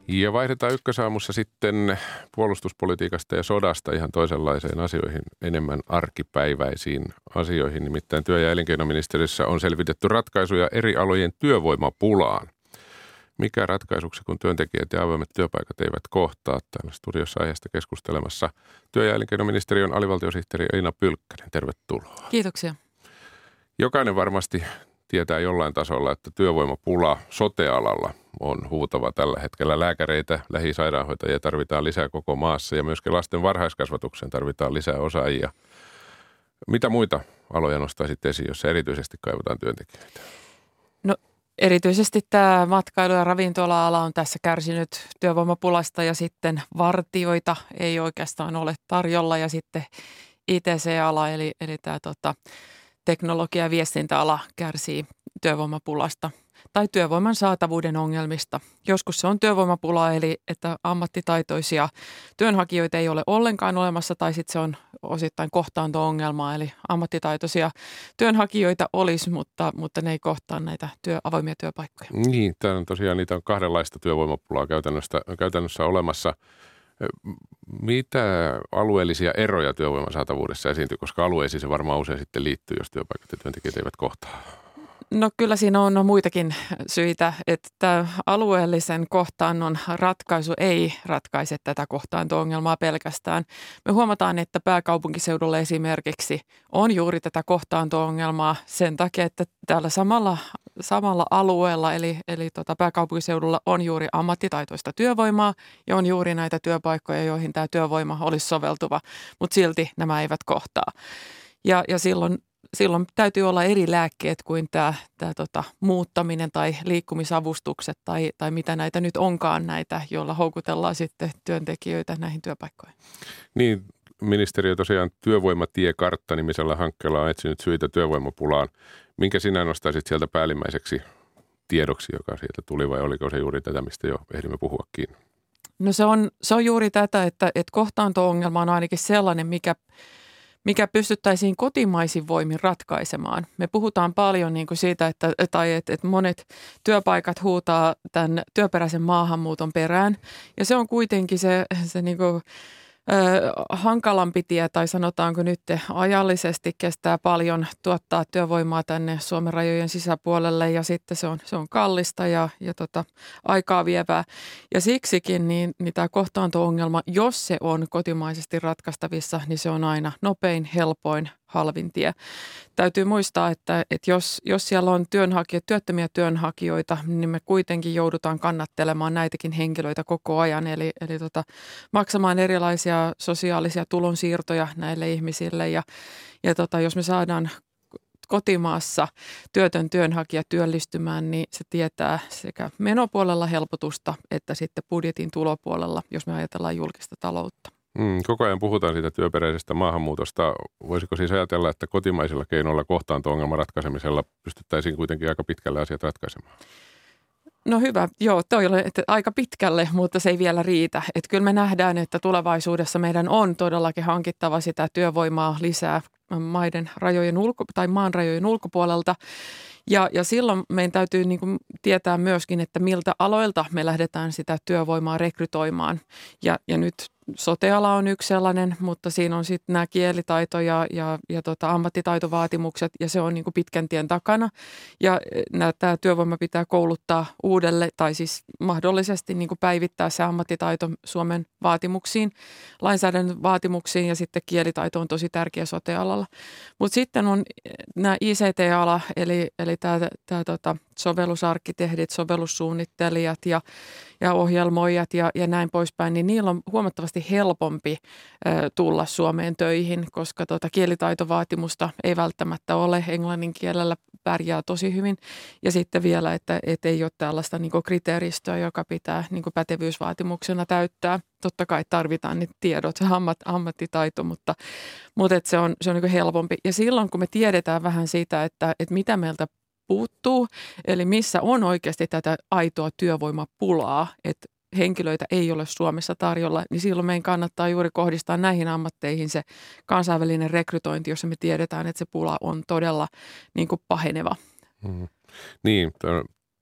Ja 0.08 0.34
vaihdetaan 0.34 0.74
ykkösaamussa 0.74 1.34
sitten 1.34 2.00
puolustuspolitiikasta 2.36 3.36
ja 3.36 3.44
sodasta 3.44 3.92
ihan 3.92 4.12
toisenlaiseen 4.12 4.80
asioihin, 4.80 5.22
enemmän 5.42 5.80
arkipäiväisiin 5.88 7.06
asioihin. 7.36 7.84
Nimittäin 7.84 8.24
työ- 8.24 8.40
ja 8.40 8.52
elinkeinoministeriössä 8.52 9.48
on 9.48 9.60
selvitetty 9.60 10.08
ratkaisuja 10.08 10.70
eri 10.72 10.96
alojen 10.96 11.32
työvoimapulaan. 11.40 12.48
Mikä 13.38 13.66
ratkaisuksi, 13.66 14.22
kun 14.26 14.40
työntekijät 14.40 14.94
ja 14.94 15.04
avoimet 15.04 15.30
työpaikat 15.36 15.82
eivät 15.82 16.04
kohtaa? 16.10 16.60
Täällä 16.72 16.92
studiossa 16.92 17.40
aiheesta 17.40 17.70
keskustelemassa 17.74 18.50
työ- 18.92 19.06
ja 19.06 19.16
elinkeinoministeriön 19.16 19.94
alivaltiosihteeri 19.94 20.66
Elina 20.74 20.92
Pylkkänen. 20.92 21.52
Tervetuloa. 21.52 22.28
Kiitoksia. 22.30 22.76
Jokainen 23.80 24.16
varmasti 24.16 24.64
tietää 25.08 25.40
jollain 25.40 25.74
tasolla, 25.74 26.12
että 26.12 26.32
työvoimapula 26.36 27.18
sotealalla 27.30 28.14
on 28.40 28.70
huutava 28.70 29.12
tällä 29.12 29.40
hetkellä. 29.42 29.80
Lääkäreitä, 29.80 30.40
lähisairaanhoitajia 30.50 31.40
tarvitaan 31.40 31.84
lisää 31.84 32.10
koko 32.10 32.36
maassa 32.36 32.76
ja 32.76 32.84
myöskin 32.84 33.14
lasten 33.14 33.42
varhaiskasvatukseen 33.42 34.30
tarvitaan 34.30 34.74
lisää 34.74 34.98
osaajia. 34.98 35.52
Mitä 36.68 36.90
muita 36.90 37.20
aloja 37.54 37.80
nostaisit 37.80 38.26
esiin, 38.26 38.48
jos 38.48 38.66
erityisesti 38.66 39.18
kaivataan 39.22 39.60
työntekijöitä? 39.60 40.20
No 41.04 41.16
erityisesti 41.58 42.20
tämä 42.30 42.66
matkailu- 42.66 43.14
ja 43.14 43.24
ravintola-ala 43.24 44.00
on 44.00 44.14
tässä 44.14 44.40
kärsinyt 44.42 44.90
työvoimapulasta 45.20 46.04
ja 46.04 46.14
sitten 46.14 46.62
vartioita 46.78 47.56
ei 47.80 48.00
oikeastaan 48.00 48.56
ole 48.56 48.76
tarjolla 48.88 49.38
ja 49.38 49.50
sitten 49.50 49.86
ITC-ala 50.48 51.30
eli, 51.30 51.52
eli 51.62 51.78
tämä 51.82 51.98
tota, 52.02 52.34
teknologia- 53.06 53.64
ja 53.64 53.70
viestintäala 53.70 54.40
kärsii 54.56 55.06
työvoimapulasta 55.42 56.32
tai 56.74 56.88
työvoiman 56.92 57.36
saatavuuden 57.36 57.98
ongelmista. 57.98 58.60
Joskus 58.88 59.20
se 59.20 59.28
on 59.28 59.40
työvoimapula, 59.40 60.14
eli 60.14 60.38
että 60.48 60.78
ammattitaitoisia 60.84 61.90
työnhakijoita 62.38 62.98
ei 62.98 63.10
ole 63.10 63.24
ollenkaan 63.28 63.78
olemassa, 63.78 64.16
tai 64.16 64.34
sitten 64.34 64.54
se 64.54 64.60
on 64.60 64.76
osittain 65.02 65.50
kohtaanto-ongelma, 65.52 66.56
eli 66.56 66.72
ammattitaitoisia 66.90 67.72
työnhakijoita 68.18 68.90
olisi, 68.94 69.30
mutta, 69.30 69.72
mutta 69.76 70.02
ne 70.02 70.12
ei 70.12 70.20
kohtaa 70.20 70.60
näitä 70.60 70.90
työ, 71.02 71.20
avoimia 71.24 71.54
työpaikkoja. 71.60 72.10
Niin, 72.14 72.56
tämä 72.60 72.78
on 72.78 72.86
tosiaan 72.86 73.18
niitä 73.18 73.36
on 73.36 73.44
kahdenlaista 73.44 74.00
työvoimapulaa 74.00 74.68
käytännössä, 74.68 75.22
käytännössä 75.40 75.86
olemassa. 75.86 76.34
Mitä 77.82 78.20
alueellisia 78.72 79.32
eroja 79.38 79.74
työvoiman 79.74 80.14
saatavuudessa 80.14 80.70
esiintyy, 80.70 80.98
koska 80.98 81.26
alueisiin 81.26 81.62
se 81.62 81.70
varmaan 81.70 82.00
usein 82.00 82.20
sitten 82.20 82.44
liittyy, 82.44 82.78
jos 82.80 82.92
työpaikat 82.92 83.32
ja 83.32 83.38
työntekijät 83.38 83.78
eivät 83.78 83.96
kohtaa? 83.96 84.42
No 85.12 85.30
kyllä 85.38 85.56
siinä 85.56 85.82
on, 85.82 85.98
on 85.98 86.06
muitakin 86.06 86.56
syitä, 86.88 87.34
että 87.48 88.08
alueellisen 88.26 89.06
kohtaannon 89.10 89.78
ratkaisu 89.96 90.54
ei 90.58 90.94
ratkaise 91.06 91.56
tätä 91.64 91.86
kohtaanto-ongelmaa 91.90 92.78
pelkästään. 92.78 93.44
Me 93.86 93.92
huomataan, 93.92 94.40
että 94.40 94.60
pääkaupunkiseudulla 94.60 95.60
esimerkiksi 95.60 96.42
on 96.72 96.92
juuri 96.92 97.20
tätä 97.20 97.42
kohtaanto-ongelmaa 97.46 98.56
sen 98.66 98.98
takia, 98.98 99.24
että 99.26 99.44
täällä 99.68 99.90
samalla, 99.90 100.38
samalla 100.82 101.26
alueella, 101.32 101.94
eli, 101.94 102.20
eli 102.28 102.50
tota 102.54 102.76
pääkaupunkiseudulla 102.76 103.62
on 103.66 103.82
juuri 103.82 104.08
ammattitaitoista 104.12 104.92
työvoimaa 104.96 105.54
ja 105.88 105.96
on 105.96 106.06
juuri 106.06 106.36
näitä 106.36 106.60
työpaikkoja, 106.64 107.24
joihin 107.24 107.54
tämä 107.54 107.68
työvoima 107.72 108.18
olisi 108.22 108.48
soveltuva, 108.48 109.00
mutta 109.40 109.54
silti 109.54 109.92
nämä 109.98 110.22
eivät 110.22 110.44
kohtaa. 110.46 110.92
Ja, 111.66 111.84
ja 111.88 112.00
silloin 112.00 112.38
silloin 112.78 113.06
täytyy 113.16 113.44
olla 113.50 113.64
eri 113.64 113.92
lääkkeet 113.92 114.44
kuin 114.44 114.68
tämä, 114.72 114.94
tämä 115.18 115.34
tota, 115.34 115.64
muuttaminen 115.80 116.52
tai 116.52 116.76
liikkumisavustukset 116.86 117.98
tai, 118.06 118.32
tai 118.38 118.52
mitä 118.52 118.76
näitä 118.76 119.02
nyt 119.02 119.18
onkaan 119.18 119.68
näitä, 119.68 120.02
joilla 120.10 120.34
houkutellaan 120.34 120.96
sitten 120.96 121.32
työntekijöitä 121.46 122.16
näihin 122.20 122.42
työpaikkoihin. 122.42 122.98
Niin, 123.56 123.86
ministeriö 124.22 124.76
tosiaan 124.76 125.10
työvoimatiekartta 125.22 126.36
nimisellä 126.36 126.76
hankkeella 126.76 127.22
on 127.22 127.30
etsinyt 127.30 127.60
syitä 127.60 127.90
työvoimapulaan. 127.90 128.68
Minkä 129.18 129.40
sinä 129.40 129.66
nostaisit 129.66 130.08
sieltä 130.08 130.28
päällimmäiseksi 130.28 131.02
tiedoksi, 131.68 132.14
joka 132.14 132.38
sieltä 132.38 132.62
tuli 132.66 132.90
vai 132.90 133.02
oliko 133.02 133.30
se 133.30 133.38
juuri 133.38 133.62
tätä, 133.62 133.82
mistä 133.82 134.08
jo 134.08 134.18
ehdimme 134.34 134.58
puhuakin? 134.60 135.08
No 135.80 135.92
se 135.92 136.06
on, 136.06 136.32
se 136.42 136.56
on 136.56 136.66
juuri 136.66 136.90
tätä, 136.90 137.24
että, 137.24 137.48
että 137.48 137.72
kohtaanto-ongelma 137.72 138.62
on 138.62 138.70
ainakin 138.70 139.00
sellainen, 139.00 139.48
mikä 139.48 139.76
mikä 140.68 140.88
pystyttäisiin 140.88 141.56
kotimaisin 141.56 142.28
voimin 142.28 142.60
ratkaisemaan. 142.62 143.48
Me 143.58 143.68
puhutaan 143.68 144.14
paljon 144.14 144.54
niin 144.54 144.68
kuin 144.68 144.78
siitä, 144.78 145.08
että, 145.08 145.34
tai 145.52 145.74
että, 145.74 145.94
että 145.94 146.08
monet 146.08 146.48
työpaikat 146.84 147.44
huutaa 147.44 147.96
tämän 148.12 148.44
työperäisen 148.54 149.02
maahanmuuton 149.02 149.74
perään, 149.74 150.18
ja 150.58 150.66
se 150.66 150.76
on 150.76 150.88
kuitenkin 150.88 151.40
se, 151.40 151.66
se 151.86 152.02
niin 152.02 152.18
kuin 152.18 152.42
hankalampi 153.70 154.44
tie 154.44 154.70
tai 154.70 154.88
sanotaanko 154.88 155.44
nyt 155.44 155.62
ajallisesti 155.94 156.72
kestää 156.78 157.18
paljon 157.18 157.68
tuottaa 157.84 158.24
työvoimaa 158.32 158.84
tänne 158.84 159.20
Suomen 159.20 159.54
rajojen 159.54 159.90
sisäpuolelle 159.90 160.72
ja 160.72 160.84
sitten 160.84 161.18
se 161.18 161.28
on, 161.28 161.40
se 161.46 161.56
on 161.56 161.70
kallista 161.70 162.28
ja, 162.28 162.50
ja 162.60 162.74
tota, 162.74 163.06
aikaa 163.44 163.86
vievää. 163.86 164.24
Ja 164.74 164.82
siksikin 164.82 165.48
niin, 165.48 165.72
niin 165.80 165.94
tämä 165.94 166.10
kohtaanto-ongelma, 166.10 167.02
jos 167.08 167.48
se 167.48 167.58
on 167.62 167.86
kotimaisesti 167.90 168.60
ratkaistavissa, 168.60 169.42
niin 169.48 169.60
se 169.60 169.70
on 169.70 169.84
aina 169.84 170.12
nopein, 170.22 170.70
helpoin, 170.76 171.30
halvin 171.48 171.92
tie. 171.94 172.12
Täytyy 172.76 173.06
muistaa, 173.06 173.50
että, 173.50 173.86
että 173.92 174.12
jos, 174.12 174.42
jos 174.46 174.68
siellä 174.68 174.92
on 174.92 175.06
työnhakijat, 175.10 175.66
työttömiä 175.66 176.08
työnhakijoita, 176.14 176.98
niin 177.06 177.30
me 177.30 177.40
kuitenkin 177.40 177.94
joudutaan 177.94 178.40
kannattelemaan 178.40 179.14
näitäkin 179.14 179.52
henkilöitä 179.52 180.04
koko 180.04 180.40
ajan. 180.40 180.68
Eli, 180.68 180.92
eli 181.02 181.20
tota, 181.20 181.44
maksamaan 181.94 182.40
erilaisia 182.40 183.14
sosiaalisia 183.18 183.86
tulonsiirtoja 183.90 184.68
näille 184.76 185.12
ihmisille. 185.12 185.70
Ja, 185.70 185.84
ja 186.44 186.56
tota, 186.56 186.80
jos 186.80 186.96
me 186.96 187.04
saadaan 187.04 187.50
kotimaassa 188.28 189.08
työtön 189.54 189.90
työnhakija 189.90 190.44
työllistymään, 190.50 191.32
niin 191.32 191.46
se 191.52 191.64
tietää 191.70 192.20
sekä 192.30 192.70
menopuolella 192.78 193.48
helpotusta 193.48 194.14
että 194.32 194.56
sitten 194.56 194.84
budjetin 194.90 195.30
tulopuolella, 195.34 196.02
jos 196.12 196.28
me 196.28 196.34
ajatellaan 196.34 196.78
julkista 196.78 197.16
taloutta. 197.20 197.77
Mm, 197.98 198.20
koko 198.28 198.44
ajan 198.44 198.60
puhutaan 198.60 198.94
siitä 198.94 199.12
työperäisestä 199.12 199.74
maahanmuutosta. 199.74 200.54
Voisiko 200.88 201.16
siis 201.16 201.32
ajatella, 201.32 201.70
että 201.70 201.88
kotimaisilla 201.88 202.46
keinoilla 202.46 202.84
kohtaanto-ongelman 202.84 203.58
ratkaisemisella 203.58 204.24
pystyttäisiin 204.44 204.96
kuitenkin 204.96 205.30
aika 205.30 205.44
pitkälle 205.44 205.82
asiat 205.82 206.04
ratkaisemaan? 206.04 206.58
No 207.66 207.80
hyvä, 207.80 208.08
joo, 208.20 208.42
toi 208.50 208.66
oli 208.66 208.80
että 208.86 209.04
aika 209.08 209.32
pitkälle, 209.32 209.90
mutta 209.92 210.20
se 210.20 210.30
ei 210.30 210.38
vielä 210.38 210.64
riitä. 210.64 211.02
Että 211.16 211.30
kyllä 211.30 211.44
me 211.44 211.54
nähdään, 211.54 211.98
että 211.98 212.20
tulevaisuudessa 212.20 213.00
meidän 213.00 213.30
on 213.30 213.56
todellakin 213.56 214.04
hankittava 214.04 214.60
sitä 214.60 214.88
työvoimaa 214.94 215.58
lisää 215.62 216.02
maiden 216.40 216.90
rajojen 216.98 217.38
ulko, 217.38 217.64
tai 217.74 217.88
maan 217.88 218.14
rajojen 218.14 218.46
ulkopuolelta. 218.46 219.16
Ja, 219.90 220.10
ja 220.14 220.24
silloin 220.24 220.64
meidän 220.70 220.92
täytyy 220.92 221.26
niin 221.26 221.40
kuin 221.40 221.58
tietää 221.82 222.18
myöskin, 222.18 222.60
että 222.60 222.80
miltä 222.80 223.14
aloilta 223.20 223.66
me 223.72 223.86
lähdetään 223.86 224.32
sitä 224.32 224.58
työvoimaa 224.66 225.18
rekrytoimaan. 225.18 226.00
Ja, 226.44 226.60
ja 226.68 226.78
nyt 226.78 226.94
soteala 227.36 227.94
on 227.94 228.08
yksi 228.08 228.28
sellainen, 228.28 228.76
mutta 228.80 229.10
siinä 229.10 229.38
on 229.38 229.46
sitten 229.46 229.74
nämä 229.74 229.88
kielitaito- 229.88 230.60
ja, 230.60 230.88
ja, 230.94 231.20
ja 231.30 231.42
tota 231.42 231.72
ammattitaitovaatimukset 231.72 232.92
ja 233.00 233.10
se 233.10 233.22
on 233.22 233.34
niin 233.34 233.44
kuin 233.44 233.54
pitkän 233.54 233.90
tien 233.90 234.08
takana. 234.08 234.50
Ja 235.00 235.20
e, 235.32 235.44
tämä 235.80 235.98
työvoima 235.98 236.38
pitää 236.38 236.66
kouluttaa 236.66 237.26
uudelle 237.44 237.90
tai 237.98 238.14
siis 238.14 238.44
mahdollisesti 238.60 239.34
niin 239.34 239.48
kuin 239.48 239.58
päivittää 239.58 240.10
se 240.10 240.24
ammattitaito 240.24 240.90
Suomen 241.06 241.46
vaatimuksiin, 241.64 242.32
lainsäädännön 242.82 243.44
vaatimuksiin 243.44 244.08
ja 244.08 244.16
sitten 244.16 244.42
kielitaito 244.46 245.00
on 245.00 245.08
tosi 245.08 245.30
tärkeä 245.30 245.66
sotealalla. 245.66 246.26
Mutta 246.80 246.96
sitten 246.96 247.28
on 247.28 247.44
e, 247.66 247.70
nämä 247.96 248.18
ICT-ala 248.22 249.02
eli, 249.16 249.48
eli 249.60 249.78
tämä, 249.78 250.00
tämä 250.26 250.44
tota, 250.44 250.76
sovellusarkkitehdit, 250.98 252.10
sovellussuunnittelijat 252.10 253.40
ja, 253.46 253.62
ja 254.22 254.34
ohjelmoijat 254.34 255.14
ja, 255.14 255.32
ja 255.36 255.48
näin 255.48 255.70
poispäin, 255.72 256.14
niin 256.14 256.28
niillä 256.28 256.50
on 256.50 256.62
huomattavasti 256.72 257.26
helpompi 257.32 257.98
ö, 258.48 258.50
tulla 258.76 259.06
Suomeen 259.06 259.56
töihin, 259.56 260.06
koska 260.12 260.46
tota, 260.46 260.68
kielitaitovaatimusta 260.72 261.90
ei 262.04 262.16
välttämättä 262.16 262.76
ole. 262.76 263.04
Englannin 263.08 263.54
kielellä 263.54 263.96
pärjää 264.24 264.62
tosi 264.66 264.96
hyvin. 264.96 265.18
Ja 265.64 265.72
sitten 265.72 266.04
vielä, 266.04 266.34
että 266.34 266.60
et 266.64 266.86
ei 266.86 267.04
ole 267.04 267.12
tällaista 267.18 267.60
niin 267.60 267.72
kriteeristöä, 267.86 268.58
joka 268.58 268.84
pitää 268.86 269.24
niin 269.30 269.44
pätevyysvaatimuksena 269.54 270.66
täyttää. 270.66 271.20
Totta 271.42 271.66
kai 271.66 271.84
tarvitaan 271.90 272.40
niitä 272.40 272.54
tiedot, 272.60 272.96
ammat, 273.12 273.38
ammattitaito, 273.46 274.24
mutta, 274.24 274.54
mutta 275.16 275.36
et 275.36 275.46
se 275.46 275.60
on, 275.60 275.74
se 275.82 275.90
on 275.90 275.96
niin 275.96 276.12
helpompi. 276.12 276.56
Ja 276.66 276.74
silloin, 276.74 277.10
kun 277.10 277.20
me 277.20 277.26
tiedetään 277.32 277.84
vähän 277.84 278.08
siitä, 278.08 278.44
että, 278.44 278.76
että 278.80 278.94
mitä 278.94 279.18
meiltä 279.18 279.48
puuttuu, 279.88 280.48
eli 280.88 281.06
missä 281.06 281.42
on 281.42 281.64
oikeasti 281.64 282.08
tätä 282.08 282.36
aitoa 282.52 282.90
työvoimapulaa, 282.98 284.08
että 284.24 284.48
henkilöitä 284.78 285.26
ei 285.32 285.52
ole 285.52 285.66
Suomessa 285.66 286.16
tarjolla, 286.18 286.64
niin 286.72 286.82
silloin 286.82 287.06
meidän 287.06 287.24
kannattaa 287.24 287.70
juuri 287.70 287.90
kohdistaa 287.94 288.38
näihin 288.38 288.68
ammatteihin 288.68 289.30
se 289.30 289.42
kansainvälinen 289.86 290.50
rekrytointi, 290.50 291.10
jossa 291.10 291.28
me 291.28 291.36
tiedetään, 291.40 291.88
että 291.88 292.00
se 292.00 292.06
pula 292.12 292.38
on 292.42 292.64
todella 292.68 293.08
niin 293.56 293.68
kuin 293.68 293.82
paheneva. 293.88 294.36
Hmm. 294.88 295.08
Niin, 295.64 295.92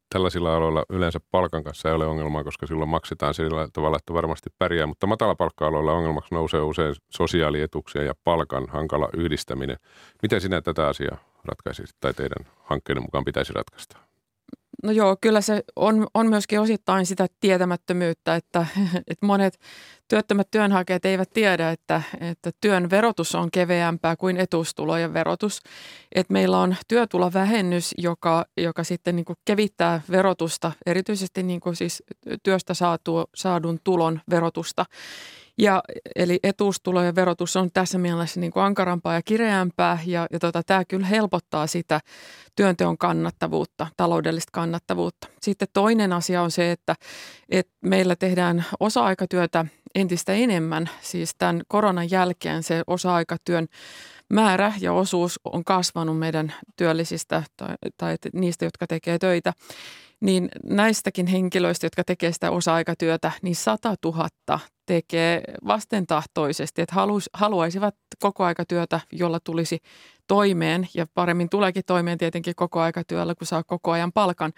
tällaisilla 0.10 0.56
aloilla 0.56 0.84
yleensä 0.90 1.20
palkan 1.32 1.64
kanssa 1.64 1.90
ei 1.90 1.96
ole 1.96 2.06
ongelmaa, 2.06 2.44
koska 2.44 2.68
silloin 2.68 2.90
maksetaan 2.90 3.34
sillä 3.34 3.68
tavalla, 3.74 3.98
että 3.98 4.14
varmasti 4.14 4.50
pärjää, 4.60 4.88
mutta 4.88 5.08
matalapalkka-aloilla 5.08 5.94
ongelmaksi 5.94 6.36
nousee 6.36 6.62
usein 6.62 6.96
sosiaalietuuksia 7.10 8.04
ja 8.04 8.14
palkan 8.24 8.68
hankala 8.70 9.10
yhdistäminen. 9.18 9.78
Miten 10.22 10.42
sinä 10.42 10.62
tätä 10.62 10.88
asiaa 10.88 11.35
ratkaisisit 11.46 11.96
tai 12.00 12.14
teidän 12.14 12.46
hankkeiden 12.64 13.04
mukaan 13.04 13.26
pitäisi 13.26 13.54
ratkaista? 13.54 13.98
No 14.84 14.92
joo, 14.92 15.18
kyllä 15.22 15.42
se 15.42 15.64
on, 15.76 16.08
on 16.14 16.30
myöskin 16.30 16.60
osittain 16.60 17.06
sitä 17.06 17.28
tietämättömyyttä, 17.40 18.36
että, 18.36 18.66
että 19.12 19.26
monet 19.26 19.60
työttömät 20.08 20.48
työnhakijat 20.52 21.06
eivät 21.06 21.30
tiedä, 21.34 21.72
että, 21.72 22.02
että 22.20 22.52
työn 22.62 22.90
verotus 22.90 23.36
on 23.36 23.52
keveämpää 23.52 24.16
kuin 24.16 24.38
etuustulojen 24.38 25.14
verotus. 25.14 25.62
Että 26.16 26.34
meillä 26.34 26.60
on 26.60 26.76
työtulovähennys, 26.88 27.94
joka, 27.98 28.46
joka 28.58 28.84
sitten 28.84 29.16
niin 29.16 29.26
kuin 29.26 29.38
kevittää 29.46 30.02
verotusta, 30.12 30.72
erityisesti 30.86 31.44
niin 31.44 31.60
kuin 31.60 31.76
siis 31.76 32.04
työstä 32.44 32.74
saatu, 32.74 33.24
saadun 33.36 33.80
tulon 33.84 34.22
verotusta. 34.30 34.86
Ja, 35.58 35.84
eli 36.16 36.40
etuustulojen 36.44 37.16
verotus 37.16 37.56
on 37.56 37.70
tässä 37.74 37.98
mielessä 37.98 38.40
niin 38.40 38.52
kuin 38.52 38.64
ankarampaa 38.64 39.14
ja 39.14 39.22
kireämpää 39.22 40.00
ja, 40.06 40.28
ja 40.32 40.40
tota, 40.40 40.64
tämä 40.64 40.86
kyllä 40.86 41.08
helpottaa 41.08 41.68
sitä 41.68 42.00
työnteon 42.56 42.98
kannattavuutta, 42.98 43.88
taloudellista 43.98 44.50
kannattavuutta. 44.54 45.28
Sitten 45.42 45.68
toinen 45.74 46.14
asia 46.14 46.42
on 46.42 46.52
se, 46.52 46.72
että, 46.72 46.96
että 47.50 47.74
meillä 47.82 48.16
tehdään 48.16 48.66
osa-aikatyötä 48.80 49.66
entistä 49.96 50.34
enemmän. 50.34 50.90
Siis 51.02 51.36
tämän 51.38 51.62
koronan 51.68 52.12
jälkeen 52.12 52.64
se 52.64 52.84
osa-aikatyön 52.88 53.68
määrä 54.34 54.74
ja 54.80 54.94
osuus 54.94 55.40
on 55.44 55.64
kasvanut 55.64 56.20
meidän 56.20 56.54
työllisistä 56.76 57.44
tai, 57.58 57.76
tai 57.98 58.16
niistä, 58.34 58.66
jotka 58.66 58.88
tekee 58.88 59.20
töitä 59.20 59.54
niin 60.20 60.50
näistäkin 60.64 61.28
henkilöistä, 61.28 61.86
jotka 61.86 62.04
tekee 62.04 62.32
sitä 62.32 62.52
osa-aikatyötä, 62.52 63.32
niin 63.42 63.56
100 63.56 63.96
000 64.06 64.60
tekee 64.86 65.44
vastentahtoisesti, 65.68 66.82
että 66.82 66.96
haluaisi, 66.96 67.30
haluaisivat 67.34 67.96
koko 68.20 68.44
aikatyötä, 68.44 69.00
jolla 69.12 69.40
tulisi 69.40 69.80
toimeen 70.28 70.88
ja 70.94 71.08
paremmin 71.14 71.50
tuleekin 71.50 71.84
toimeen 71.86 72.18
tietenkin 72.18 72.56
koko 72.56 72.82
aikatyöllä, 72.82 73.36
kun 73.36 73.48
saa 73.48 73.64
koko 73.64 73.92
ajan 73.92 74.12
palkan. 74.12 74.54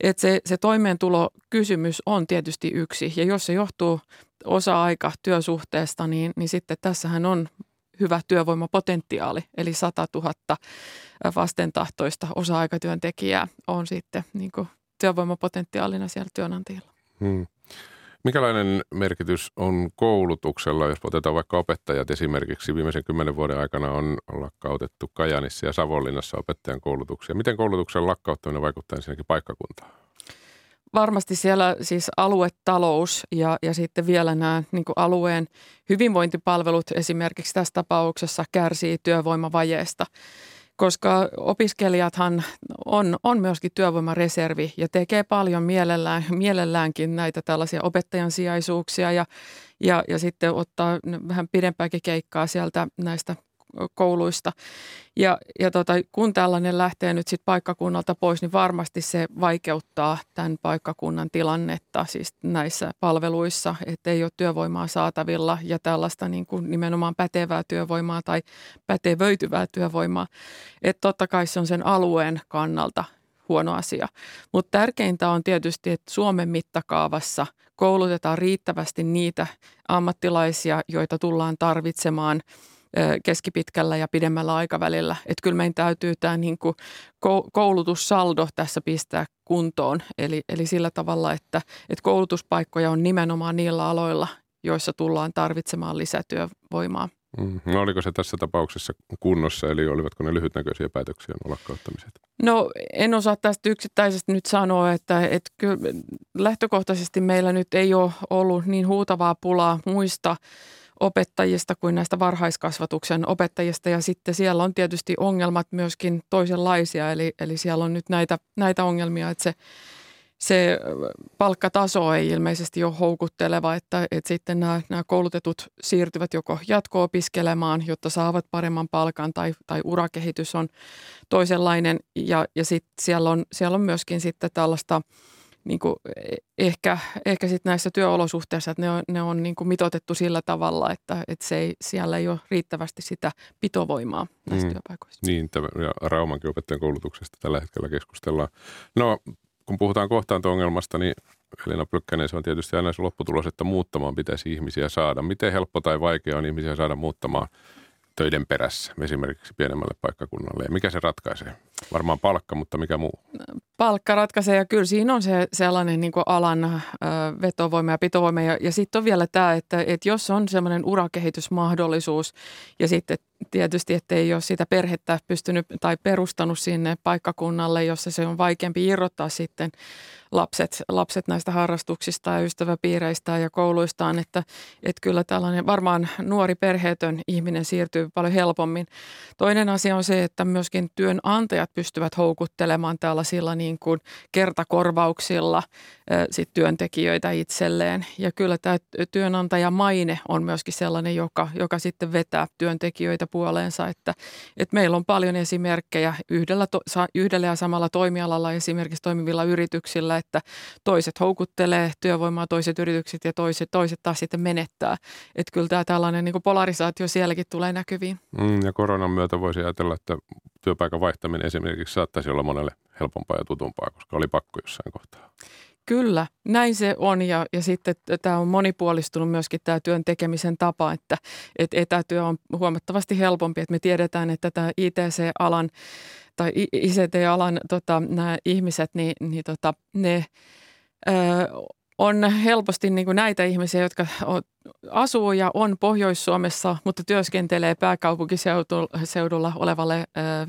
Että 0.00 0.20
se, 0.20 0.40
se 0.46 0.56
toimeentulokysymys 0.56 2.02
on 2.06 2.26
tietysti 2.26 2.68
yksi 2.68 3.12
ja 3.16 3.24
jos 3.24 3.46
se 3.46 3.52
johtuu 3.52 4.00
osa-aika 4.44 5.12
työsuhteesta, 5.22 6.06
niin, 6.06 6.32
niin 6.36 6.48
sitten 6.48 6.76
tässähän 6.80 7.26
on 7.26 7.48
hyvä 8.00 8.20
työvoimapotentiaali, 8.28 9.44
eli 9.56 9.72
100 9.72 10.06
000 10.14 10.32
vastentahtoista 11.36 12.26
osa-aikatyöntekijää 12.36 13.48
on 13.66 13.86
sitten 13.86 14.24
niin 14.32 14.50
työvoimapotentiaalina 15.00 16.08
siellä 16.08 16.28
työnantajilla. 16.34 16.90
Hmm. 17.20 17.46
Mikälainen 18.24 18.80
merkitys 18.94 19.52
on 19.56 19.88
koulutuksella, 19.96 20.86
jos 20.86 20.98
otetaan 21.04 21.34
vaikka 21.34 21.58
opettajat 21.58 22.10
esimerkiksi? 22.10 22.74
Viimeisen 22.74 23.04
kymmenen 23.04 23.36
vuoden 23.36 23.58
aikana 23.58 23.90
on 23.90 24.18
lakkautettu 24.32 25.10
Kajanissa 25.14 25.66
ja 25.66 25.72
Savonlinnassa 25.72 26.38
opettajan 26.38 26.80
koulutuksia. 26.80 27.34
Miten 27.34 27.56
koulutuksen 27.56 28.06
lakkauttaminen 28.06 28.62
vaikuttaa 28.62 28.96
ensinnäkin 28.96 29.24
paikkakuntaan? 29.28 29.90
Varmasti 30.94 31.36
siellä 31.36 31.76
siis 31.80 32.10
aluetalous 32.16 33.26
ja, 33.32 33.58
ja 33.62 33.74
sitten 33.74 34.06
vielä 34.06 34.34
nämä 34.34 34.62
niin 34.72 34.84
alueen 34.96 35.46
hyvinvointipalvelut 35.88 36.90
esimerkiksi 36.94 37.54
tässä 37.54 37.72
tapauksessa 37.74 38.44
kärsii 38.52 38.98
työvoimavajeesta 39.02 40.06
koska 40.78 41.28
opiskelijathan 41.36 42.44
on, 42.84 43.16
on 43.22 43.40
myöskin 43.40 43.70
työvoimareservi 43.74 44.74
ja 44.76 44.88
tekee 44.88 45.22
paljon 45.22 45.62
mielellään, 45.62 46.24
mielelläänkin 46.30 47.16
näitä 47.16 47.42
tällaisia 47.44 47.80
opettajan 47.82 48.30
sijaisuuksia 48.30 49.12
ja, 49.12 49.24
ja, 49.80 50.04
ja 50.08 50.18
sitten 50.18 50.54
ottaa 50.54 50.98
vähän 51.28 51.48
pidempääkin 51.52 52.00
keikkaa 52.02 52.46
sieltä 52.46 52.86
näistä 52.96 53.36
kouluista. 53.94 54.52
Ja, 55.16 55.38
ja 55.60 55.70
tota, 55.70 55.92
kun 56.12 56.32
tällainen 56.32 56.78
lähtee 56.78 57.14
nyt 57.14 57.28
sitten 57.28 57.44
paikkakunnalta 57.44 58.14
pois, 58.14 58.42
niin 58.42 58.52
varmasti 58.52 59.00
se 59.00 59.26
vaikeuttaa 59.40 60.18
tämän 60.34 60.56
paikkakunnan 60.62 61.28
tilannetta 61.32 62.04
siis 62.08 62.34
näissä 62.42 62.90
palveluissa, 63.00 63.74
että 63.86 64.10
ei 64.10 64.22
ole 64.22 64.30
työvoimaa 64.36 64.86
saatavilla 64.86 65.58
ja 65.62 65.78
tällaista 65.78 66.28
niin 66.28 66.46
kuin 66.46 66.70
nimenomaan 66.70 67.14
pätevää 67.14 67.62
työvoimaa 67.68 68.20
tai 68.24 68.42
pätevöityvää 68.86 69.66
työvoimaa. 69.72 70.26
Että 70.82 71.00
totta 71.00 71.26
kai 71.26 71.46
se 71.46 71.60
on 71.60 71.66
sen 71.66 71.86
alueen 71.86 72.40
kannalta 72.48 73.04
huono 73.48 73.74
asia. 73.74 74.08
Mutta 74.52 74.78
tärkeintä 74.78 75.30
on 75.30 75.44
tietysti, 75.44 75.90
että 75.90 76.12
Suomen 76.12 76.48
mittakaavassa 76.48 77.46
koulutetaan 77.76 78.38
riittävästi 78.38 79.04
niitä 79.04 79.46
ammattilaisia, 79.88 80.80
joita 80.88 81.18
tullaan 81.18 81.56
tarvitsemaan– 81.58 82.40
keskipitkällä 83.24 83.96
ja 83.96 84.08
pidemmällä 84.08 84.54
aikavälillä. 84.54 85.16
Että 85.26 85.42
kyllä 85.42 85.56
meidän 85.56 85.74
täytyy 85.74 86.14
tämä 86.20 86.36
niin 86.36 86.58
kuin 86.58 86.74
koulutussaldo 87.52 88.48
tässä 88.54 88.80
pistää 88.80 89.26
kuntoon. 89.44 90.02
Eli, 90.18 90.42
eli 90.48 90.66
sillä 90.66 90.90
tavalla, 90.90 91.32
että, 91.32 91.60
että 91.88 92.02
koulutuspaikkoja 92.02 92.90
on 92.90 93.02
nimenomaan 93.02 93.56
niillä 93.56 93.88
aloilla, 93.88 94.26
joissa 94.64 94.92
tullaan 94.92 95.30
tarvitsemaan 95.34 95.98
lisätyövoimaa. 95.98 97.08
Mm. 97.38 97.60
No 97.64 97.80
oliko 97.80 98.02
se 98.02 98.12
tässä 98.12 98.36
tapauksessa 98.40 98.92
kunnossa, 99.20 99.66
eli 99.66 99.86
olivatko 99.86 100.24
ne 100.24 100.34
lyhytnäköisiä 100.34 100.88
päätöksiä 100.88 101.34
lakkauttamiset? 101.44 102.10
No 102.42 102.70
en 102.92 103.14
osaa 103.14 103.36
tästä 103.36 103.68
yksittäisesti 103.68 104.32
nyt 104.32 104.46
sanoa, 104.46 104.92
että, 104.92 105.26
että 105.26 105.50
kyllä 105.58 105.76
lähtökohtaisesti 106.38 107.20
meillä 107.20 107.52
nyt 107.52 107.74
ei 107.74 107.94
ole 107.94 108.12
ollut 108.30 108.66
niin 108.66 108.86
huutavaa 108.86 109.34
pulaa 109.34 109.80
muista 109.86 110.36
opettajista 111.00 111.74
kuin 111.74 111.94
näistä 111.94 112.18
varhaiskasvatuksen 112.18 113.28
opettajista. 113.28 113.88
Ja 113.88 114.00
sitten 114.00 114.34
siellä 114.34 114.64
on 114.64 114.74
tietysti 114.74 115.14
ongelmat 115.16 115.66
myöskin 115.70 116.22
toisenlaisia, 116.30 117.12
eli, 117.12 117.32
eli 117.40 117.56
siellä 117.56 117.84
on 117.84 117.92
nyt 117.92 118.08
näitä, 118.08 118.38
näitä 118.56 118.84
ongelmia, 118.84 119.30
että 119.30 119.42
se, 119.44 119.54
se 120.38 120.78
palkkataso 121.38 122.12
ei 122.14 122.28
ilmeisesti 122.28 122.84
ole 122.84 122.94
houkutteleva, 123.00 123.74
että, 123.74 124.06
että 124.10 124.28
sitten 124.28 124.60
nämä, 124.60 124.80
nämä 124.88 125.02
koulutetut 125.06 125.56
siirtyvät 125.82 126.34
joko 126.34 126.58
jatko-opiskelemaan, 126.68 127.86
jotta 127.86 128.10
saavat 128.10 128.44
paremman 128.50 128.88
palkan 128.90 129.32
tai, 129.32 129.54
tai 129.66 129.80
urakehitys 129.84 130.54
on 130.54 130.68
toisenlainen. 131.28 131.98
Ja, 132.16 132.46
ja 132.56 132.64
sitten 132.64 132.92
siellä 133.00 133.30
on, 133.30 133.44
siellä 133.52 133.74
on 133.74 133.80
myöskin 133.80 134.20
sitten 134.20 134.50
tällaista– 134.54 135.00
niin 135.64 135.78
kuin 135.78 135.96
ehkä, 136.58 136.98
ehkä 137.26 137.48
sit 137.48 137.64
näissä 137.64 137.90
työolosuhteissa, 137.94 138.70
että 138.70 138.82
ne 138.82 138.90
on, 138.90 139.02
ne 139.08 139.22
on 139.22 139.42
niin 139.42 139.54
kuin 139.54 139.68
mitotettu 139.68 140.14
sillä 140.14 140.40
tavalla, 140.42 140.92
että, 140.92 141.24
että 141.28 141.48
se 141.48 141.56
ei, 141.56 141.74
siellä 141.80 142.18
ei 142.18 142.28
ole 142.28 142.40
riittävästi 142.50 143.02
sitä 143.02 143.32
pitovoimaa 143.60 144.26
näissä 144.50 144.68
mm. 144.68 144.72
työpaikoissa. 144.72 145.26
Niin, 145.26 145.48
ja 145.82 146.08
Raumankin 146.08 146.50
opettajan 146.50 146.80
koulutuksesta 146.80 147.38
tällä 147.40 147.60
hetkellä 147.60 147.88
keskustellaan. 147.88 148.48
No, 148.96 149.18
kun 149.66 149.78
puhutaan 149.78 150.08
kohtaanto-ongelmasta, 150.08 150.98
niin 150.98 151.14
Elina 151.66 151.86
Pylkkänen, 151.86 152.28
se 152.28 152.36
on 152.36 152.42
tietysti 152.42 152.76
aina 152.76 152.92
se 152.92 153.02
lopputulos, 153.02 153.46
että 153.46 153.64
muuttamaan 153.64 154.14
pitäisi 154.14 154.52
ihmisiä 154.52 154.88
saada. 154.88 155.22
Miten 155.22 155.52
helppo 155.52 155.80
tai 155.80 156.00
vaikea 156.00 156.38
on 156.38 156.46
ihmisiä 156.46 156.76
saada 156.76 156.94
muuttamaan 156.96 157.48
töiden 158.16 158.46
perässä 158.46 158.94
esimerkiksi 159.00 159.54
pienemmälle 159.56 159.94
paikkakunnalle? 160.00 160.64
Ja 160.64 160.72
mikä 160.72 160.90
se 160.90 161.00
ratkaisee? 161.02 161.56
Varmaan 161.92 162.18
palkka, 162.18 162.54
mutta 162.54 162.78
mikä 162.78 162.98
muu? 162.98 163.20
Palkka 163.76 164.14
ratkaisee 164.14 164.56
ja 164.56 164.64
kyllä 164.64 164.84
siinä 164.84 165.14
on 165.14 165.22
se 165.22 165.48
sellainen 165.52 166.00
niin 166.00 166.12
alan 166.26 166.82
vetovoima 167.42 167.90
ja 167.90 167.98
pitovoima. 167.98 168.40
Ja, 168.40 168.58
ja 168.60 168.72
sitten 168.72 168.98
on 168.98 169.04
vielä 169.04 169.26
tämä, 169.32 169.54
että, 169.54 169.84
että 169.86 170.08
jos 170.08 170.30
on 170.30 170.48
semmoinen 170.48 170.84
urakehitysmahdollisuus 170.84 172.32
ja 172.78 172.88
sitten 172.88 173.16
tietysti, 173.50 173.94
että 173.94 174.14
ei 174.14 174.32
ole 174.32 174.40
sitä 174.40 174.66
perhettä 174.70 175.18
pystynyt 175.26 175.66
tai 175.80 175.96
perustanut 176.02 176.58
sinne 176.58 176.96
paikkakunnalle, 177.02 177.84
jossa 177.84 178.10
se 178.10 178.26
on 178.26 178.38
vaikeampi 178.38 178.86
irrottaa 178.86 179.28
sitten 179.28 179.70
lapset, 180.32 180.82
lapset 180.88 181.28
näistä 181.28 181.50
harrastuksista 181.50 182.30
ja 182.30 182.40
ystäväpiireistä 182.40 183.38
ja 183.38 183.50
kouluistaan, 183.50 184.18
että, 184.18 184.42
että 184.82 185.00
kyllä 185.02 185.24
tällainen 185.24 185.66
varmaan 185.66 186.08
nuori 186.22 186.54
perheetön 186.54 187.20
ihminen 187.28 187.64
siirtyy 187.64 188.08
paljon 188.14 188.32
helpommin. 188.32 188.86
Toinen 189.36 189.68
asia 189.68 189.96
on 189.96 190.04
se, 190.04 190.24
että 190.24 190.44
myöskin 190.44 190.88
työnantajat 190.94 191.67
pystyvät 191.74 192.16
houkuttelemaan 192.16 192.98
tällaisilla 193.00 193.54
niin 193.54 193.78
kuin 193.80 194.00
kertakorvauksilla 194.32 195.62
sit 196.30 196.48
työntekijöitä 196.54 197.30
itselleen. 197.30 198.06
Ja 198.18 198.32
kyllä 198.32 198.58
tämä 198.58 198.76
työnantajamaine 199.10 200.20
on 200.28 200.42
myöskin 200.42 200.74
sellainen, 200.74 201.16
joka, 201.16 201.48
joka 201.54 201.78
sitten 201.78 202.12
vetää 202.12 202.46
työntekijöitä 202.58 203.26
puoleensa, 203.26 203.88
että, 203.88 204.14
että 204.56 204.74
meillä 204.74 204.96
on 204.96 205.04
paljon 205.04 205.36
esimerkkejä 205.36 206.14
yhdellä, 206.30 206.66
to, 206.66 206.80
yhdellä 207.14 207.46
ja 207.46 207.56
samalla 207.56 207.88
toimialalla 207.88 208.52
esimerkiksi 208.52 209.02
toimivilla 209.02 209.44
yrityksillä, 209.44 210.16
että 210.16 210.40
toiset 210.84 211.20
houkuttelee 211.20 211.92
työvoimaa, 212.00 212.46
toiset 212.46 212.78
yritykset 212.78 213.24
ja 213.24 213.32
toiset, 213.32 213.68
toiset 213.70 214.00
taas 214.02 214.18
sitten 214.18 214.40
menettää. 214.40 214.96
Että 215.36 215.50
kyllä 215.52 215.68
tämä 215.68 215.84
tällainen 215.84 216.24
niin 216.24 216.42
polarisaatio 216.44 217.08
sielläkin 217.08 217.44
tulee 217.50 217.72
näkyviin. 217.72 218.20
Mm, 218.40 218.62
ja 218.62 218.72
koronan 218.72 219.10
myötä 219.10 219.40
voisi 219.40 219.60
ajatella, 219.60 219.94
että 219.94 220.16
työpaikan 220.60 221.00
vaihtaminen 221.00 221.46
esimerkiksi 221.46 221.94
saattaisi 221.94 222.30
olla 222.30 222.42
monelle 222.42 222.70
helpompaa 223.00 223.36
ja 223.36 223.44
tutumpaa, 223.44 223.90
koska 223.90 224.16
oli 224.16 224.26
pakko 224.26 224.60
jossain 224.64 224.92
kohtaa. 224.92 225.30
Kyllä, 225.86 226.26
näin 226.44 226.74
se 226.74 226.94
on 226.98 227.22
ja, 227.22 227.46
ja 227.52 227.62
sitten 227.62 227.94
tämä 228.22 228.38
on 228.38 228.48
monipuolistunut 228.48 229.30
myöskin 229.30 229.60
tämä 229.64 229.80
työn 229.80 230.04
tekemisen 230.04 230.58
tapa, 230.58 230.92
että, 230.92 231.16
että 231.58 231.76
etätyö 231.80 232.24
on 232.24 232.36
huomattavasti 232.58 233.18
helpompi, 233.18 233.60
että 233.60 233.72
me 233.72 233.78
tiedetään, 233.78 234.30
että 234.30 234.50
tämä 234.50 234.70
ITC-alan 234.76 235.70
tai 236.36 236.52
ICT-alan 236.72 237.60
tota, 237.68 238.00
nämä 238.00 238.36
ihmiset, 238.44 238.90
niin, 238.94 239.12
niin 239.20 239.44
tota, 239.44 239.74
ne 239.92 240.24
on 241.98 242.30
helposti 242.30 242.90
niin 242.90 243.04
kuin 243.04 243.16
näitä 243.16 243.44
ihmisiä, 243.44 243.82
jotka 243.82 244.06
asuu 244.90 245.32
ja 245.32 245.50
on 245.54 245.76
Pohjois-Suomessa, 245.80 246.76
mutta 246.84 247.02
työskentelee 247.06 247.74
pääkaupunkiseudulla 247.74 249.52
olevalle 249.56 249.98
ö, 250.00 250.04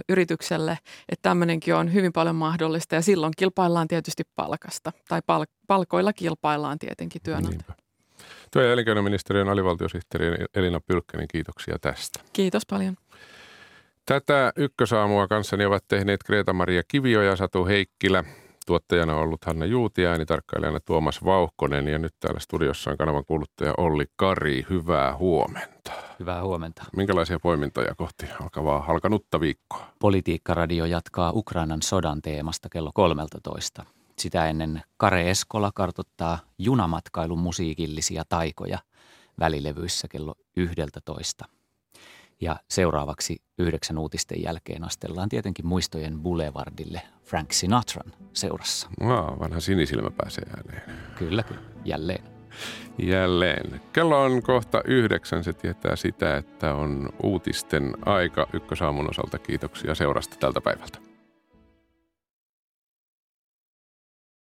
yritykselle. 0.09 0.77
Että 1.09 1.29
tämmöinenkin 1.29 1.75
on 1.75 1.93
hyvin 1.93 2.13
paljon 2.13 2.35
mahdollista 2.35 2.95
ja 2.95 3.01
silloin 3.01 3.33
kilpaillaan 3.37 3.87
tietysti 3.87 4.23
palkasta 4.35 4.91
tai 5.07 5.21
pal- 5.25 5.45
palkoilla 5.67 6.13
kilpaillaan 6.13 6.79
tietenkin 6.79 7.21
työnantaja. 7.23 7.73
Työ- 8.51 8.65
ja 8.65 8.73
elinkeinoministeriön 8.73 9.49
alivaltiosihteeri 9.49 10.45
Elina 10.55 10.79
Pylkkänen, 10.79 11.27
kiitoksia 11.27 11.79
tästä. 11.81 12.19
Kiitos 12.33 12.65
paljon. 12.69 12.95
Tätä 14.05 14.53
ykkösaamua 14.55 15.27
kanssani 15.27 15.65
ovat 15.65 15.83
tehneet 15.87 16.23
Kreta-Maria 16.23 16.83
Kivio 16.87 17.21
ja 17.21 17.35
Satu 17.35 17.65
Heikkilä. 17.65 18.23
Tuottajana 18.69 19.15
on 19.15 19.21
ollut 19.21 19.45
Hanna 19.45 19.65
Juuti, 19.65 20.05
äänitarkkailijana 20.05 20.79
Tuomas 20.79 21.25
Vauhkonen 21.25 21.87
ja 21.87 21.99
nyt 21.99 22.15
täällä 22.19 22.39
studiossa 22.39 22.91
on 22.91 22.97
kanavan 22.97 23.25
kuuluttaja 23.25 23.73
Olli 23.77 24.05
Kari. 24.15 24.65
Hyvää 24.69 25.17
huomenta. 25.17 25.91
Hyvää 26.19 26.43
huomenta. 26.43 26.83
Minkälaisia 26.95 27.39
poimintoja 27.39 27.95
kohti 27.95 28.25
alkavaa 28.41 28.85
alkanutta 28.87 29.39
viikkoa? 29.39 29.89
Politiikkaradio 29.99 30.85
jatkaa 30.85 31.31
Ukrainan 31.35 31.81
sodan 31.81 32.21
teemasta 32.21 32.69
kello 32.69 32.91
13. 32.93 33.85
Sitä 34.19 34.49
ennen 34.49 34.81
Kare 34.97 35.29
Eskola 35.29 35.71
kartottaa 35.75 36.39
junamatkailun 36.57 37.39
musiikillisia 37.39 38.23
taikoja 38.29 38.79
välilevyissä 39.39 40.07
kello 40.07 40.35
11. 40.57 41.45
Ja 42.41 42.55
seuraavaksi 42.69 43.41
yhdeksän 43.57 43.97
uutisten 43.97 44.43
jälkeen 44.43 44.83
astellaan 44.83 45.29
tietenkin 45.29 45.67
muistojen 45.67 46.19
boulevardille 46.19 47.01
Frank 47.23 47.51
Sinatran 47.51 48.13
seurassa. 48.33 48.89
Wow, 49.01 49.39
vanha 49.39 49.59
sinisilmä 49.59 50.11
pääsee 50.11 50.43
ääneen. 50.57 50.81
Kyllä, 51.17 51.43
kyllä. 51.43 51.61
Jälleen. 51.85 52.23
Jälleen. 52.97 53.81
Kello 53.93 54.23
on 54.23 54.41
kohta 54.41 54.81
yhdeksän. 54.85 55.43
Se 55.43 55.53
tietää 55.53 55.95
sitä, 55.95 56.37
että 56.37 56.73
on 56.73 57.09
uutisten 57.23 57.93
aika 58.05 58.47
ykkösaamun 58.53 59.09
osalta. 59.09 59.37
Kiitoksia 59.37 59.95
seurasta 59.95 60.35
tältä 60.39 60.61
päivältä. 60.61 61.08